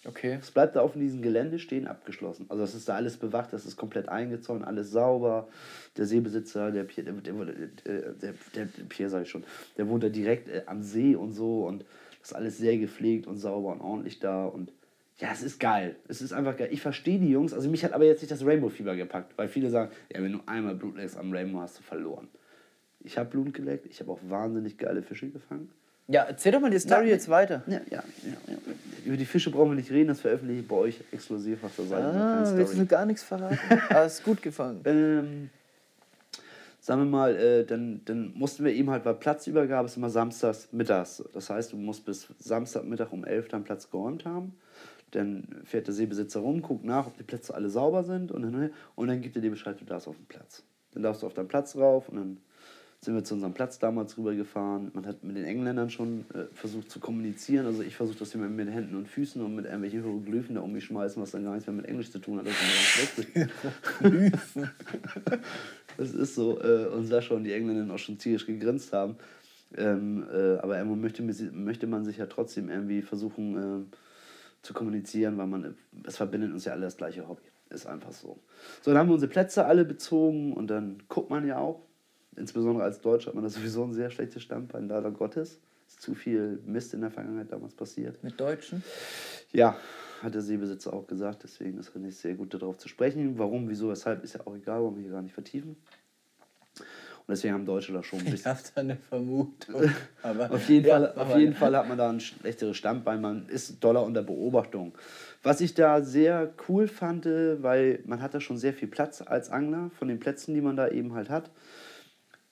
[0.05, 0.37] Okay.
[0.41, 2.45] Es bleibt da auf diesem Gelände stehen, abgeschlossen.
[2.47, 5.49] Also das ist da alles bewacht, das ist komplett eingezäunt, alles sauber.
[5.97, 9.43] Der Seebesitzer, der Pierre, der, der, der, der, Pierre sag ich schon,
[9.77, 11.83] der wohnt da direkt äh, am See und so und
[12.21, 14.71] das ist alles sehr gepflegt und sauber und ordentlich da und
[15.17, 15.97] ja, es ist geil.
[16.07, 16.69] Es ist einfach geil.
[16.71, 19.69] Ich verstehe die Jungs, also mich hat aber jetzt nicht das Rainbow-Fieber gepackt, weil viele
[19.69, 22.29] sagen, ja, wenn du einmal Blut leckst am Rainbow, hast du verloren.
[23.03, 25.69] Ich habe Blut geleckt, ich habe auch wahnsinnig geile Fische gefangen.
[26.07, 27.61] Ja, erzähl doch mal die Story Na, jetzt weiter.
[27.67, 28.57] Ja, ja, ja, ja.
[29.05, 31.85] Über die Fische brauchen wir nicht reden, das veröffentliche ich bei euch exklusiv auf der
[31.85, 32.07] Seite.
[32.07, 33.59] Ah, willst du gar nichts verraten?
[33.89, 34.81] ah, ist gut gefangen.
[34.85, 35.49] Ähm,
[36.79, 40.69] sagen wir mal, äh, dann, dann mussten wir eben halt, weil Platzübergabe ist immer samstags
[40.71, 41.23] mittags.
[41.31, 44.55] Das heißt, du musst bis Samstagmittag um 11 deinen Platz geräumt haben.
[45.11, 48.71] Dann fährt der Seebesitzer rum, guckt nach, ob die Plätze alle sauber sind und dann,
[48.95, 50.63] und dann gibt er dir Bescheid, du darfst auf den Platz.
[50.93, 52.37] Dann darfst du auf deinen Platz rauf und dann
[53.01, 54.91] sind wir zu unserem Platz damals rübergefahren.
[54.93, 57.65] Man hat mit den Engländern schon äh, versucht zu kommunizieren.
[57.65, 60.73] Also ich versuche das immer mit Händen und Füßen und mit irgendwelchen Hieroglyphen da um
[60.73, 62.45] mich schmeißen, was dann gar nichts mehr mit Englisch zu tun hat.
[64.05, 64.69] Das.
[65.97, 66.61] Das ist so.
[66.61, 69.17] Äh, und Sascha und die Engländer auch schon tierisch gegrinst haben.
[69.77, 73.95] Ähm, äh, aber irgendwo möchte, möchte man sich ja trotzdem irgendwie versuchen äh,
[74.61, 77.43] zu kommunizieren, weil man, es verbindet uns ja alle das gleiche Hobby.
[77.69, 78.39] Ist einfach so.
[78.81, 81.81] So, dann haben wir unsere Plätze alle bezogen und dann guckt man ja auch.
[82.39, 85.59] Insbesondere als Deutscher hat man da sowieso ein sehr schlechtes Standbein, leider Gottes.
[85.87, 88.23] Ist zu viel Mist in der Vergangenheit damals passiert.
[88.23, 88.83] Mit Deutschen?
[89.51, 89.75] Ja,
[90.21, 93.37] hat der Seebesitzer auch gesagt, deswegen ist nicht sehr gut darauf zu sprechen.
[93.39, 95.75] Warum, wieso, weshalb, ist ja auch egal, wollen wir hier gar nicht vertiefen.
[97.29, 98.51] Und deswegen haben Deutsche da schon ein Ich bisschen.
[98.51, 99.81] habe da eine Vermutung.
[100.23, 103.83] Auf jeden, Ja, Fall, auf jeden Fall hat man da ein schlechteres Standbein, man ist
[103.83, 104.93] doller unter Beobachtung.
[105.43, 109.21] Was ich da sehr cool fand, äh, weil man hat da schon sehr viel Platz
[109.21, 111.51] als Angler, von den Plätzen, die man da eben halt hat,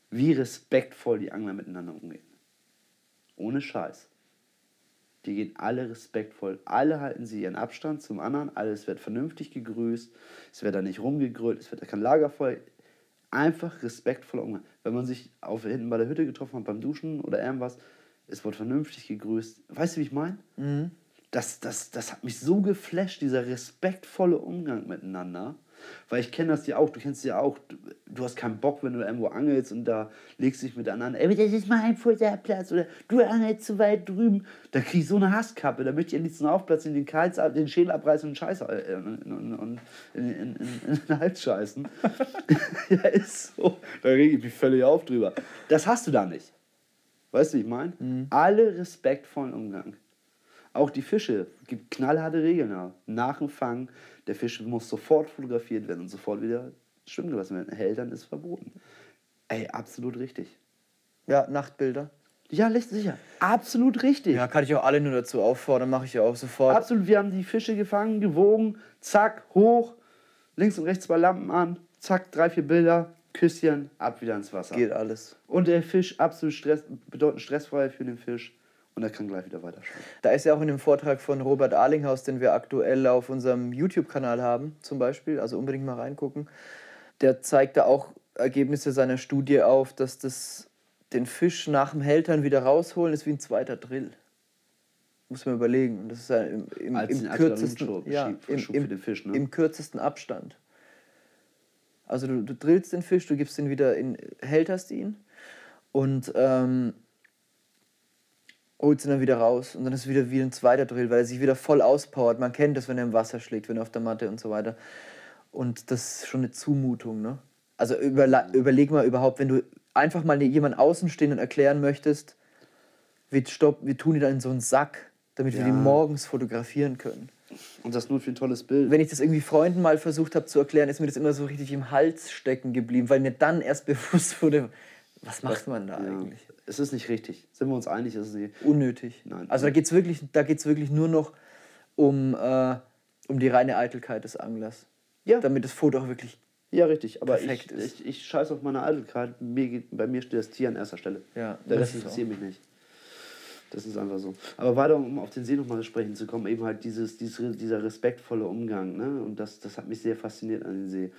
[0.10, 2.26] wie respektvoll die Angler miteinander umgehen.
[3.36, 4.10] Ohne Scheiß.
[5.26, 6.60] Die gehen alle respektvoll.
[6.66, 8.56] Alle halten sie ihren Abstand zum anderen.
[8.56, 10.14] Alles wird vernünftig gegrüßt.
[10.54, 11.60] Es wird da nicht rumgegrölt.
[11.60, 12.58] Es wird da kein Lagerfeuer.
[13.30, 14.64] Einfach respektvoll umgehen.
[14.84, 17.78] Wenn man sich auf, hinten bei der Hütte getroffen hat beim Duschen oder irgendwas,
[18.28, 19.64] es wird vernünftig gegrüßt.
[19.68, 20.38] Weißt du, wie ich meine?
[21.32, 25.56] Das, das, das hat mich so geflasht, dieser respektvolle Umgang miteinander.
[26.10, 27.58] Weil ich kenne das ja auch, du kennst ja auch,
[28.06, 31.36] du, hast keinen Bock, wenn du irgendwo angelst und da legst dich mit anderen, ey,
[31.36, 34.46] das ist mein Futterplatz oder du angelst zu weit drüben.
[34.72, 37.06] Da krieg ich so eine Hasskappe, da möchte ich endlich so einen Aufplatz in den
[37.06, 39.80] Kals, den Schädel abreißen und Scheiße äh, und, und,
[40.14, 41.88] in, in, in, in den Hals scheißen.
[42.90, 43.78] ja, ist so.
[44.02, 45.34] Da reg ich mich völlig auf drüber.
[45.68, 46.54] Das hast du da nicht.
[47.32, 47.94] Weißt du, wie ich meine?
[48.00, 48.28] Mhm.
[48.30, 49.96] Alle respektvollen Umgang.
[50.74, 52.94] Auch die Fische gibt knallharte Regeln.
[53.08, 53.90] Nach dem Fang,
[54.28, 56.72] der Fisch muss sofort fotografiert werden und sofort wieder
[57.06, 57.76] schwimmen gelassen werden.
[57.76, 58.72] Hältern ist verboten.
[59.48, 60.48] Ey, absolut richtig.
[61.26, 62.10] Ja, Nachtbilder.
[62.50, 63.18] Ja, sicher.
[63.40, 64.36] Absolut richtig.
[64.36, 66.76] Ja, kann ich auch alle nur dazu auffordern, mache ich ja auch sofort.
[66.76, 69.96] Absolut, wir haben die Fische gefangen, gewogen, zack, hoch,
[70.56, 74.76] links und rechts zwei Lampen an, zack, drei, vier Bilder, Küsschen, ab wieder ins Wasser.
[74.76, 75.36] Geht alles.
[75.48, 78.57] Und der Fisch absolut Stress, bedeutend stressfrei für den Fisch
[78.98, 80.04] und er kann gleich wieder weiter schwimmen.
[80.24, 83.72] Da ist ja auch in dem Vortrag von Robert Arlinghaus, den wir aktuell auf unserem
[83.72, 86.50] YouTube-Kanal haben, zum Beispiel, also unbedingt mal reingucken.
[87.22, 90.68] Der zeigt da auch Ergebnisse seiner Studie auf, dass das
[91.14, 94.10] den Fisch nach dem Hältern wieder rausholen ist wie ein zweiter Drill.
[95.30, 96.00] Muss man überlegen.
[96.00, 99.26] Und das ist ja im, im, Als im kürzesten, ja, im, im, für den Fisch,
[99.28, 99.38] ne?
[99.38, 100.58] im kürzesten Abstand.
[102.08, 105.18] Also du, du drillst den Fisch, du gibst ihn wieder in, hälterst ihn
[105.92, 106.94] und ähm,
[108.80, 111.26] holst ihn dann wieder raus und dann ist wieder wie ein zweiter Drill, weil er
[111.26, 112.40] sich wieder voll auspowert.
[112.40, 114.50] Man kennt das, wenn er im Wasser schlägt, wenn er auf der Matte und so
[114.50, 114.76] weiter.
[115.52, 117.40] Und das ist schon eine Zumutung, ne?
[117.78, 119.64] Also überleg mal überhaupt, wenn du
[119.94, 122.36] einfach mal jemand Außenstehenden erklären möchtest,
[123.30, 125.68] wir, stopp, wir tun die dann in so einen Sack, damit wir Ja.
[125.68, 127.30] die morgens fotografieren können.
[127.84, 128.92] Und das nur für ein tolles Bild.
[128.92, 131.46] Wenn ich das irgendwie Freunden mal versucht habe zu erklären, ist mir das immer so
[131.46, 134.70] richtig im Hals stecken geblieben, weil mir dann erst bewusst wurde,
[135.22, 136.10] was macht man da ja.
[136.10, 136.42] eigentlich?
[136.68, 137.48] Es ist nicht richtig.
[137.54, 138.54] Sind wir uns einig, es ist nicht.
[138.62, 139.22] Unnötig.
[139.26, 139.50] Nein.
[139.50, 141.32] Also da geht es wirklich, da geht's wirklich nur noch
[141.96, 142.76] um, äh,
[143.28, 144.86] um die reine Eitelkeit des Anglers.
[145.26, 145.40] Ja.
[145.40, 146.38] Damit das Foto auch wirklich.
[146.72, 147.22] Ja, richtig.
[147.22, 148.02] Aber ich, ist.
[148.02, 149.42] ich, ich scheiße auf meine Eitelkeit.
[149.42, 151.22] Mir geht, bei mir steht das Tier an erster Stelle.
[151.36, 152.62] Ja, Der das Rest interessiert mich nicht.
[153.72, 154.34] Das ist einfach so.
[154.56, 157.84] Aber weiter, um auf den See nochmal sprechen zu kommen, eben halt dieses, dieses, dieser
[157.84, 158.96] respektvolle Umgang.
[158.96, 159.22] Ne?
[159.22, 161.12] Und das, das hat mich sehr fasziniert an den See.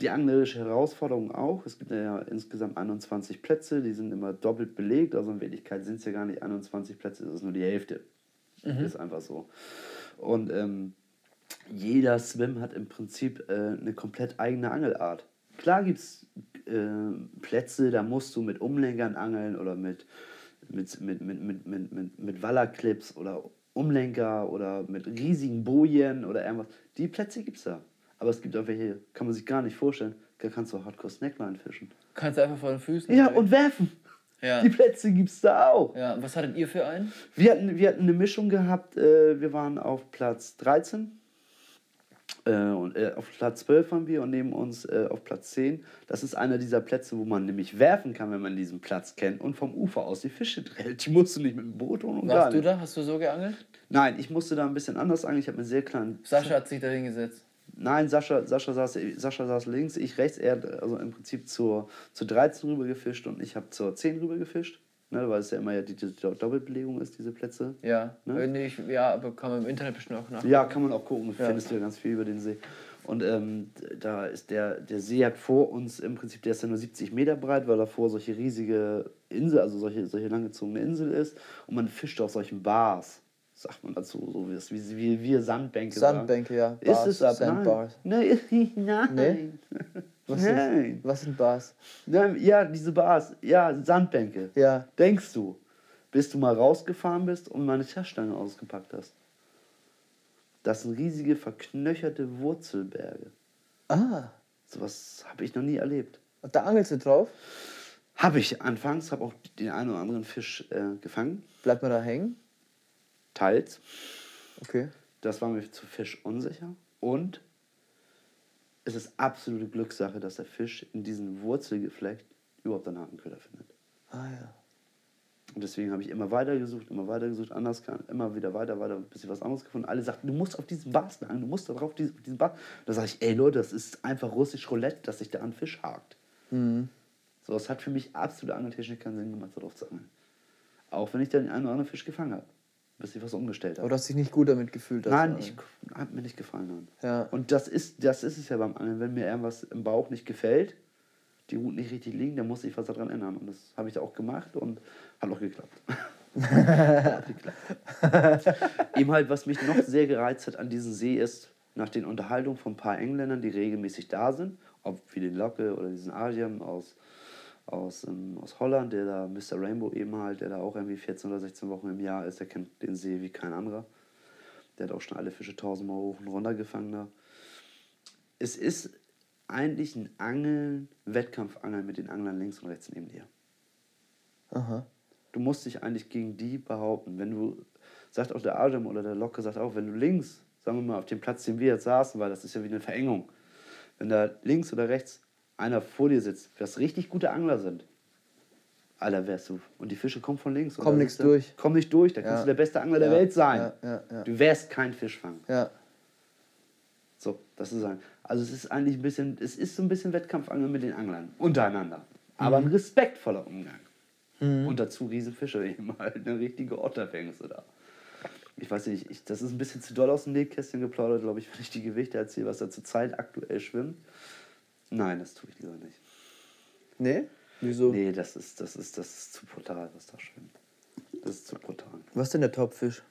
[0.00, 1.64] Die anglerische Herausforderung auch.
[1.64, 5.14] Es gibt ja insgesamt 21 Plätze, die sind immer doppelt belegt.
[5.14, 8.00] Also in Wirklichkeit sind es ja gar nicht 21 Plätze, es ist nur die Hälfte.
[8.62, 9.48] Das ist einfach so.
[10.18, 10.94] Und ähm,
[11.70, 15.26] jeder Swim hat im Prinzip äh, eine komplett eigene Angelart.
[15.56, 16.26] Klar gibt es
[16.66, 20.06] äh, Plätze, da musst du mit Umlenkern angeln oder mit,
[20.68, 26.44] mit, mit, mit, mit, mit, mit, mit Wallerclips oder Umlenker oder mit riesigen Bojen oder
[26.44, 26.68] irgendwas.
[26.96, 27.82] Die Plätze gibt es da.
[28.18, 31.10] Aber es gibt auch welche, kann man sich gar nicht vorstellen, da kannst du Hardcore
[31.10, 31.90] Snackline fischen.
[32.14, 33.14] Kannst du einfach vor den Füßen.
[33.14, 33.92] Ja, und werfen.
[34.42, 34.62] Ja.
[34.62, 35.96] Die Plätze gibt es da auch.
[35.96, 37.12] Ja, was hattet ihr für einen?
[37.34, 38.96] Wir hatten, wir hatten eine Mischung gehabt.
[38.96, 41.18] Äh, wir waren auf Platz 13.
[42.44, 45.84] Äh, und äh, auf Platz 12 waren wir und neben uns äh, auf Platz 10.
[46.06, 49.40] Das ist einer dieser Plätze, wo man nämlich werfen kann, wenn man diesen Platz kennt
[49.40, 51.06] und vom Ufer aus die Fische drillt.
[51.06, 52.78] Die musst du nicht mit dem Boot holen und Warst du da?
[52.78, 53.56] Hast du so geangelt?
[53.88, 55.40] Nein, ich musste da ein bisschen anders angeln.
[55.40, 56.18] Ich habe mir sehr kleinen.
[56.24, 57.45] Sascha hat sich da hingesetzt.
[57.76, 60.38] Nein, Sascha, Sascha, saß, Sascha saß links, ich rechts.
[60.38, 64.18] Er hat also im Prinzip zur, zur 13 rüber gefischt und ich habe zur 10
[64.20, 64.80] rüber gefischt.
[65.08, 67.76] Ne, weil es ja immer ja die, die Doppelbelegung ist, diese Plätze.
[67.80, 68.16] Ja.
[68.24, 68.42] Ne?
[68.42, 70.44] Äh, ich, ja, aber kann man im Internet bestimmt auch nach.
[70.44, 71.46] Ja, kann man auch gucken, Ja.
[71.46, 72.56] findest du ja ganz viel über den See.
[73.04, 73.70] Und ähm,
[74.00, 77.12] da ist der, der See hat vor uns im Prinzip, der ist ja nur 70
[77.12, 81.38] Meter breit, weil davor solche riesige Insel, also solche, solche langgezogene Insel ist.
[81.68, 83.22] Und man fischt auf solchen Bars,
[83.56, 86.70] sagt man dazu, so wie, wie, wie wir Sandbänke Sandbänke, ja.
[86.70, 86.80] sagen.
[86.80, 87.34] Ist es ab?
[87.34, 87.98] Sandbars.
[88.04, 88.38] Nein.
[88.76, 89.14] Nein.
[89.14, 89.50] Nee?
[90.26, 90.96] Was, Nein.
[90.98, 91.74] Ist, was sind Bars?
[92.06, 94.50] Ja, diese Bars, ja, Sandbänke.
[94.54, 94.86] Ja.
[94.98, 95.56] Denkst du,
[96.10, 99.14] bis du mal rausgefahren bist und meine Teststange ausgepackt hast?
[100.62, 103.30] Das sind riesige, verknöcherte Wurzelberge.
[103.88, 104.30] Ah,
[104.66, 106.18] Sowas habe ich noch nie erlebt.
[106.42, 107.28] und da angelst du drauf?
[108.16, 112.02] Habe ich anfangs, habe auch den einen oder anderen Fisch äh, gefangen, Bleibt man da
[112.02, 112.36] hängen?
[113.36, 113.80] Teils.
[114.60, 114.88] Okay.
[115.20, 116.74] Das war mir zu Fisch unsicher.
[117.00, 117.40] Und
[118.84, 122.24] es ist absolute Glückssache, dass der Fisch in diesem Wurzelgeflecht
[122.62, 123.66] überhaupt einen Hakenköder findet.
[124.10, 124.54] Ah ja.
[125.54, 128.78] Und deswegen habe ich immer weiter gesucht, immer weiter gesucht, anders kann, immer wieder weiter,
[128.78, 129.88] weiter, bis ich was anderes gefunden.
[129.88, 132.36] Alle sagten, du musst auf diesen Bars angeln, du musst da drauf, diesen, auf diesen
[132.36, 132.56] Bar.
[132.84, 135.82] Da sage ich, ey Leute, das ist einfach russisch Roulette, dass sich da ein Fisch
[135.82, 136.16] hakt.
[136.50, 136.88] Mhm.
[137.44, 140.10] So, es hat für mich absolut angeltechnisch keinen Sinn gemacht, darauf zu angeln.
[140.90, 142.44] Auch wenn ich dann den einen oder anderen Fisch gefangen habe,
[142.98, 143.86] bis ich was umgestellt habe.
[143.86, 145.06] Oder hast dich nicht gut damit gefühlt?
[145.06, 145.54] Nein, ich
[145.94, 146.68] hat mir nicht gefallen.
[146.68, 146.88] Nein.
[147.02, 147.22] Ja.
[147.30, 149.00] Und das ist, das ist es ja beim Angeln.
[149.00, 150.76] Wenn mir irgendwas im Bauch nicht gefällt,
[151.50, 153.36] die Routen nicht richtig liegen, dann muss ich was daran ändern.
[153.36, 154.80] Und das habe ich da auch gemacht und
[155.20, 155.82] hat auch geklappt.
[156.40, 158.58] hat geklappt.
[158.96, 162.56] Eben halt, was mich noch sehr gereizt hat an diesem See ist, nach den Unterhaltungen
[162.56, 166.62] von ein paar Engländern, die regelmäßig da sind, ob wie den Locke oder diesen Asiam
[166.62, 166.96] aus,
[167.66, 169.60] aus, ähm, aus Holland, der da, Mr.
[169.60, 172.46] Rainbow eben halt, der da auch irgendwie 14 oder 16 Wochen im Jahr ist, der
[172.46, 173.84] kennt den See wie kein anderer.
[174.78, 177.08] Der hat auch schon alle Fische tausendmal hoch und runter gefangen da.
[178.38, 178.90] Es ist
[179.48, 183.26] eigentlich ein Angeln, Wettkampfangeln mit den Anglern links und rechts neben dir.
[184.50, 184.86] Aha.
[185.32, 187.18] Du musst dich eigentlich gegen die behaupten.
[187.18, 187.64] Wenn du,
[188.10, 190.98] sagt auch der Adam oder der Locke, sagt auch, wenn du links, sagen wir mal,
[190.98, 193.28] auf dem Platz, den wir jetzt saßen, weil das ist ja wie eine Verengung,
[193.98, 195.25] wenn da links oder rechts
[195.56, 197.84] einer vor dir sitzt, was richtig gute Angler sind,
[198.98, 199.60] Alter, wärst du.
[199.78, 200.76] Und die Fische kommen von links.
[200.76, 201.52] Komm nichts durch.
[201.58, 202.40] Komm nicht durch, da kannst Ja.
[202.42, 203.72] du der beste Angler der Ja, Welt sein.
[203.82, 203.98] ja.
[204.24, 205.40] Du wärst kein Fischfang.
[205.48, 205.70] Ja.
[207.18, 208.00] So, das ist ein.
[208.22, 211.34] Also es ist eigentlich ein bisschen, es ist so ein bisschen Wettkampfangeln mit den Anglern
[211.38, 212.04] untereinander.
[212.38, 212.66] Aber Mhm.
[212.68, 213.80] ein respektvoller Umgang.
[214.40, 217.64] Und dazu Riesenfische eben halt, eine richtige Otter fängst du da.
[218.58, 221.38] Ich weiß nicht, ich, das ist ein bisschen zu doll aus dem Nähkästchen geplaudert, glaube
[221.40, 223.96] ich, wenn ich die Gewichte erzähle, was da zurzeit aktuell schwimmt.
[224.90, 225.98] Nein, das tue ich lieber nicht.
[226.98, 227.24] Nee?
[227.60, 227.92] Wieso?
[227.92, 230.58] Nee, das ist, das ist, das ist zu brutal, was da schwimmt.
[231.24, 232.00] Das ist zu brutal.
[232.14, 233.02] Was ist denn der Topfisch?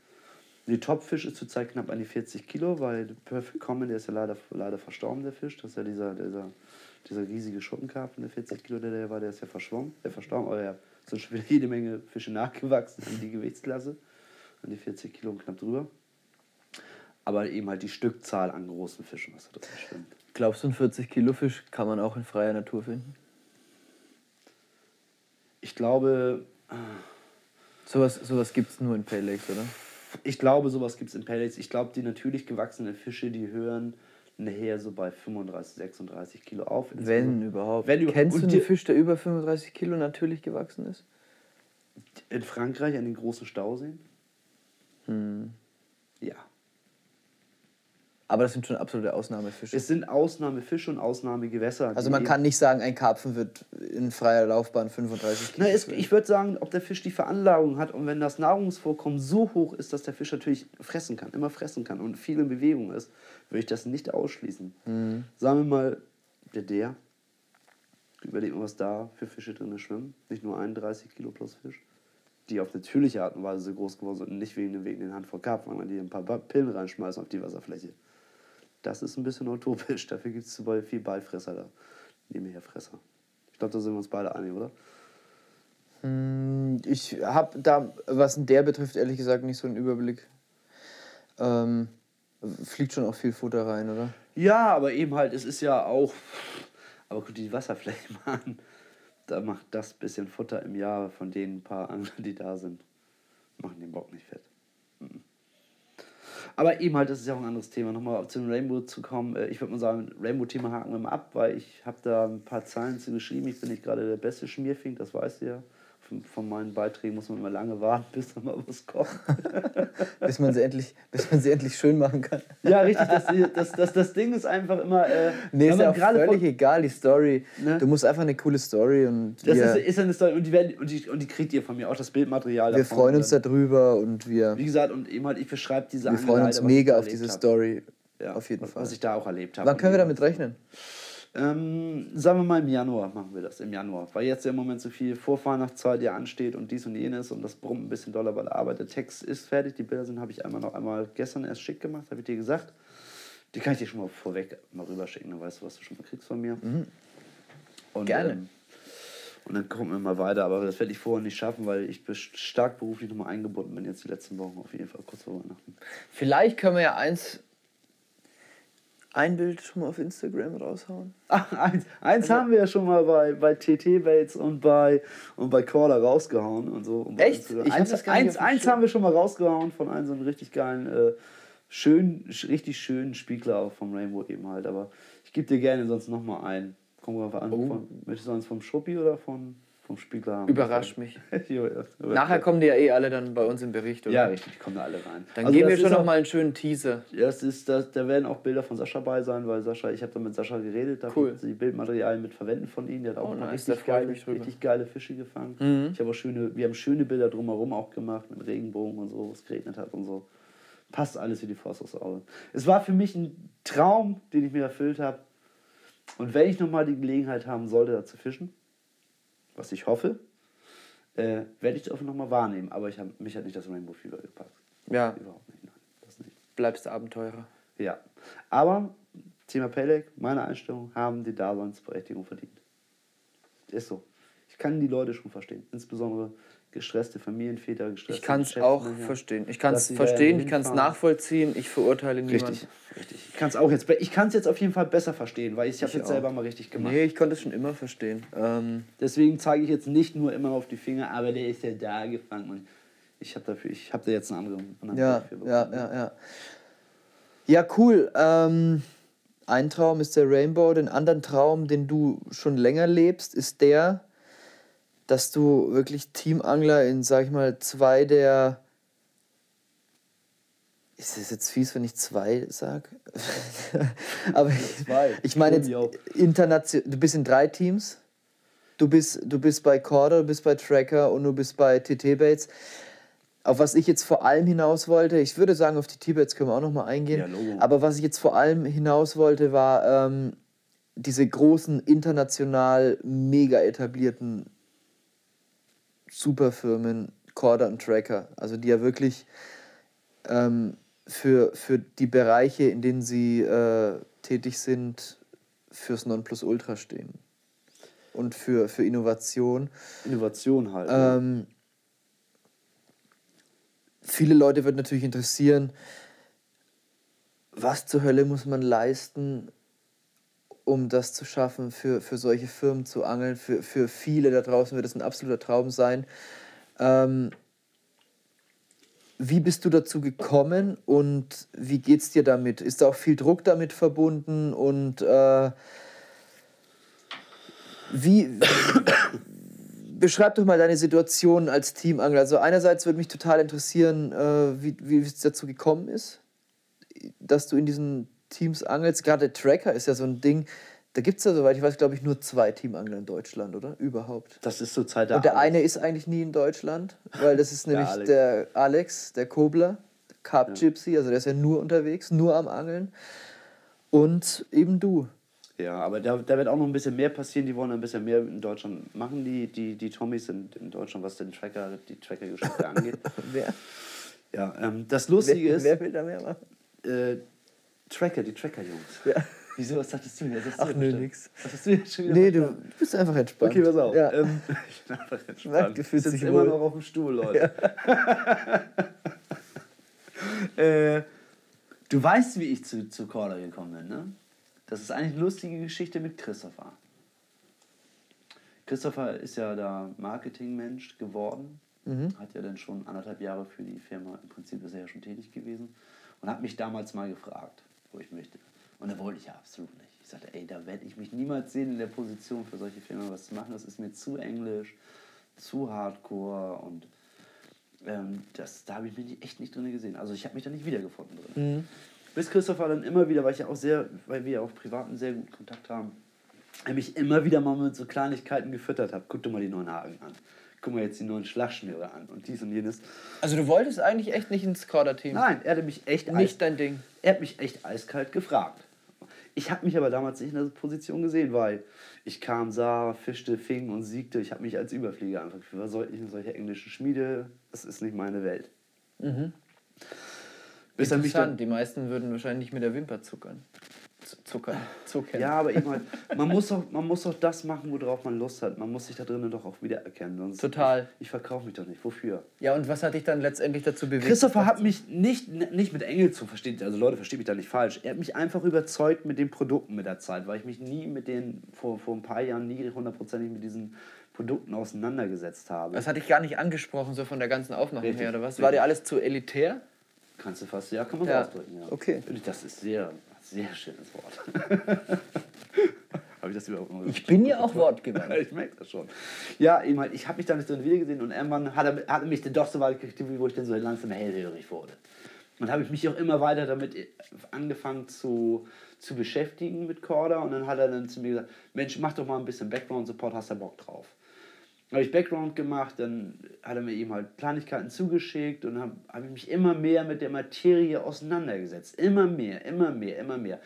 [0.67, 4.07] Die Topfisch ist zurzeit knapp an die 40 Kilo, weil der Perfect Common, der ist
[4.07, 5.57] ja leider, leider verstorben, der Fisch.
[5.57, 6.51] Das ist ja dieser, dieser,
[7.07, 10.47] dieser riesige Schuppenkarpfen, der 40 Kilo, der der war, der ist ja verschwommen, der verstorben.
[10.47, 10.75] Aber ja,
[11.05, 13.95] sind schon wieder jede Menge Fische nachgewachsen in die Gewichtsklasse,
[14.63, 15.87] an die 40 Kilo und knapp drüber.
[17.25, 20.15] Aber eben halt die Stückzahl an großen Fischen, was da drin schwimmt.
[20.35, 23.15] Glaubst du, ein 40 Kilo Fisch kann man auch in freier Natur finden?
[25.61, 26.45] Ich glaube,
[27.85, 29.63] Sowas, sowas gibt es nur in Lakes, oder?
[30.23, 31.57] ich glaube, sowas gibt es in Pellets.
[31.57, 33.93] Ich glaube, die natürlich gewachsenen Fische, die hören
[34.37, 36.87] nachher so bei 35, 36 Kilo auf.
[36.91, 37.87] Wenn überhaupt.
[37.87, 41.05] Wenn Kennst du einen die- Fisch, der über 35 Kilo natürlich gewachsen ist?
[42.29, 43.99] In Frankreich an den großen Stauseen?
[45.05, 45.53] Hm.
[46.19, 46.35] Ja.
[48.27, 49.77] Aber das sind schon absolute Ausnahmefische.
[49.77, 51.95] Es sind Ausnahmefische und Ausnahmegewässer.
[51.95, 55.67] Also man kann nicht sagen, ein Karpfen wird in freier Laufbahn 35 Kilo.
[55.67, 59.19] Na, es, ich würde sagen, ob der Fisch die Veranlagung hat und wenn das Nahrungsvorkommen
[59.19, 62.49] so hoch ist, dass der Fisch natürlich fressen kann, immer fressen kann und viel in
[62.49, 63.11] Bewegung ist,
[63.49, 64.73] würde ich das nicht ausschließen.
[64.85, 65.25] Mhm.
[65.37, 66.01] Sagen wir mal,
[66.55, 66.95] der der,
[68.23, 70.15] überleg mal, was da für Fische drin schwimmen.
[70.29, 71.79] Nicht nur 31 Kilo plus Fisch,
[72.49, 75.13] die auf natürliche Art und Weise so groß geworden sind und nicht wegen, wegen den
[75.13, 77.89] Handvoll Karpfen, die ein paar Pillen reinschmeißen auf die Wasserfläche.
[78.85, 80.05] Das ist ein bisschen utopisch.
[80.07, 81.65] Dafür gibt es viel Beifresser da.
[82.29, 82.99] Nebenher Fresser.
[83.51, 84.71] Ich glaube, da sind wir uns beide einig, oder?
[86.01, 90.27] Hm, Ich habe da, was der betrifft, ehrlich gesagt nicht so einen Überblick.
[91.39, 91.87] Ähm,
[92.63, 94.13] fliegt schon auch viel Futter rein, oder?
[94.35, 96.13] Ja, aber eben halt, es ist ja auch.
[97.09, 98.59] Aber guck die Wasserfläche mal an.
[99.25, 102.83] Da macht das bisschen Futter im Jahr von den paar Anglern, die da sind.
[103.57, 104.43] Machen den Bock nicht fett.
[106.57, 107.91] Aber eben halt, das ist ja auch ein anderes Thema.
[107.91, 109.35] Nochmal zum Rainbow zu kommen.
[109.35, 112.41] äh, Ich würde mal sagen, Rainbow-Thema haken wir mal ab, weil ich habe da ein
[112.43, 113.47] paar Zeilen zu geschrieben.
[113.47, 115.63] Ich bin nicht gerade der beste Schmierfink, das weißt du ja.
[116.33, 119.09] Von, meinen Beiträgen muss man immer lange warten, bis da mal was kommt.
[120.19, 122.41] Bis man sie endlich, bis man sie endlich schön machen kann.
[122.63, 123.07] ja, richtig.
[123.07, 125.07] Das, das, das, das Ding ist einfach immer.
[125.07, 127.45] Äh, Nee, ist ja auch gerade von- völlig egal, die Story.
[127.57, 127.77] Ne?
[127.79, 130.73] Du musst einfach eine coole Story und Das ist, ist eine Story und die, werden,
[130.79, 132.73] und, die, und die kriegt ihr von mir auch das Bildmaterial.
[132.73, 132.97] wir davon.
[132.97, 136.45] freuen uns darüber und wir, Wie gesagt, und eben halt, ich beschreibe diese wir freuen
[136.45, 137.31] uns mega auf diese hab.
[137.31, 137.83] Story.
[138.21, 138.83] Ja, auf jeden was, Fall.
[138.83, 139.67] Was ich da auch erlebt habe.
[139.69, 140.55] Wann können wir damit rechnen?
[141.35, 144.07] Ähm, sagen wir mal im Januar machen wir das, im Januar.
[144.13, 147.41] Weil jetzt ja im Moment so viel Vorweihnachtszeit ja ansteht und dies und jenes und
[147.41, 148.79] das brummt ein bisschen doller bei der Arbeit.
[148.79, 151.81] Der Text ist fertig, die Bilder sind, habe ich einmal noch einmal gestern erst schick
[151.81, 152.73] gemacht, habe ich dir gesagt.
[153.53, 155.97] Die kann ich dir schon mal vorweg mal rüberschicken, dann weißt du, was du schon
[155.97, 156.53] mal kriegst von mir.
[156.53, 158.05] Und, Mhm.
[158.05, 158.31] Gerne.
[158.31, 158.49] Ähm,
[159.45, 162.01] und dann gucken wir mal weiter, aber das werde ich vorher nicht schaffen, weil ich
[162.13, 165.75] stark beruflich nochmal eingebunden bin jetzt die letzten Wochen auf jeden Fall kurz vor Weihnachten.
[166.09, 167.43] Vielleicht können wir ja eins,
[169.15, 171.13] ein Bild schon mal auf Instagram raushauen.
[171.29, 175.01] Ach, eins eins Also haben wir ja schon mal bei, bei TT Bates und bei,
[175.37, 177.01] und bei Caller rausgehauen und so.
[177.01, 177.39] Und Echt?
[177.39, 177.65] Instagram.
[177.67, 180.51] Ich eins, das eins, eins haben wir schon mal rausgehauen von einem so einem richtig
[180.51, 181.13] geilen, äh,
[181.69, 184.67] schön, sch- richtig schönen Spiegler auch vom Rainbow eben halt.
[184.67, 184.91] Aber
[185.23, 186.75] ich gebe dir gerne sonst nochmal einen.
[187.07, 187.53] Wir einfach an.
[187.53, 187.67] Oh.
[187.67, 189.55] Von, möchtest du eins vom Schuppi oder von,
[189.85, 190.49] vom Spiegler haben?
[190.49, 191.19] Überrascht mich.
[191.99, 194.15] Nachher kommen die ja eh alle dann bei uns im Bericht, oder?
[194.15, 195.25] Ja, richtig, die kommen da alle rein.
[195.35, 197.03] Dann Also geben wir schon noch mal einen schönen Teaser.
[197.11, 200.01] Ja, das ist, das, da werden auch Bilder von Sascha bei sein, weil Sascha, ich
[200.01, 201.37] habe da mit Sascha geredet, da Cool.
[201.41, 203.03] die Bildmaterialien mit verwenden von ihm.
[203.03, 205.55] Der hat auch Oh, nice, richtig, geile, richtig geile Fische gefangen.
[205.59, 205.89] Mhm.
[205.93, 209.17] Ich habe auch schöne, wir haben schöne Bilder drumherum auch gemacht, mit Regenbogen und so,
[209.27, 210.27] wo es geregnet hat und so.
[210.91, 212.21] Passt alles wie die Faust aufs Auge.
[212.53, 215.19] Es war für mich ein Traum, den ich mir erfüllt habe.
[216.17, 218.53] Und wenn ich nochmal die Gelegenheit haben sollte, da zu fischen,
[219.55, 220.19] was ich hoffe,
[221.15, 222.71] äh, werde ich das nochmal wahrnehmen.
[222.71, 224.51] Aber ich hab, mich hat nicht das Rainbow Fever gepackt.
[224.87, 225.73] Ja, Überhaupt nicht, nein.
[226.01, 226.31] Das nicht.
[226.55, 227.47] bleibst du Abenteurer.
[227.77, 227.99] Ja.
[228.49, 228.93] Aber
[229.47, 232.61] Thema Pelek, meine Einstellung, haben die Daseinsberechtigung verdient.
[233.71, 234.03] Ist so.
[234.47, 235.65] Ich kann die Leute schon verstehen.
[235.71, 236.31] Insbesondere
[236.75, 239.45] gestresste Familienväter, gestresste Ich kann es auch verstehen.
[239.47, 242.47] Ich kann es verstehen, ich kann es nachvollziehen, ich verurteile niemanden.
[242.47, 243.17] Richtig, richtig.
[243.29, 245.69] Ich kann es auch jetzt, ich kann es jetzt auf jeden Fall besser verstehen, weil
[245.69, 246.09] ich habe es jetzt auch.
[246.09, 246.93] selber mal richtig gemacht.
[246.93, 248.23] Nee, ich konnte es schon immer verstehen.
[248.35, 251.71] Ähm, Deswegen zeige ich jetzt nicht nur immer auf die Finger, aber der ist ja
[251.71, 252.49] da gefangen.
[252.49, 252.67] Und
[253.21, 256.11] ich habe dafür, ich habe da jetzt einen anderen, anderen ja, ja, ja, ja.
[257.47, 258.11] Ja, cool.
[258.15, 258.81] Ähm,
[259.47, 264.04] ein Traum ist der Rainbow, den anderen Traum, den du schon länger lebst, ist der,
[265.07, 268.61] dass du wirklich Teamangler in, sag ich mal, zwei der.
[270.97, 272.89] Ist es jetzt fies, wenn ich zwei sag?
[274.33, 274.49] Aber
[274.85, 275.11] Zwei.
[275.23, 275.69] ich meine jetzt
[276.13, 276.89] international.
[276.89, 277.97] Du bist in drei Teams.
[278.77, 282.17] Du bist, du bist bei Corder, du bist bei Tracker und du bist bei TT
[282.17, 282.47] Bates.
[283.43, 286.49] Auf was ich jetzt vor allem hinaus wollte, ich würde sagen, auf die T-Bates können
[286.49, 287.31] wir auch nochmal eingehen.
[287.31, 287.59] Ja.
[287.59, 290.33] Aber was ich jetzt vor allem hinaus wollte, war ähm,
[290.95, 294.47] diese großen, international mega etablierten
[296.17, 298.29] Superfirmen, Corder und Tracker.
[298.37, 299.25] Also die ja wirklich
[300.29, 305.17] ähm, für, für die Bereiche, in denen sie äh, tätig sind,
[305.71, 307.19] fürs Nonplusultra stehen.
[308.13, 309.69] Und für, für Innovation.
[310.05, 310.89] Innovation halt.
[310.89, 311.47] Ähm,
[314.01, 315.73] viele Leute wird natürlich interessieren,
[317.51, 319.51] was zur Hölle muss man leisten,
[320.65, 323.37] um das zu schaffen, für, für solche Firmen zu angeln.
[323.37, 326.05] Für, für viele da draußen wird es ein absoluter Traum sein.
[326.79, 327.31] Ähm,
[329.17, 332.59] wie bist du dazu gekommen und wie geht's dir damit?
[332.59, 335.51] Ist da auch viel Druck damit verbunden und äh,
[337.93, 338.39] wie
[339.99, 342.19] beschreib doch mal deine Situation als Teamangler.
[342.19, 346.19] Also einerseits würde mich total interessieren, äh, wie, wie es dazu gekommen ist,
[347.19, 349.03] dass du in diesen Teams angelst.
[349.03, 350.45] Gerade der Tracker ist ja so ein Ding.
[350.93, 353.75] Da gibt es ja, soweit ich weiß, glaube ich, nur zwei Teamangler in Deutschland, oder?
[353.79, 354.39] Überhaupt.
[354.41, 355.45] das ist zur Zeit der Und der Alex.
[355.55, 358.07] eine ist eigentlich nie in Deutschland, weil das ist nämlich Alex.
[358.07, 359.77] der Alex, der Kobler,
[360.23, 362.93] Carp Gypsy, also der ist ja nur unterwegs, nur am Angeln.
[363.89, 365.07] Und eben du.
[365.57, 367.45] Ja, aber da, da wird auch noch ein bisschen mehr passieren.
[367.45, 371.05] Die wollen ein bisschen mehr in Deutschland machen, die, die, die Tommys in, in Deutschland,
[371.05, 372.97] was den Tracker, die Tracker-Geschichte angeht.
[373.31, 373.53] Wer?
[374.33, 376.45] Ja, ähm, das Lustige Wer, ist, wer will da mehr machen?
[376.83, 377.17] äh,
[377.89, 379.01] Tracker, die Tracker-Jungs.
[379.05, 379.23] Ja.
[379.57, 381.01] Wieso, was dachtest du hast Ach, du nö, bestimmt?
[381.01, 381.29] nix.
[381.43, 382.73] Was hast du jetzt schon wieder Nee, du verstanden?
[382.77, 383.51] bist einfach entspannt.
[383.51, 383.95] Okay, pass auf.
[383.95, 384.11] Ja.
[384.11, 385.77] Ähm, ich bin einfach entspannt.
[385.77, 386.47] du Ich sitze immer wohl.
[386.47, 387.53] noch auf dem Stuhl, Leute.
[390.57, 391.03] äh,
[391.89, 394.11] du weißt, wie ich zu, zu Corder gekommen bin, ne?
[394.67, 396.73] Das ist eigentlich eine lustige Geschichte mit Christopher.
[398.65, 401.59] Christopher ist ja da Marketingmensch geworden.
[401.85, 402.17] Mhm.
[402.17, 405.01] Hat ja dann schon anderthalb Jahre für die Firma, im Prinzip ist er ja schon
[405.03, 405.75] tätig gewesen.
[406.21, 407.61] Und hat mich damals mal gefragt,
[407.95, 408.37] wo ich möchte.
[408.79, 409.89] Und da wollte ich ja absolut nicht.
[410.01, 413.09] Ich sagte, ey, da werde ich mich niemals sehen in der Position für solche Firmen
[413.09, 413.51] was zu machen.
[413.51, 414.73] Das ist mir zu englisch,
[415.37, 416.85] zu hardcore und
[417.87, 419.95] ähm, das, da habe ich mich echt nicht drin gesehen.
[419.95, 421.55] Also ich habe mich da nicht wiedergefunden drin.
[421.55, 421.67] Mhm.
[422.13, 424.87] Bis Christopher dann immer wieder, weil ich ja auch sehr, weil wir ja auch privat
[424.87, 425.91] einen sehr guten Kontakt haben,
[426.63, 429.03] er mich immer wieder mal mit so Kleinigkeiten gefüttert hat.
[429.09, 430.13] Guck dir mal die neuen Haken an.
[430.65, 432.81] Guck mal jetzt die neuen Schlagschnüre an und dies und jenes.
[433.21, 435.13] Also du wolltest eigentlich echt nicht ins Corder-Team.
[435.13, 436.79] Nein, er hat mich echt Nicht dein Ding.
[437.03, 438.63] er hat mich echt eiskalt gefragt.
[439.35, 441.63] Ich habe mich aber damals nicht in der Position gesehen, weil
[442.03, 444.19] ich kam, sah, fischte, fing und siegte.
[444.19, 445.61] Ich habe mich als Überflieger einfach gefühlt.
[445.61, 447.29] Was soll ich in solcher englischen Schmiede?
[447.51, 448.49] Das ist nicht meine Welt.
[448.97, 451.39] Bis er mich dann, Interessant.
[451.41, 453.43] Die meisten würden wahrscheinlich mit der Wimper zuckern.
[454.05, 454.57] Z- Zuckern.
[454.85, 455.19] Zuckern.
[455.19, 455.81] ja, aber eben halt,
[456.15, 458.57] man muss, doch, man muss doch das machen, worauf man Lust hat.
[458.57, 460.17] Man muss sich da drinnen doch auch wiedererkennen.
[460.17, 460.87] Sonst Total.
[460.99, 461.83] Ich, ich verkaufe mich doch nicht.
[461.83, 462.23] Wofür?
[462.39, 464.05] Ja, und was hat dich dann letztendlich dazu bewegt?
[464.05, 467.49] Christopher hat mich nicht, nicht mit Engel zu verstehen, also Leute, versteht mich da nicht
[467.49, 467.79] falsch.
[467.83, 470.87] Er hat mich einfach überzeugt mit den Produkten mit der Zeit, weil ich mich nie
[470.87, 473.75] mit den, vor, vor ein paar Jahren nie hundertprozentig mit diesen
[474.13, 475.73] Produkten auseinandergesetzt habe.
[475.75, 478.27] Das hatte ich gar nicht angesprochen, so von der ganzen Aufmachung Richtig, her, oder was?
[478.29, 478.43] richtig.
[478.43, 479.61] War dir alles zu elitär?
[480.17, 481.23] Kannst du fast, ja, kann man Ja.
[481.23, 481.65] so ausdrücken, ja.
[481.71, 482.01] Okay.
[482.25, 482.91] Das ist sehr,
[483.25, 484.99] sehr schönes Wort.
[486.25, 488.15] habe ich das überhaupt Ich bin ja auch wortgewandt.
[488.19, 488.89] ich merke das schon.
[489.37, 492.01] Ja, eben halt, ich habe mich da nicht drin wiedergesehen und irgendwann hat er, hat
[492.01, 494.73] er mich dann doch so weit gekriegt, wo ich dann so langsam hellhörig wurde.
[495.39, 496.75] Und habe ich mich auch immer weiter damit
[497.31, 498.47] angefangen zu,
[498.79, 502.07] zu beschäftigen mit Corda und dann hat er dann zu mir gesagt, Mensch, mach doch
[502.07, 503.85] mal ein bisschen Background-Support, hast du Bock drauf?
[504.75, 509.05] Habe ich Background gemacht, dann hat er mir eben halt Kleinigkeiten zugeschickt und habe hab
[509.05, 511.79] ich mich immer mehr mit der Materie auseinandergesetzt.
[511.79, 513.39] Immer mehr, immer mehr, immer mehr.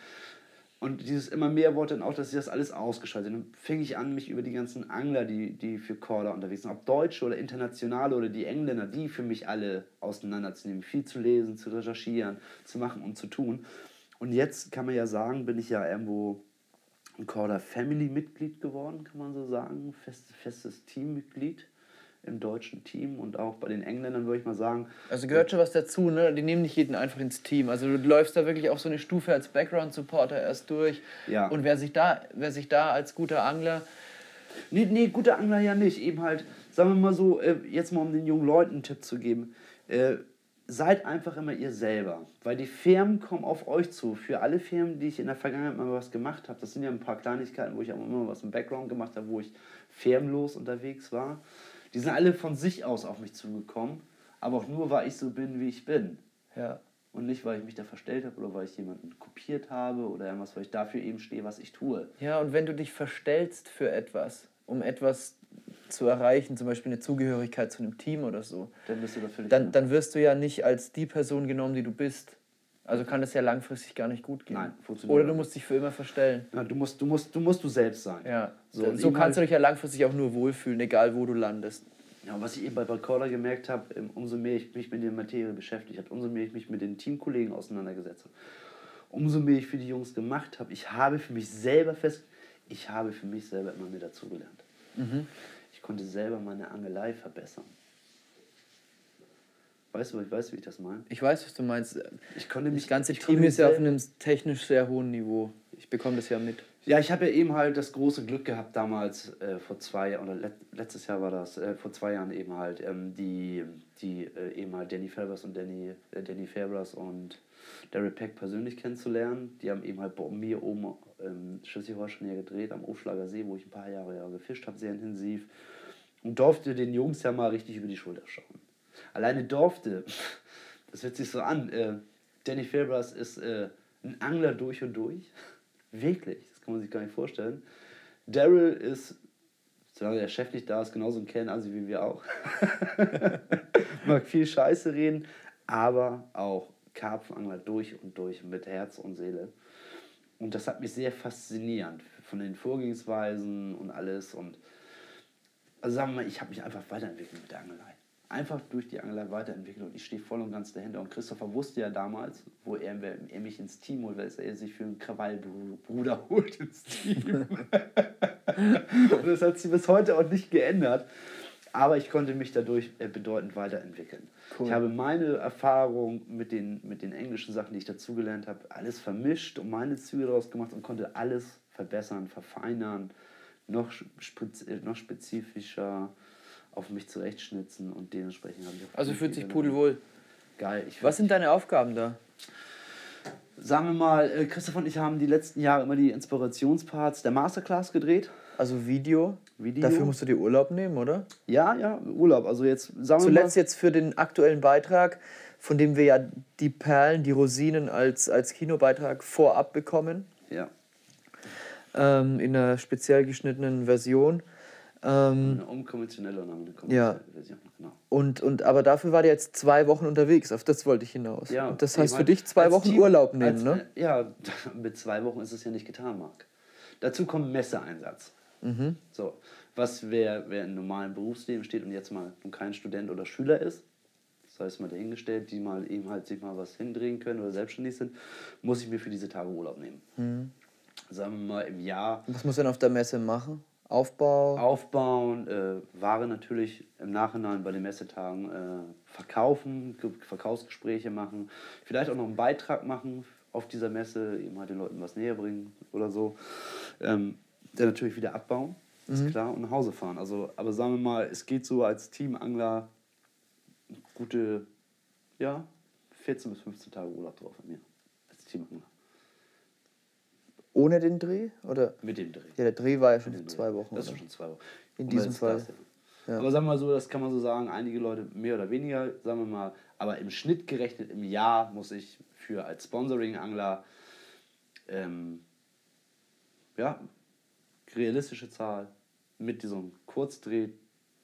[0.80, 3.96] Und dieses immer mehr wollte dann auch, dass ich das alles ausgeschaltet Dann fing ich
[3.96, 7.38] an, mich über die ganzen Angler, die, die für Corda unterwegs sind, ob deutsche oder
[7.38, 12.78] internationale oder die Engländer, die für mich alle auseinanderzunehmen, viel zu lesen, zu recherchieren, zu
[12.78, 13.66] machen und zu tun.
[14.18, 16.42] Und jetzt kann man ja sagen, bin ich ja irgendwo
[17.20, 19.94] ein Corda Family-Mitglied geworden, kann man so sagen.
[20.04, 21.66] Fest, festes Teammitglied
[22.22, 24.88] im deutschen Team und auch bei den Engländern würde ich mal sagen.
[25.08, 26.34] Also gehört schon was dazu, ne?
[26.34, 27.70] Die nehmen nicht jeden einfach ins Team.
[27.70, 31.00] Also du läufst da wirklich auch so eine Stufe als Background-Supporter erst durch.
[31.26, 31.48] Ja.
[31.48, 33.82] Und wer sich da, wer sich da als guter Angler.
[34.70, 36.00] Nee, nee, guter Angler ja nicht.
[36.00, 39.02] Eben halt, sagen wir mal so, äh, jetzt mal um den jungen Leuten einen Tipp
[39.04, 39.54] zu geben.
[40.70, 42.26] Seid einfach immer ihr selber.
[42.44, 44.14] Weil die Firmen kommen auf euch zu.
[44.14, 46.90] Für alle Firmen, die ich in der Vergangenheit mal was gemacht habe, das sind ja
[46.90, 49.52] ein paar Kleinigkeiten, wo ich auch immer was im Background gemacht habe, wo ich
[49.88, 51.40] firmenlos unterwegs war.
[51.92, 54.00] Die sind alle von sich aus auf mich zugekommen,
[54.40, 56.18] aber auch nur, weil ich so bin, wie ich bin.
[56.54, 56.78] Ja.
[57.12, 60.26] Und nicht, weil ich mich da verstellt habe oder weil ich jemanden kopiert habe oder
[60.26, 62.08] irgendwas, weil ich dafür eben stehe, was ich tue.
[62.20, 65.39] Ja, und wenn du dich verstellst für etwas, um etwas
[65.88, 69.28] zu erreichen, zum Beispiel eine Zugehörigkeit zu einem Team oder so, Dann bist du da
[69.28, 69.50] völlig.
[69.50, 72.36] dann, dann wirst du ja nicht als die Person genommen, die du bist.
[72.84, 74.54] Also kann das ja langfristig gar nicht gut gehen.
[74.54, 76.46] Nein, funktioniert Oder du musst dich für immer verstellen.
[76.52, 78.24] ja, du, musst, du, musst, du musst du selbst sein.
[78.24, 78.52] Ja.
[78.72, 81.24] So, So, und so eben kannst du dich ja langfristig auch nur wohlfühlen, egal wo
[81.26, 81.84] du landest.
[82.26, 85.02] Ja, und was ich eben bei Recorder gemerkt habe, ähm, umso mehr ich mich mit
[85.02, 88.34] der Materie beschäftigt habe, umso mehr ich mich mit den Teamkollegen auseinandergesetzt habe,
[89.10, 92.24] umso mehr ich für die Jungs gemacht habe, ich habe für mich selber fest,
[92.68, 94.59] ich habe für mich selber immer mehr dazugelernt.
[95.72, 97.64] Ich konnte selber meine Angelei verbessern.
[99.92, 101.02] Weißt du, ich weiß, wie ich das meine?
[101.08, 102.00] Ich weiß, was du meinst.
[102.36, 105.50] Ich konnte mich Das ganze ich Team ist ja auf einem technisch sehr hohen Niveau.
[105.76, 106.62] Ich bekomme das ja mit.
[106.86, 110.34] Ja, ich habe ja eben halt das große Glück gehabt, damals äh, vor zwei oder
[110.34, 113.64] let, letztes Jahr war das, äh, vor zwei Jahren eben halt, ähm, die,
[114.00, 117.38] die äh, eben halt Danny Fabras und Danny, äh, Danny Fabras und
[117.92, 119.58] Derek Peck persönlich kennenzulernen.
[119.62, 123.56] Die haben eben halt bei mir oben ähm, Schleswig-Holstein ja gedreht, am Aufschlager See, wo
[123.56, 125.46] ich ein paar Jahre ja gefischt habe, sehr intensiv.
[126.22, 128.60] Und durfte den Jungs ja mal richtig über die Schulter schauen.
[129.14, 130.04] Alleine durfte,
[130.90, 131.94] das hört sich so an, äh,
[132.44, 133.68] Danny Fabras ist äh,
[134.02, 135.30] ein Angler durch und durch.
[135.92, 137.62] Wirklich, das kann man sich gar nicht vorstellen.
[138.26, 139.16] Daryl ist,
[139.92, 142.22] solange der Chef nicht da ist, genauso ein Kernasi wie wir auch.
[144.06, 145.26] Mag viel Scheiße reden,
[145.66, 149.52] aber auch Karpfenangler durch und durch mit Herz und Seele.
[150.38, 154.34] Und das hat mich sehr faszinierend von den Vorgehensweisen und alles.
[154.34, 154.58] Und
[155.82, 157.94] also sagen wir mal, ich habe mich einfach weiterentwickelt mit der Angelei.
[158.30, 161.00] Einfach durch die Angelei weiterentwickelt und ich stehe voll und ganz dahinter.
[161.00, 164.72] Und Christopher wusste ja damals, wo er, er mich ins Team holt, weil er sich
[164.72, 167.24] für einen Krawallbruder holt ins Team.
[169.10, 171.06] und das hat sich bis heute auch nicht geändert.
[171.72, 174.28] Aber ich konnte mich dadurch äh, bedeutend weiterentwickeln.
[174.58, 174.66] Cool.
[174.66, 178.98] Ich habe meine Erfahrung mit den, mit den englischen Sachen, die ich dazugelernt habe, alles
[178.98, 183.10] vermischt und meine Züge daraus gemacht und konnte alles verbessern, verfeinern,
[183.68, 186.10] noch, spez äh, noch spezifischer
[186.72, 189.98] auf mich zurechtschnitzen und dementsprechend habe ich auch Also fühlt sich pudelwohl.
[190.58, 190.86] Geil.
[191.00, 192.16] Was sind deine Aufgaben da?
[193.56, 197.30] Sagen wir mal, äh, Christoph und ich haben die letzten Jahre immer die Inspirationsparts der
[197.30, 198.30] Masterclass gedreht.
[198.58, 199.38] Also Video.
[199.62, 199.82] Video.
[199.82, 201.26] Dafür musst du dir Urlaub nehmen, oder?
[201.46, 202.46] Ja, ja, Urlaub.
[202.46, 205.18] Also jetzt sagen Zuletzt jetzt für den aktuellen Beitrag,
[205.58, 206.18] von dem wir ja
[206.60, 210.68] die Perlen, die Rosinen als, als Kinobeitrag vorab bekommen, Ja,
[211.94, 214.42] ähm, in einer speziell geschnittenen Version.
[215.02, 216.72] Ähm, eine unkonventionelle und eine Ja.
[216.74, 217.58] konventionelle Version.
[217.78, 217.92] Genau.
[218.10, 221.48] und, und, aber dafür war der jetzt zwei Wochen unterwegs, auf das wollte ich hinaus.
[221.48, 223.86] Ja, und das heißt für halt dich zwei Wochen Team- Urlaub nehmen, als, ne?
[223.94, 224.26] äh, Ja,
[224.74, 226.44] mit zwei Wochen ist es ja nicht getan, Marc.
[227.00, 228.32] Dazu kommt Messeeinsatz.
[228.62, 228.96] Mhm.
[229.12, 229.34] So,
[229.74, 233.84] was wer, wer im normalen Berufsleben steht und jetzt mal kein Student oder Schüler ist,
[234.44, 237.96] das heißt mal dahingestellt, die mal eben halt sich mal was hindrehen können oder selbstständig
[237.96, 238.16] sind,
[238.62, 240.02] muss ich mir für diese Tage Urlaub nehmen.
[240.16, 240.50] Mhm.
[241.08, 243.64] Sagen wir mal im Jahr Was muss denn auf der Messe machen?
[243.88, 244.56] Aufbau?
[244.56, 251.50] aufbauen, äh, Ware natürlich im Nachhinein bei den Messetagen äh, verkaufen, Ge Verkaufsgespräche machen,
[251.84, 255.34] vielleicht auch noch einen Beitrag machen auf dieser Messe, eben halt den Leuten was näher
[255.34, 256.36] bringen oder so.
[257.00, 257.36] Ähm,
[257.72, 258.74] dann natürlich wieder abbauen,
[259.06, 260.18] ist klar, und nach Hause fahren.
[260.18, 262.88] Also, aber sagen wir mal, es geht so als Teamangler
[264.14, 264.66] gute,
[265.38, 265.66] ja,
[266.10, 267.80] 14 bis 15 Tage Urlaub drauf bei mir.
[268.28, 268.82] Als Teamangler.
[270.72, 271.50] Ohne den Dreh?
[271.64, 271.94] Oder?
[272.02, 272.46] Mit dem Dreh.
[272.56, 273.74] Ja, der Dreh war ja schon zwei Dreh.
[273.74, 273.94] Wochen.
[273.96, 274.18] Das ist oder?
[274.18, 274.60] schon zwei Wochen.
[274.98, 275.54] In Und diesem Fall.
[275.54, 275.74] das, ja.
[276.26, 276.38] Ja.
[276.38, 279.10] Aber sagen wir mal so, das kann man so sagen, einige Leute mehr oder weniger,
[279.24, 283.82] sagen wir mal, aber im Schnitt gerechnet im Jahr muss ich für als Sponsoring-Angler
[284.86, 285.40] ähm,
[286.76, 287.00] ja,
[287.96, 288.88] realistische Zahl
[289.38, 290.68] mit diesem Kurzdreh,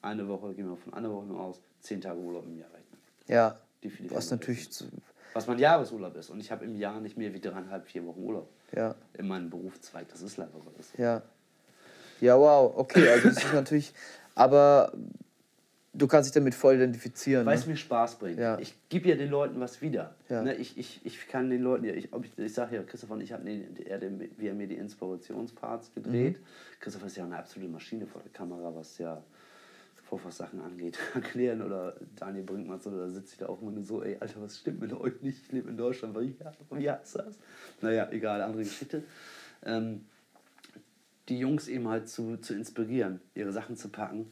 [0.02, 2.98] eine Woche, gehen wir von einer Woche nur aus, zehn Tage Urlaub im Jahr rechnen.
[3.26, 3.59] Ja.
[3.82, 4.68] Die Was natürlich.
[4.68, 4.86] ist.
[5.32, 6.30] Was mein Jahresurlaub ist.
[6.30, 8.48] Und ich habe im Jahr nicht mehr wie dreieinhalb, vier Wochen Urlaub.
[8.74, 8.94] Ja.
[9.14, 10.09] In meinem Berufszweig.
[10.09, 11.02] Das ist leider so.
[11.02, 11.22] Ja.
[12.20, 12.72] Ja, wow.
[12.76, 13.93] Okay, also das ist natürlich.
[14.34, 14.93] Aber
[15.97, 17.47] du kannst dich damit voll identifizieren.
[17.47, 17.60] Weil ne?
[17.60, 18.39] es mir Spaß bringt.
[18.39, 18.59] Ja.
[18.59, 20.14] Ich gebe ja den Leuten was wieder.
[20.28, 20.43] Ja.
[20.43, 23.14] Ne, ich, ich, ich kann den Leuten ja, ich, ob ich, ich sage ja, Christopher
[23.14, 26.40] und ich haben er, wie er mir die Inspirationsparts gedreht.
[26.81, 29.23] Christopher ist ja eine absolute Maschine vor der Kamera, was ja
[30.05, 30.98] Vorfahrtssachen angeht.
[31.14, 34.59] Erklären oder Daniel Brinkmann so, da sitze ich da auch immer so, ey, Alter, was
[34.59, 35.43] stimmt mit euch nicht?
[35.44, 36.36] Ich lebe in Deutschland, wie,
[36.70, 37.39] wie heißt das?
[37.81, 39.02] Naja, egal, andere Geschichte.
[39.64, 40.06] Ähm,
[41.28, 44.28] die Jungs eben halt zu, zu inspirieren, ihre Sachen zu packen,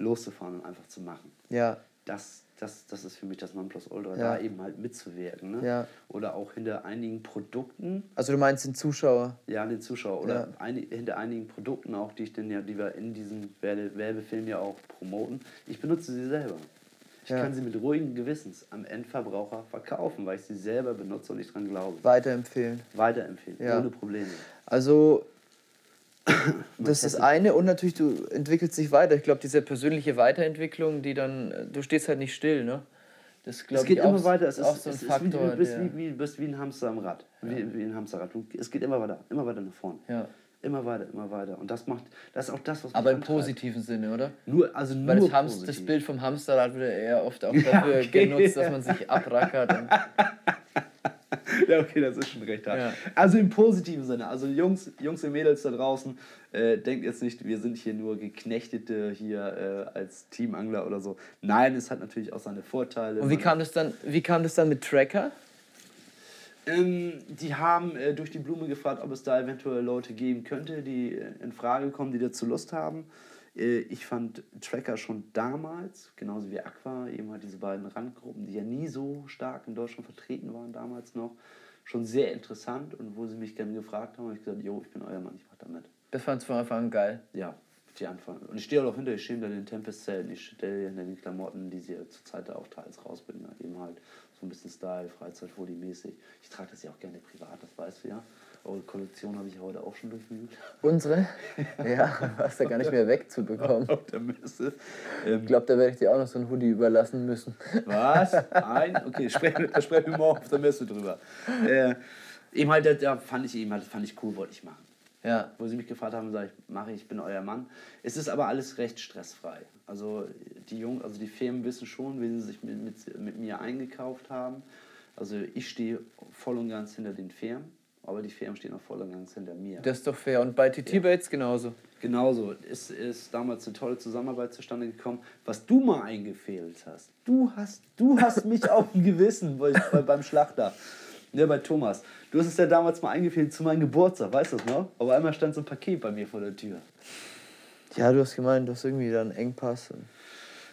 [0.00, 4.34] loszufahren und einfach zu machen Ja, das, das, das ist für mich das Nonplusultra, Ja.
[4.36, 5.50] da eben halt mitzuwirken.
[5.60, 5.66] Ne?
[5.66, 5.86] Ja.
[6.08, 9.36] Oder auch hinter einigen Produkten, also du meinst den Zuschauer.
[9.46, 10.64] ja, den Zuschauer, oder Ja.
[10.66, 14.48] eini- hinter einigen Produkten auch, die ich denn ja, die wir in diesem Werbe Werbefilm
[14.48, 15.40] ja auch promoten.
[15.66, 16.56] Ich benutze sie selber.
[17.24, 17.42] Ich Ja.
[17.42, 21.52] kann sie mit ruhigen Gewissens am Endverbraucher verkaufen, weil ich sie selber benutze und ich
[21.52, 22.02] dran glaube.
[22.02, 22.80] Weiterempfehlen.
[22.94, 23.78] Weiterempfehlen, Ja.
[23.78, 24.26] ohne Probleme.
[24.66, 25.24] Also,
[26.78, 29.14] das ist das eine und natürlich, du entwickelst dich weiter.
[29.14, 32.82] Ich glaube, diese persönliche Weiterentwicklung, die dann, äh, du stehst halt nicht still, ne?
[33.44, 35.46] Das Es geht immer weiter, es ist, auch so ein Faktor.
[35.46, 37.24] wie, du bist wie, wie, bist wie ein Hamster am Rad.
[37.40, 38.34] Wie, wie ein Hamsterrad.
[38.34, 39.98] Du, es geht immer weiter, immer weiter nach vorne.
[40.08, 40.28] ja.
[40.62, 41.58] Immer weiter, immer weiter.
[41.58, 42.04] Und das macht,
[42.34, 43.34] das ist auch das, was Aber im antreibt.
[43.38, 44.30] positiven Sinne, oder?
[44.44, 45.80] Nur, also nur Weil das, Hamst, das.
[45.80, 48.26] Bild vom Hamsterrad wird ja eher oft auch Ja, dafür okay.
[48.26, 49.72] genutzt, dass man sich abrackert.
[51.68, 52.78] Ja, okay, das ist schon recht hart.
[52.78, 52.92] Ja.
[53.14, 54.26] Also im positiven Sinne.
[54.28, 56.18] Also Jungs, Jungs und Mädels da draußen,
[56.52, 61.16] äh, denkt jetzt nicht, wir sind hier nur Geknechtete hier äh, als Teamangler oder so.
[61.42, 63.20] Nein, es hat natürlich auch seine Vorteile.
[63.20, 65.32] und wie kam das dann, wie kam das dann mit Tracker?
[66.66, 70.82] Ähm, die haben äh, durch die Blume gefragt, ob es da eventuell Leute geben könnte,
[70.82, 73.04] die äh, in Frage kommen, die dazu Lust haben.
[73.56, 78.54] Äh, ich fand Tracker schon damals, genauso wie Aqua, eben halt diese beiden Randgruppen, die
[78.54, 81.36] ja nie so stark in Deutschland vertreten waren damals noch,
[81.84, 82.94] schon sehr interessant.
[82.94, 85.36] Und wo sie mich gerne gefragt haben, habe ich gesagt, jo, ich bin euer Mann,
[85.36, 85.84] ich mache damit.
[86.10, 87.22] Das fandst du von Anfang an geil.
[87.32, 87.54] Ja,
[87.98, 88.38] die Anfang.
[88.38, 91.70] Und ich stehe auch hinter, ich stehe hinter den Tempest-Zelten, ich stehe hinter den Klamotten,
[91.70, 93.46] die sie zurzeit auch teils rausbringen.
[93.60, 94.00] Eben halt
[94.38, 96.14] so ein bisschen Style, Freizeit-Foodie-mäßig.
[96.42, 98.24] Ich trage das ja auch gerne privat, das weißt du ja.
[98.64, 100.50] Eure Kollektion habe ich ja heute auch schon durchwühlt.
[100.82, 101.26] Unsere?
[101.84, 103.88] Ja, warst da gar nicht mehr wegzubekommen.
[103.88, 104.74] Auf der Messe.
[105.26, 107.54] Ähm, Ich glaube, da werde ich dir auch noch so ein Hoodie überlassen müssen.
[107.86, 108.32] Was?
[108.52, 109.00] Nein?
[109.06, 111.18] Okay, sprechen, da sprechen wir morgen auf der Messe drüber.
[111.66, 111.94] Äh,
[112.52, 114.84] eben halt, da- fand ich eben halt, das fand ich cool, wollte ich machen.
[115.22, 117.66] Ja, wo sie mich gefragt haben, sage ich, mache ich, ich bin euer Mann.
[118.02, 119.58] Es ist aber alles recht stressfrei.
[119.86, 120.26] Also
[120.68, 124.30] die Jungen, also die Firmen wissen schon, wie sie sich mit, mit, mit mir eingekauft
[124.30, 124.62] haben.
[125.16, 125.98] Also ich stehe
[126.30, 127.64] voll und ganz hinter den Firmen,
[128.04, 129.80] aber die Firmen stehen auch voll und ganz hinter mir.
[129.80, 130.40] das ist doch fair.
[130.40, 131.74] Und bei TT Bates genauso.
[132.00, 137.10] Genauso ist, ist damals eine tolle Zusammenarbeit zustande gekommen, was du mal eingefehlt hast.
[137.24, 140.72] Du hast, du hast mich auf dem Gewissen bei, bei, beim Schlachter.
[141.32, 142.02] Ja, bei Thomas.
[142.30, 144.88] Du hast es ja damals mal eingefehlt zu meinem Geburtstag, weißt du das noch?
[144.98, 146.80] Aber einmal stand so ein Paket bei mir vor der Tür.
[147.96, 149.90] Ja, du hast gemeint, du hast irgendwie da einen Engpass.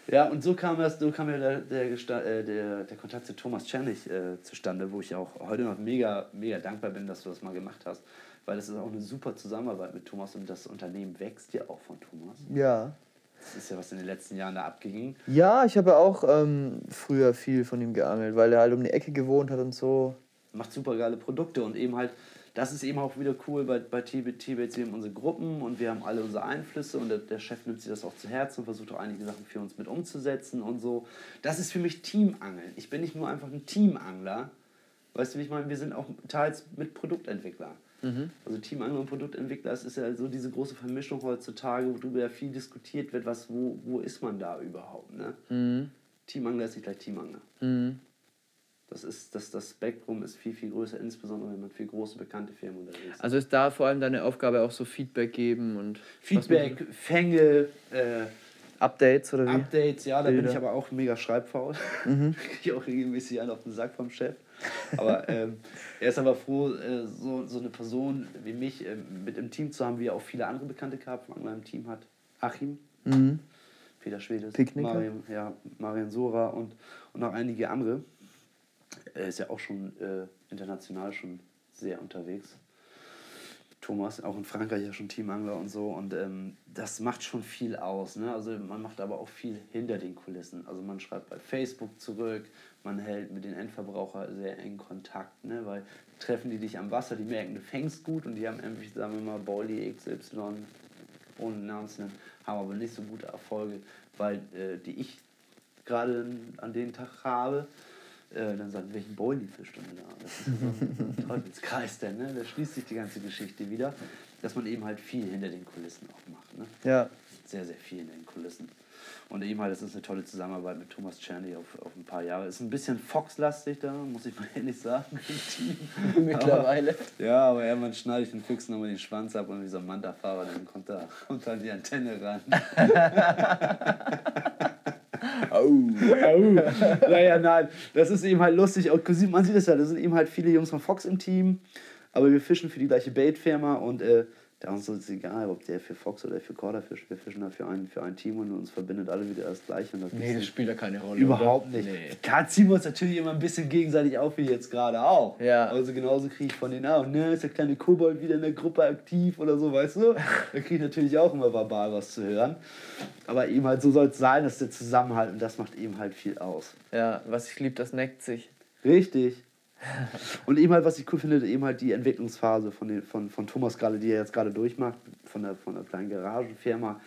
[0.10, 3.36] Ja, und so kam, das, so kam ja der, der, äh, der, der Kontakt zu
[3.36, 7.30] Thomas Czernig äh, zustande, wo ich auch heute noch mega, mega dankbar bin, dass du
[7.30, 8.02] das mal gemacht hast.
[8.46, 11.82] Weil das ist auch eine super Zusammenarbeit mit Thomas und das Unternehmen wächst ja auch
[11.82, 12.38] von Thomas.
[12.54, 12.94] Ja.
[13.40, 15.16] Das ist ja, was in den letzten Jahren da abging.
[15.28, 18.90] Ja, ich habe auch ähm, früher viel von ihm geangelt, weil er halt um die
[18.90, 20.16] Ecke gewohnt hat und so.
[20.54, 22.12] Macht super geile Produkte und eben halt,
[22.58, 24.40] das ist eben auch wieder cool bei, bei Tibet.
[24.40, 27.68] Tibet, wir haben unsere Gruppen und wir haben alle unsere Einflüsse und der, der Chef
[27.68, 30.64] nimmt sich das auch zu Herzen und versucht auch einige Sachen für uns mit umzusetzen
[30.64, 31.06] und so.
[31.44, 32.72] Das ist für mich Teamangeln.
[32.76, 34.50] Ich bin nicht nur einfach ein Teamangler.
[35.14, 35.70] Weißt du, wie ich meine?
[35.70, 37.76] Wir sind auch teils mit Produktentwickler.
[38.44, 42.50] Also Teamangler und Produktentwickler, es ist ja so diese große Vermischung heutzutage, worüber ja viel
[42.50, 45.14] diskutiert wird, was, wo, wo ist man da überhaupt?
[45.14, 45.36] Ne?
[46.26, 47.42] Teamangler ist nicht gleich Teamangler.
[48.89, 52.53] Das, ist, das, das Spektrum ist viel, viel größer, insbesondere wenn man für große, bekannte
[52.53, 53.22] Firmen unterwegs ist.
[53.22, 58.27] Also ist da vor allem deine Aufgabe auch so Feedback geben und Feedback, Fänge, äh,
[58.80, 59.49] Updates oder wie?
[59.49, 60.51] Updates, ja, da bin Bilder.
[60.51, 61.73] ich aber auch mega schreibfaul.
[62.05, 62.34] Mhm.
[62.38, 64.35] Kriege ich auch regelmäßig einen auf den Sack vom Chef.
[64.95, 65.57] Aber ähm,
[65.99, 69.72] er ist aber froh, äh, so, so eine Person wie mich ähm, mit im Team
[69.72, 71.99] zu haben, wie er auch viele andere bekannte Karpfenangler im Team hat.
[72.39, 73.39] Achim, Mhm.
[73.99, 74.93] Peter Schwedes, Picknicker.
[74.93, 76.76] Marian, ja, Marian Sora und,
[77.14, 78.01] und noch einige andere.
[79.14, 81.40] Er ist ja auch schon äh, international schon
[81.74, 82.56] sehr unterwegs.
[83.82, 85.92] Thomas, auch in Frankreich ja schon Teamangler und so.
[85.92, 88.16] Und ähm, das macht schon viel aus.
[88.16, 88.34] Ne?
[88.34, 90.68] Also man macht aber auch viel hinter den Kulissen.
[90.68, 92.46] Also man schreibt bei Facebook zurück,
[92.84, 95.46] man hält mit den Endverbrauchern sehr engen Kontakt.
[95.46, 95.66] Ne?
[95.66, 95.84] Weil
[96.20, 99.14] treffen die dich am Wasser, die merken, du fängst gut und die haben irgendwie, sagen
[99.14, 100.56] wir mal, Bolly XY,
[101.38, 102.16] ohne Namen zu nennen,
[102.46, 103.80] haben aber nicht so gute Erfolge,
[104.18, 105.20] weil äh, die ich
[105.86, 106.26] gerade
[106.58, 107.68] an den Tag habe,
[108.34, 110.04] äh, dann sagen, welchen fischst du denn da?
[110.22, 112.34] Das ist so, ein Teufelskreis denn, ne?
[112.34, 113.94] Da schließt sich die ganze Geschichte wieder,
[114.41, 116.58] dass man eben halt viel hinter den Kulissen auch macht.
[116.58, 116.66] Ne?
[116.84, 117.10] Ja.
[117.45, 118.68] Sehr, sehr viel hinter den Kulissen.
[119.30, 122.22] Und eben halt, das ist eine tolle Zusammenarbeit mit Thomas Czerny auf, auf ein paar
[122.22, 122.48] Jahre.
[122.48, 125.78] Ist ein bisschen Fox-lastig da, muss ich mal ehrlich sagen, im Team.
[126.26, 126.91] Mittlerweile.
[126.91, 129.78] Aber, ja, aber irgendwann schneide ich den Füchsen nochmal den Schwanz ab und wie so
[129.78, 132.41] ein Manta-Fahrer, dann kommt da, kommt da die Antenne ran.
[135.62, 135.92] Oh.
[137.10, 138.92] naja, nein, das ist eben halt lustig.
[138.92, 141.60] Auch, man sieht es ja, da sind eben halt viele Jungs von Fox im Team,
[142.12, 144.26] aber wir fischen für die gleiche Baitfirma und äh,
[144.60, 147.08] da uns ist es egal, ob der für Fox oder für Korda fischt.
[147.10, 149.96] Wir fischen da für ein, für ein Team und uns verbindet alle wieder das Gleiche.
[149.96, 151.20] Und das Nee, das spielt ja keine Rolle.
[151.20, 151.78] Überhaupt oder?
[151.78, 151.88] nicht.
[151.88, 152.10] Nee.
[152.24, 155.40] Klar ziehen wir uns natürlich immer ein bisschen gegenseitig auf, wie jetzt gerade auch.
[155.40, 155.68] Ja.
[155.68, 158.54] Also genauso kriege ich von denen auch, ne, ist der kleine Kobold wieder in der
[158.54, 160.16] Gruppe aktiv oder so, weißt du?
[160.54, 162.56] Da kriege ich natürlich auch immer verbal was zu hören.
[163.28, 166.16] Aber eben halt so soll es sein, dass der Zusammenhalt und das macht eben halt
[166.16, 166.74] viel aus.
[166.92, 168.50] Ja, was ich liebe, das neckt sich.
[168.84, 169.44] Richtig.
[170.45, 173.45] Und eben halt, was ich cool finde, eben halt die Entwicklungsphase von, den, von, von
[173.48, 176.99] Thomas gerade, die er jetzt gerade durchmacht, von der, von der kleinen Garagenfirma.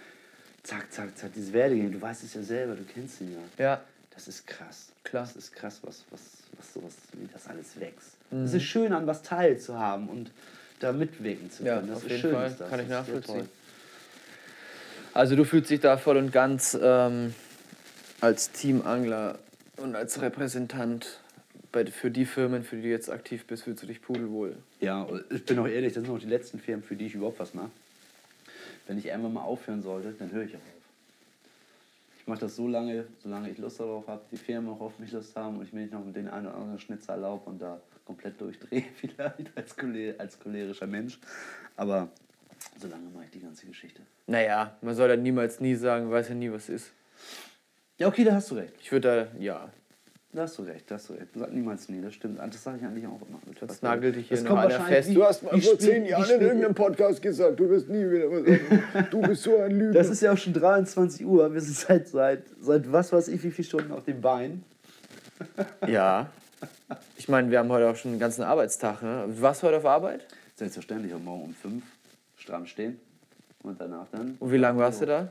[0.63, 1.91] Zack, zack, zack, dieses Werdegang.
[1.91, 3.65] Du weißt es ja selber, du kennst ihn ja.
[3.65, 3.81] Ja,
[4.15, 4.89] Das ist krass.
[5.05, 5.25] Klar.
[5.25, 6.21] Das ist krass, was, was,
[6.59, 8.13] was sowas, wie das alles wächst.
[8.45, 10.31] Es ist schön, an was teilzuhaben und
[10.79, 11.89] da mitwirken zu Ja, können.
[11.89, 12.33] das auf ist jeden schön.
[12.35, 12.55] Fall.
[12.59, 12.71] das.
[12.71, 13.49] Kann ich nachvollziehen.
[15.15, 17.35] also du fühlst dich da voll und ganz ähm,
[18.21, 19.39] als Teamangler
[19.79, 21.19] und als Repräsentant
[21.73, 24.57] bei, für die Firmen, für die du jetzt aktiv bist, fühlst du dich pudelwohl.
[24.81, 27.39] Ja, ich bin auch ehrlich, das sind auch die letzten Firmen, für die ich überhaupt
[27.39, 27.71] was mache.
[28.87, 30.81] Wenn ich irgendwann mal aufhören sollte, dann höre ich auch auf.
[32.19, 35.13] Ich mache das so lange, solange ich Lust darauf habe, die Firmen auch auf mich
[35.13, 37.61] Lust haben und ich mir nicht noch mit den einen oder anderen Schnitzer erlaube und
[37.61, 41.19] da komplett durchdrehe, vielleicht als, choler als cholerischer Mensch.
[41.77, 42.09] Aber
[42.77, 44.03] solange mache ich die ganze Geschichte.
[44.27, 46.93] Naja, man soll ja niemals nie sagen, weiß ja nie, was ist.
[47.99, 48.75] Ja, okay, da hast du recht.
[48.81, 49.71] Ich würde da, ja,
[50.33, 51.27] Da hast du recht, da hast du recht.
[51.35, 52.39] Sag niemals nie, das stimmt.
[52.39, 53.41] Das sage ich eigentlich auch immer.
[53.67, 55.11] das nagelt dich hier Das kommt einer fest.
[55.13, 58.45] Du hast mal vor zehn Jahren in irgendeinem Podcast gesagt, du wirst nie wieder was
[58.45, 59.09] sagen.
[59.11, 59.93] Du bist so ein Lügner.
[59.93, 61.53] Das ist ja auch schon 23 Uhr.
[61.53, 64.65] Wir sind seit, seit, seit was weiß ich, wie viele Stunden auf dem Bein.
[65.89, 66.31] Ja.
[67.17, 69.03] Ich meine, wir haben heute auch schon einen ganzen Arbeitstag.
[69.03, 69.25] Ne?
[69.27, 70.27] Du warst heute auf Arbeit?
[70.55, 71.83] Selbstverständlich, am Morgen um 5
[72.37, 73.01] stramm stehen.
[73.63, 74.37] Und danach dann.
[74.39, 75.29] Und wie lange warst du da?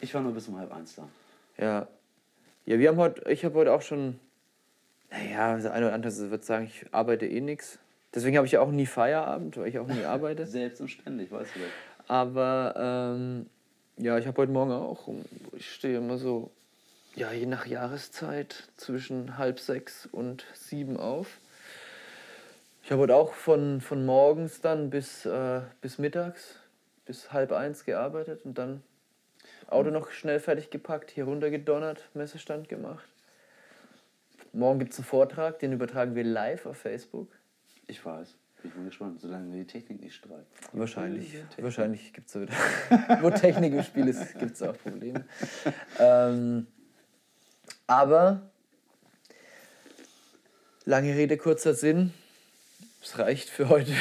[0.00, 1.08] Ich war nur bis um halb eins da.
[1.62, 1.86] Ja.
[2.68, 4.20] Ja, wir haben heute, ich habe heute auch schon,
[5.10, 7.78] naja, der eine oder andere wird sagen, ich arbeite eh nichts.
[8.14, 10.44] Deswegen habe ich ja auch nie Feierabend, weil ich auch nie arbeite.
[10.46, 11.70] Selbst und ständig, weißt du das?
[12.08, 13.46] Aber ähm,
[13.96, 15.08] ja, ich habe heute Morgen auch,
[15.56, 16.50] ich stehe immer so,
[17.16, 21.40] ja, je nach Jahreszeit zwischen halb sechs und sieben auf.
[22.82, 26.56] Ich habe heute auch von, von morgens dann bis, äh, bis mittags,
[27.06, 28.82] bis halb eins gearbeitet und dann
[29.68, 33.06] Auto noch schnell fertig gepackt, hier runter gedonnert, Messestand gemacht.
[34.52, 37.28] Morgen gibt es einen Vortrag, den übertragen wir live auf Facebook.
[37.86, 38.34] Ich weiß.
[38.62, 40.46] Bin ich mal gespannt, solange die Technik nicht streikt.
[40.72, 42.52] Wahrscheinlich, wahrscheinlich gibt es wieder,
[43.20, 45.24] wo Technik im Spiel ist, gibt es auch Probleme.
[45.98, 46.66] Ähm,
[47.86, 48.50] aber,
[50.86, 52.14] lange Rede, kurzer Sinn,
[53.02, 53.92] es reicht für heute.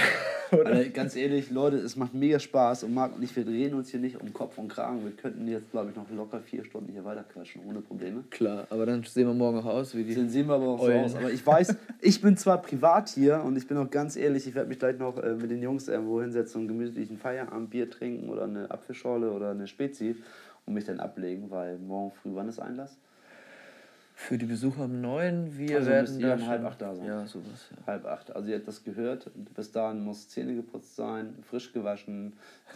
[0.65, 3.89] Also, ganz ehrlich, Leute, es macht mega Spaß und Marc und ich, wir drehen uns
[3.89, 5.03] hier nicht um Kopf und Kragen.
[5.03, 8.23] Wir könnten jetzt, glaube ich, noch locker vier Stunden hier weiterquatschen, ohne Probleme.
[8.29, 10.15] Klar, aber dann sehen wir morgen auch aus wie die.
[10.15, 11.05] Den sehen wir aber auch so Eulen.
[11.05, 11.15] aus.
[11.15, 14.55] Aber ich weiß, ich bin zwar privat hier und ich bin auch ganz ehrlich, ich
[14.55, 18.29] werde mich gleich noch äh, mit den Jungs irgendwo hinsetzen und gemütlich ein Feierabendbier trinken
[18.29, 20.15] oder eine Apfelschorle oder eine Spezi
[20.65, 22.97] und mich dann ablegen, weil morgen früh, wann ist Einlass?
[24.19, 26.95] Für die Besucher um neun, wir Also werden müsst ihr da um halb acht da
[26.95, 27.05] sein.
[27.05, 27.69] Ja, sowas.
[27.69, 27.85] Ja.
[27.85, 28.35] Halb acht.
[28.35, 29.29] Also ihr habt das gehört.
[29.55, 32.33] Bis dahin muss Zähne geputzt sein, frisch gewaschen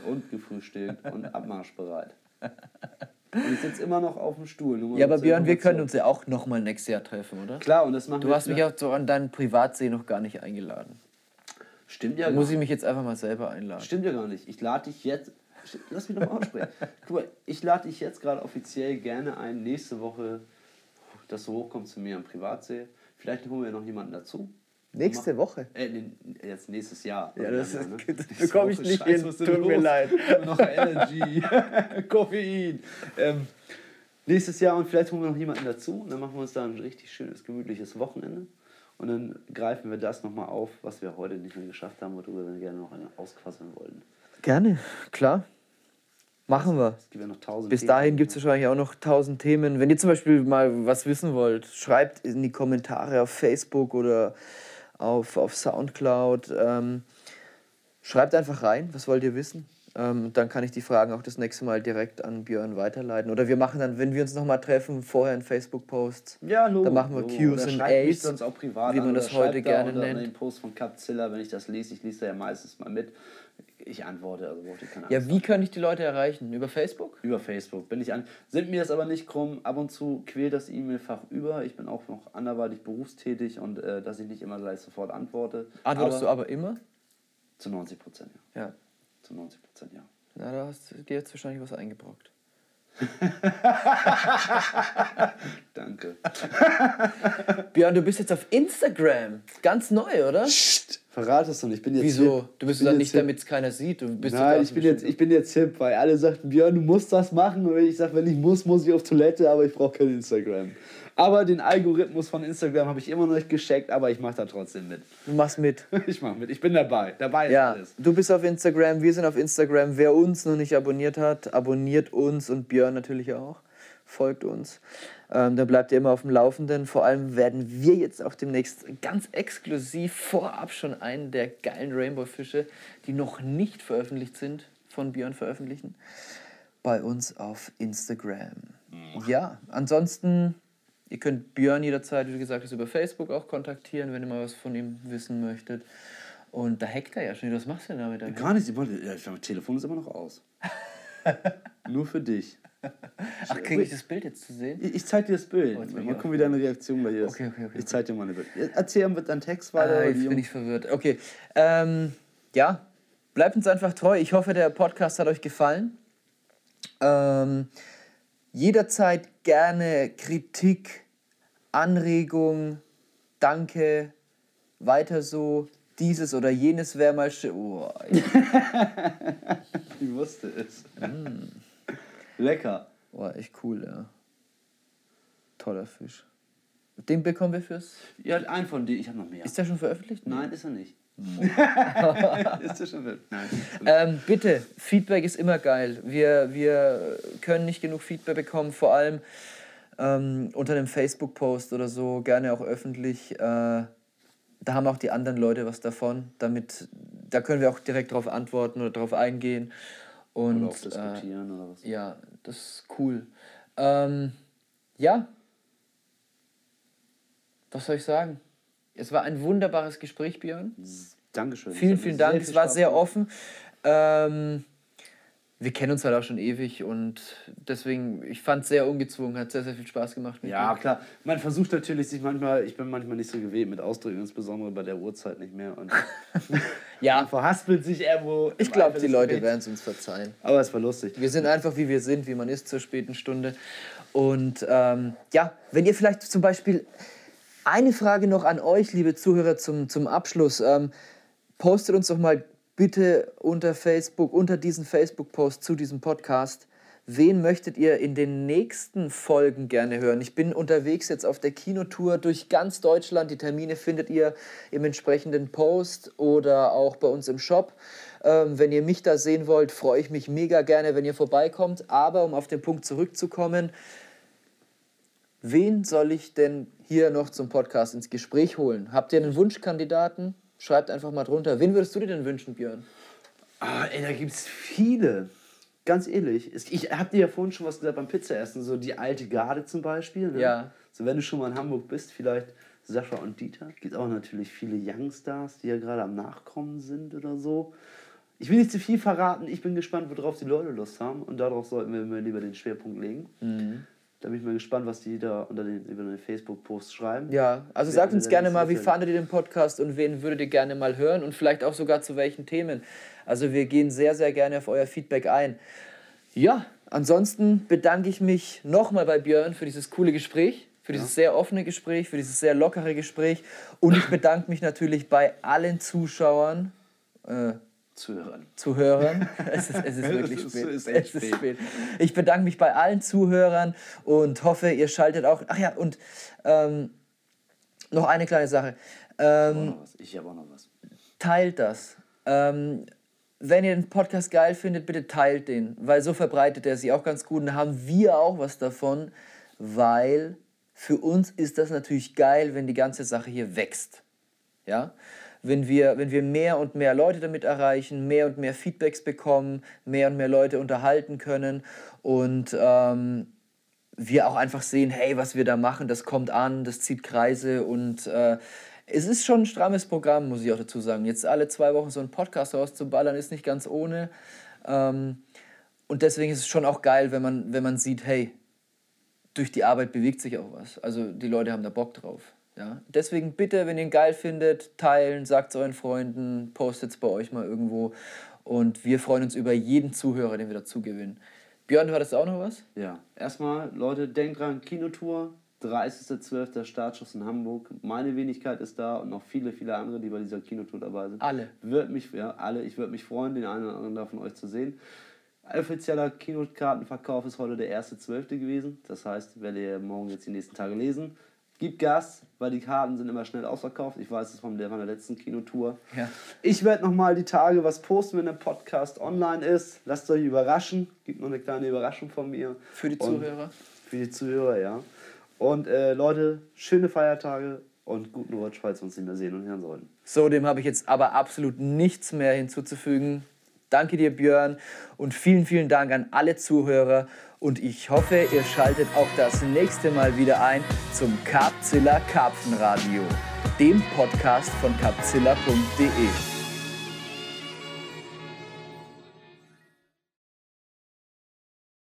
[0.07, 2.13] und gefrühstückt und abmarschbereit.
[2.41, 4.99] Und ich sitze immer noch auf dem Stuhl.
[4.99, 7.57] ja, aber Björn, wir können uns ja auch nochmal nächstes Jahr treffen, oder?
[7.57, 10.21] Klar, und das machen Du wir hast mich auch so an deinen Privatsee noch gar
[10.21, 10.99] nicht eingeladen.
[11.87, 13.81] Stimmt ja Da muss ich mich jetzt einfach mal selber einladen.
[13.81, 14.47] Stimmt ja gar nicht.
[14.47, 15.31] Ich lade dich jetzt.
[15.89, 16.69] Lass mich doch mal aussprechen.
[17.07, 20.41] Guck mal, ich lade dich jetzt gerade offiziell gerne ein, nächste Woche,
[21.31, 22.87] dass du hochkommst zu mir am Privatsee.
[23.17, 24.49] Vielleicht holen wir noch jemanden dazu.
[24.93, 25.67] Nächste Woche.
[25.73, 25.89] Äh,
[26.43, 27.33] jetzt nächstes Jahr.
[27.37, 27.97] Ja, das ist- ne?
[28.39, 29.55] bekomme ich nicht Scheiße, hin.
[29.55, 30.09] Tut mir leid.
[30.45, 31.41] Noch Energy,
[32.09, 32.83] Koffein.
[33.17, 33.47] Ähm,
[34.25, 36.01] nächstes Jahr und vielleicht holen wir noch jemanden dazu.
[36.01, 38.47] Und dann machen wir uns da ein richtig schönes, gemütliches Wochenende.
[38.97, 42.45] Und dann greifen wir das nochmal auf, was wir heute nicht mehr geschafft haben, worüber
[42.45, 44.01] wir gerne noch ausquasseln wollten.
[44.41, 44.77] Gerne,
[45.11, 45.45] klar.
[46.51, 46.95] Machen wir.
[46.99, 49.79] Es gibt ja noch tausend Bis dahin gibt es wahrscheinlich auch noch tausend Themen.
[49.79, 54.35] Wenn ihr zum Beispiel mal was wissen wollt, schreibt in die Kommentare auf Facebook oder
[54.97, 56.53] auf, auf Soundcloud.
[56.59, 57.03] Ähm,
[58.01, 59.65] schreibt einfach rein, was wollt ihr wissen?
[59.95, 63.31] Ähm, dann kann ich die Fragen auch das nächste Mal direkt an Björn weiterleiten.
[63.31, 66.37] Oder wir machen dann, wenn wir uns nochmal treffen, vorher einen Facebook-Post.
[66.41, 66.83] Ja, Logo.
[66.83, 67.27] Dann machen wir.
[67.27, 70.19] Qs und As, sonst auch privat wie an man das heute da gerne unter nennt.
[70.19, 71.93] den Post von Capzilla, wenn ich das lese.
[71.93, 73.13] Ich lese da ja meistens mal mit.
[73.77, 76.53] Ich antworte, also braucht ihr keine Ja, wie kann ich die Leute erreichen?
[76.53, 77.19] Über Facebook?
[77.21, 78.25] Über Facebook bin ich an.
[78.47, 79.59] Sind mir das aber nicht krumm.
[79.63, 81.63] Ab und zu quält das E-Mail-Fach über.
[81.65, 85.67] Ich bin auch noch anderweitig berufstätig und äh, dass ich nicht immer gleich sofort antworte.
[85.83, 86.77] Antwortest du aber immer?
[87.57, 88.61] Zu 90 Prozent, ja.
[88.61, 88.73] Ja.
[89.21, 90.03] Zu 90 Prozent, ja.
[90.35, 92.30] Na, da hast du dir jetzt wahrscheinlich was eingebrockt.
[95.73, 96.15] Danke.
[97.73, 99.41] Björn, du bist jetzt auf Instagram.
[99.61, 100.43] Ganz neu, oder?
[100.43, 101.77] Psst, verrat es doch nicht.
[101.77, 102.41] Ich bin jetzt Wieso?
[102.41, 102.59] hip.
[102.59, 104.01] Du bist dann nicht, damit es keiner sieht.
[104.01, 106.81] Du bist Nein, ich bin, jetzt, ich bin jetzt hip, weil alle sagten, Björn, du
[106.81, 107.65] musst das machen.
[107.65, 110.71] Und ich sage, wenn ich muss, muss ich auf Toilette, aber ich brauche kein Instagram.
[111.21, 114.45] Aber den Algorithmus von Instagram habe ich immer noch nicht gescheckt, aber ich mache da
[114.45, 115.01] trotzdem mit.
[115.27, 115.85] Du machst mit.
[116.07, 117.13] Ich mache mit, ich bin dabei.
[117.19, 117.93] Dabei ist Ja, alles.
[117.99, 119.97] du bist auf Instagram, wir sind auf Instagram.
[119.97, 123.57] Wer uns noch nicht abonniert hat, abonniert uns und Björn natürlich auch.
[124.03, 124.81] Folgt uns.
[125.31, 126.85] Ähm, da bleibt ihr immer auf dem Laufenden.
[126.87, 132.65] Vor allem werden wir jetzt auch demnächst ganz exklusiv vorab schon einen der geilen Rainbow-Fische,
[133.05, 135.93] die noch nicht veröffentlicht sind, von Björn veröffentlichen.
[136.83, 138.51] Bei uns auf Instagram.
[139.27, 140.55] Ja, ansonsten,
[141.11, 144.73] ihr könnt Björn jederzeit, wie gesagt, über Facebook auch kontaktieren, wenn ihr mal was von
[144.73, 145.83] ihm wissen möchtet.
[146.51, 147.53] Und da hackt er ja schon.
[147.53, 148.35] Was machst du denn damit?
[148.35, 150.41] Gar nicht, ich wollte- ja, mein Telefon ist immer noch aus.
[151.89, 152.57] Nur für dich.
[153.47, 154.79] Ach, kriege ich das Bild jetzt zu sehen?
[154.81, 155.77] Ich, ich zeig dir das Bild.
[155.77, 157.33] Oh, mal gucken, wie deine Reaktion bei dir ist.
[157.33, 158.47] Okay, okay, okay, Ich zeig dir mal eine Bild.
[158.73, 159.91] Erzähl mit deinem Text weiter.
[159.97, 160.89] Oder jetzt bin ich verwirrt.
[160.91, 161.19] Okay,
[161.55, 162.13] ähm,
[162.55, 162.87] ja,
[163.33, 164.17] bleibt uns einfach treu.
[164.19, 165.97] Ich hoffe, der Podcast hat euch gefallen.
[166.99, 167.67] Ähm,
[168.51, 171.05] jederzeit gerne Kritik,
[171.71, 172.81] Anregung,
[173.41, 174.13] Danke,
[174.79, 175.67] weiter so.
[175.97, 177.51] Dieses oder jenes wäre mal schön.
[177.51, 177.91] Oh,
[179.99, 180.83] Ich wusste es.
[180.99, 181.49] Mm.
[182.37, 182.87] Lecker.
[183.11, 184.05] oh, echt cool, ja.
[185.57, 186.23] Toller Fisch.
[187.09, 187.95] Den bekommen wir fürs.
[188.23, 188.99] Ja, ein von denen.
[188.99, 189.43] Ich habe noch mehr.
[189.43, 190.27] Ist der schon veröffentlicht?
[190.27, 190.95] Nein, ist er nicht.
[192.61, 193.19] Ist er schon?
[193.29, 193.49] Nein.
[193.85, 195.99] Ähm, bitte, Feedback ist immer geil.
[196.03, 199.19] Wir, wir können nicht genug Feedback bekommen, vor allem
[199.97, 203.33] ähm, unter einem Facebook-Post oder so, gerne auch öffentlich.
[203.33, 203.37] Äh,
[204.63, 206.31] da haben auch die anderen Leute was davon.
[206.39, 206.87] Damit,
[207.29, 209.71] da können wir auch direkt darauf antworten oder darauf eingehen.
[210.33, 211.83] Und, Oder auch diskutieren oder was.
[211.83, 213.27] Äh, ja, das ist cool.
[213.75, 214.31] Ähm,
[214.97, 215.27] ja.
[217.71, 218.39] Was soll ich sagen?
[218.95, 220.75] Es war ein wunderbares Gespräch, Björn.
[221.31, 221.73] Dankeschön.
[221.73, 222.41] Vielen, vielen Dank.
[222.41, 223.29] Es war sehr offen.
[223.83, 224.65] Ähm,
[225.61, 227.21] wir kennen uns halt auch schon ewig und
[227.67, 230.39] deswegen, ich fand es sehr ungezwungen, hat sehr, sehr viel Spaß gemacht.
[230.41, 230.79] Ja, dir.
[230.79, 231.01] klar.
[231.23, 234.81] Man versucht natürlich sich manchmal, ich bin manchmal nicht so gewählt mit Ausdrücken, insbesondere bei
[234.81, 235.77] der Uhrzeit nicht mehr.
[235.77, 235.91] Und
[237.01, 238.53] ja man verhaspelt sich irgendwo.
[238.57, 240.33] ich glaube, die Leute werden es uns verzeihen.
[240.41, 241.13] Aber es war lustig.
[241.17, 243.53] Wir sind einfach, wie wir sind, wie man ist zur späten Stunde.
[244.13, 246.87] Und ähm, ja, wenn ihr vielleicht zum Beispiel
[247.63, 250.61] eine Frage noch an euch, liebe Zuhörer, zum, zum Abschluss.
[250.61, 250.91] Ähm,
[251.57, 252.43] postet uns doch mal
[252.75, 256.67] bitte unter Facebook, unter diesen Facebook-Post zu diesem Podcast.
[257.07, 260.21] Wen möchtet ihr in den nächsten Folgen gerne hören?
[260.21, 263.31] Ich bin unterwegs jetzt auf der Kinotour durch ganz Deutschland.
[263.31, 264.33] Die Termine findet ihr
[264.69, 267.73] im entsprechenden Post oder auch bei uns im Shop.
[268.23, 271.89] Ähm, wenn ihr mich da sehen wollt, freue ich mich mega gerne, wenn ihr vorbeikommt.
[271.89, 273.71] Aber um auf den Punkt zurückzukommen,
[275.41, 278.91] wen soll ich denn hier noch zum Podcast ins Gespräch holen?
[278.91, 280.35] Habt ihr einen Wunschkandidaten?
[280.57, 281.59] Schreibt einfach mal drunter.
[281.59, 282.83] Wen würdest du dir denn wünschen, Björn?
[283.59, 285.29] Ah, ey, da gibt es viele.
[285.85, 286.53] Ganz ehrlich.
[286.53, 288.61] Ich hab dir ja vorhin schon was gesagt beim Pizzaessen.
[288.61, 290.31] So die alte Garde zum Beispiel.
[290.31, 290.39] Ne?
[290.39, 290.71] Ja.
[290.91, 292.53] So wenn du schon mal in Hamburg bist, vielleicht
[292.83, 293.71] Sascha und Dieter.
[293.79, 297.73] Gibt auch natürlich viele Youngstars, die ja gerade am Nachkommen sind oder so.
[298.37, 299.47] Ich will nicht zu viel verraten.
[299.47, 301.23] Ich bin gespannt, worauf die Leute Lust haben.
[301.23, 303.29] Und darauf sollten wir lieber den Schwerpunkt legen.
[303.39, 303.87] Mhm.
[304.21, 307.31] Da bin ich mal gespannt, was die da unter den, über den Facebook-Post schreiben.
[307.31, 310.41] Ja, also Wir sagt uns gerne mal, wie fandet ihr den Podcast und wen würdet
[310.41, 312.83] ihr gerne mal hören und vielleicht auch sogar zu welchen Themen.
[313.25, 315.57] Also wir gehen sehr, sehr gerne auf euer Feedback ein.
[316.35, 321.35] Ja, ansonsten bedanke ich mich nochmal bei Björn für dieses coole Gespräch, für dieses sehr
[321.35, 323.43] offene Gespräch, für dieses sehr lockere Gespräch
[323.79, 326.71] und ich bedanke mich natürlich bei allen Zuschauern,
[327.27, 327.53] äh,
[328.01, 328.45] Zuhörern.
[328.55, 329.29] Zuhörern.
[329.51, 330.67] Es ist, es ist wirklich spät.
[330.67, 331.35] es ist es ist spät.
[331.35, 331.57] spät.
[331.99, 335.43] Ich bedanke mich bei allen Zuhörern und hoffe, ihr schaltet auch.
[335.47, 335.97] Ach ja, und
[336.43, 336.89] ähm,
[337.91, 338.75] noch eine kleine Sache.
[339.17, 339.95] Ich habe Ähm, auch noch was.
[339.99, 340.69] Ich habe auch noch was.
[341.19, 341.95] teilt das.
[342.25, 342.85] Ähm,
[343.39, 347.03] wenn ihr den Podcast geil findet, bitte teilt den, weil so verbreitet er sich auch
[347.03, 349.11] ganz gut und da haben wir auch was davon,
[349.57, 350.37] weil
[350.73, 354.03] für uns ist das natürlich geil, wenn die ganze Sache hier wächst.
[354.65, 354.93] Ja?
[355.43, 359.63] Wenn wir, wenn wir mehr und mehr Leute damit erreichen, mehr und mehr Feedbacks bekommen,
[359.85, 361.63] mehr und mehr Leute unterhalten können
[362.03, 363.27] und ähm,
[363.97, 367.63] wir auch einfach sehen, hey, was wir da machen, das kommt an, das zieht Kreise
[367.63, 368.37] und äh,
[368.85, 371.05] es ist schon ein strammes Programm, muss ich auch dazu sagen.
[371.05, 374.09] Jetzt alle zwei Wochen so einen Podcast rauszuballern, ist nicht ganz ohne.
[374.65, 375.23] Ähm,
[375.87, 378.31] und deswegen ist es schon auch geil, wenn man, wenn man sieht, hey,
[379.33, 380.79] durch die Arbeit bewegt sich auch was.
[380.79, 382.21] Also die Leute haben da Bock drauf.
[382.61, 382.81] Ja?
[382.87, 387.07] Deswegen bitte, wenn ihr ihn geil findet, teilen, sagt es euren Freunden, postet es bei
[387.07, 387.93] euch mal irgendwo.
[388.43, 391.17] Und wir freuen uns über jeden Zuhörer, den wir dazu gewinnen.
[391.67, 392.63] Björn, du hattest auch noch was?
[392.75, 395.33] Ja, erstmal, Leute, denkt dran, Kinotour,
[395.63, 396.65] 30.12.
[396.65, 397.69] Startschuss in Hamburg.
[397.81, 401.21] Meine Wenigkeit ist da und noch viele, viele andere, die bei dieser Kinotour dabei sind.
[401.21, 401.49] Alle.
[401.61, 402.63] Wird mich, ja, alle.
[402.63, 404.79] Ich würde mich freuen, den einen oder anderen da von euch zu sehen.
[405.43, 408.39] Offizieller Kinokartenverkauf ist heute der 1.12.
[408.39, 408.79] gewesen.
[408.87, 411.17] Das heißt, werdet ihr morgen jetzt die nächsten Tage lesen.
[411.59, 413.97] Gibt Gas, weil die Karten sind immer schnell ausverkauft.
[413.99, 415.77] Ich weiß es von der, von der letzten Kinotour.
[415.95, 416.09] Ja.
[416.41, 419.81] Ich werde nochmal die Tage was posten, wenn der Podcast online ist.
[419.85, 420.89] Lasst euch überraschen.
[421.05, 422.55] Gibt noch eine kleine Überraschung von mir.
[422.73, 423.51] Für die Und Zuhörer?
[423.87, 424.79] Für die Zuhörer, ja.
[425.37, 429.45] Und äh, Leute, schöne Feiertage und guten Rutsch, falls wir uns nicht mehr sehen und
[429.45, 429.89] hören sollten.
[430.03, 433.23] So, dem habe ich jetzt aber absolut nichts mehr hinzuzufügen.
[433.69, 434.57] Danke dir, Björn,
[434.97, 437.07] und vielen, vielen Dank an alle Zuhörer.
[437.43, 440.63] Und ich hoffe, ihr schaltet auch das nächste Mal wieder ein
[440.93, 443.01] zum Carpzilla Karpfenradio,
[443.57, 446.30] dem Podcast von carpzilla.de.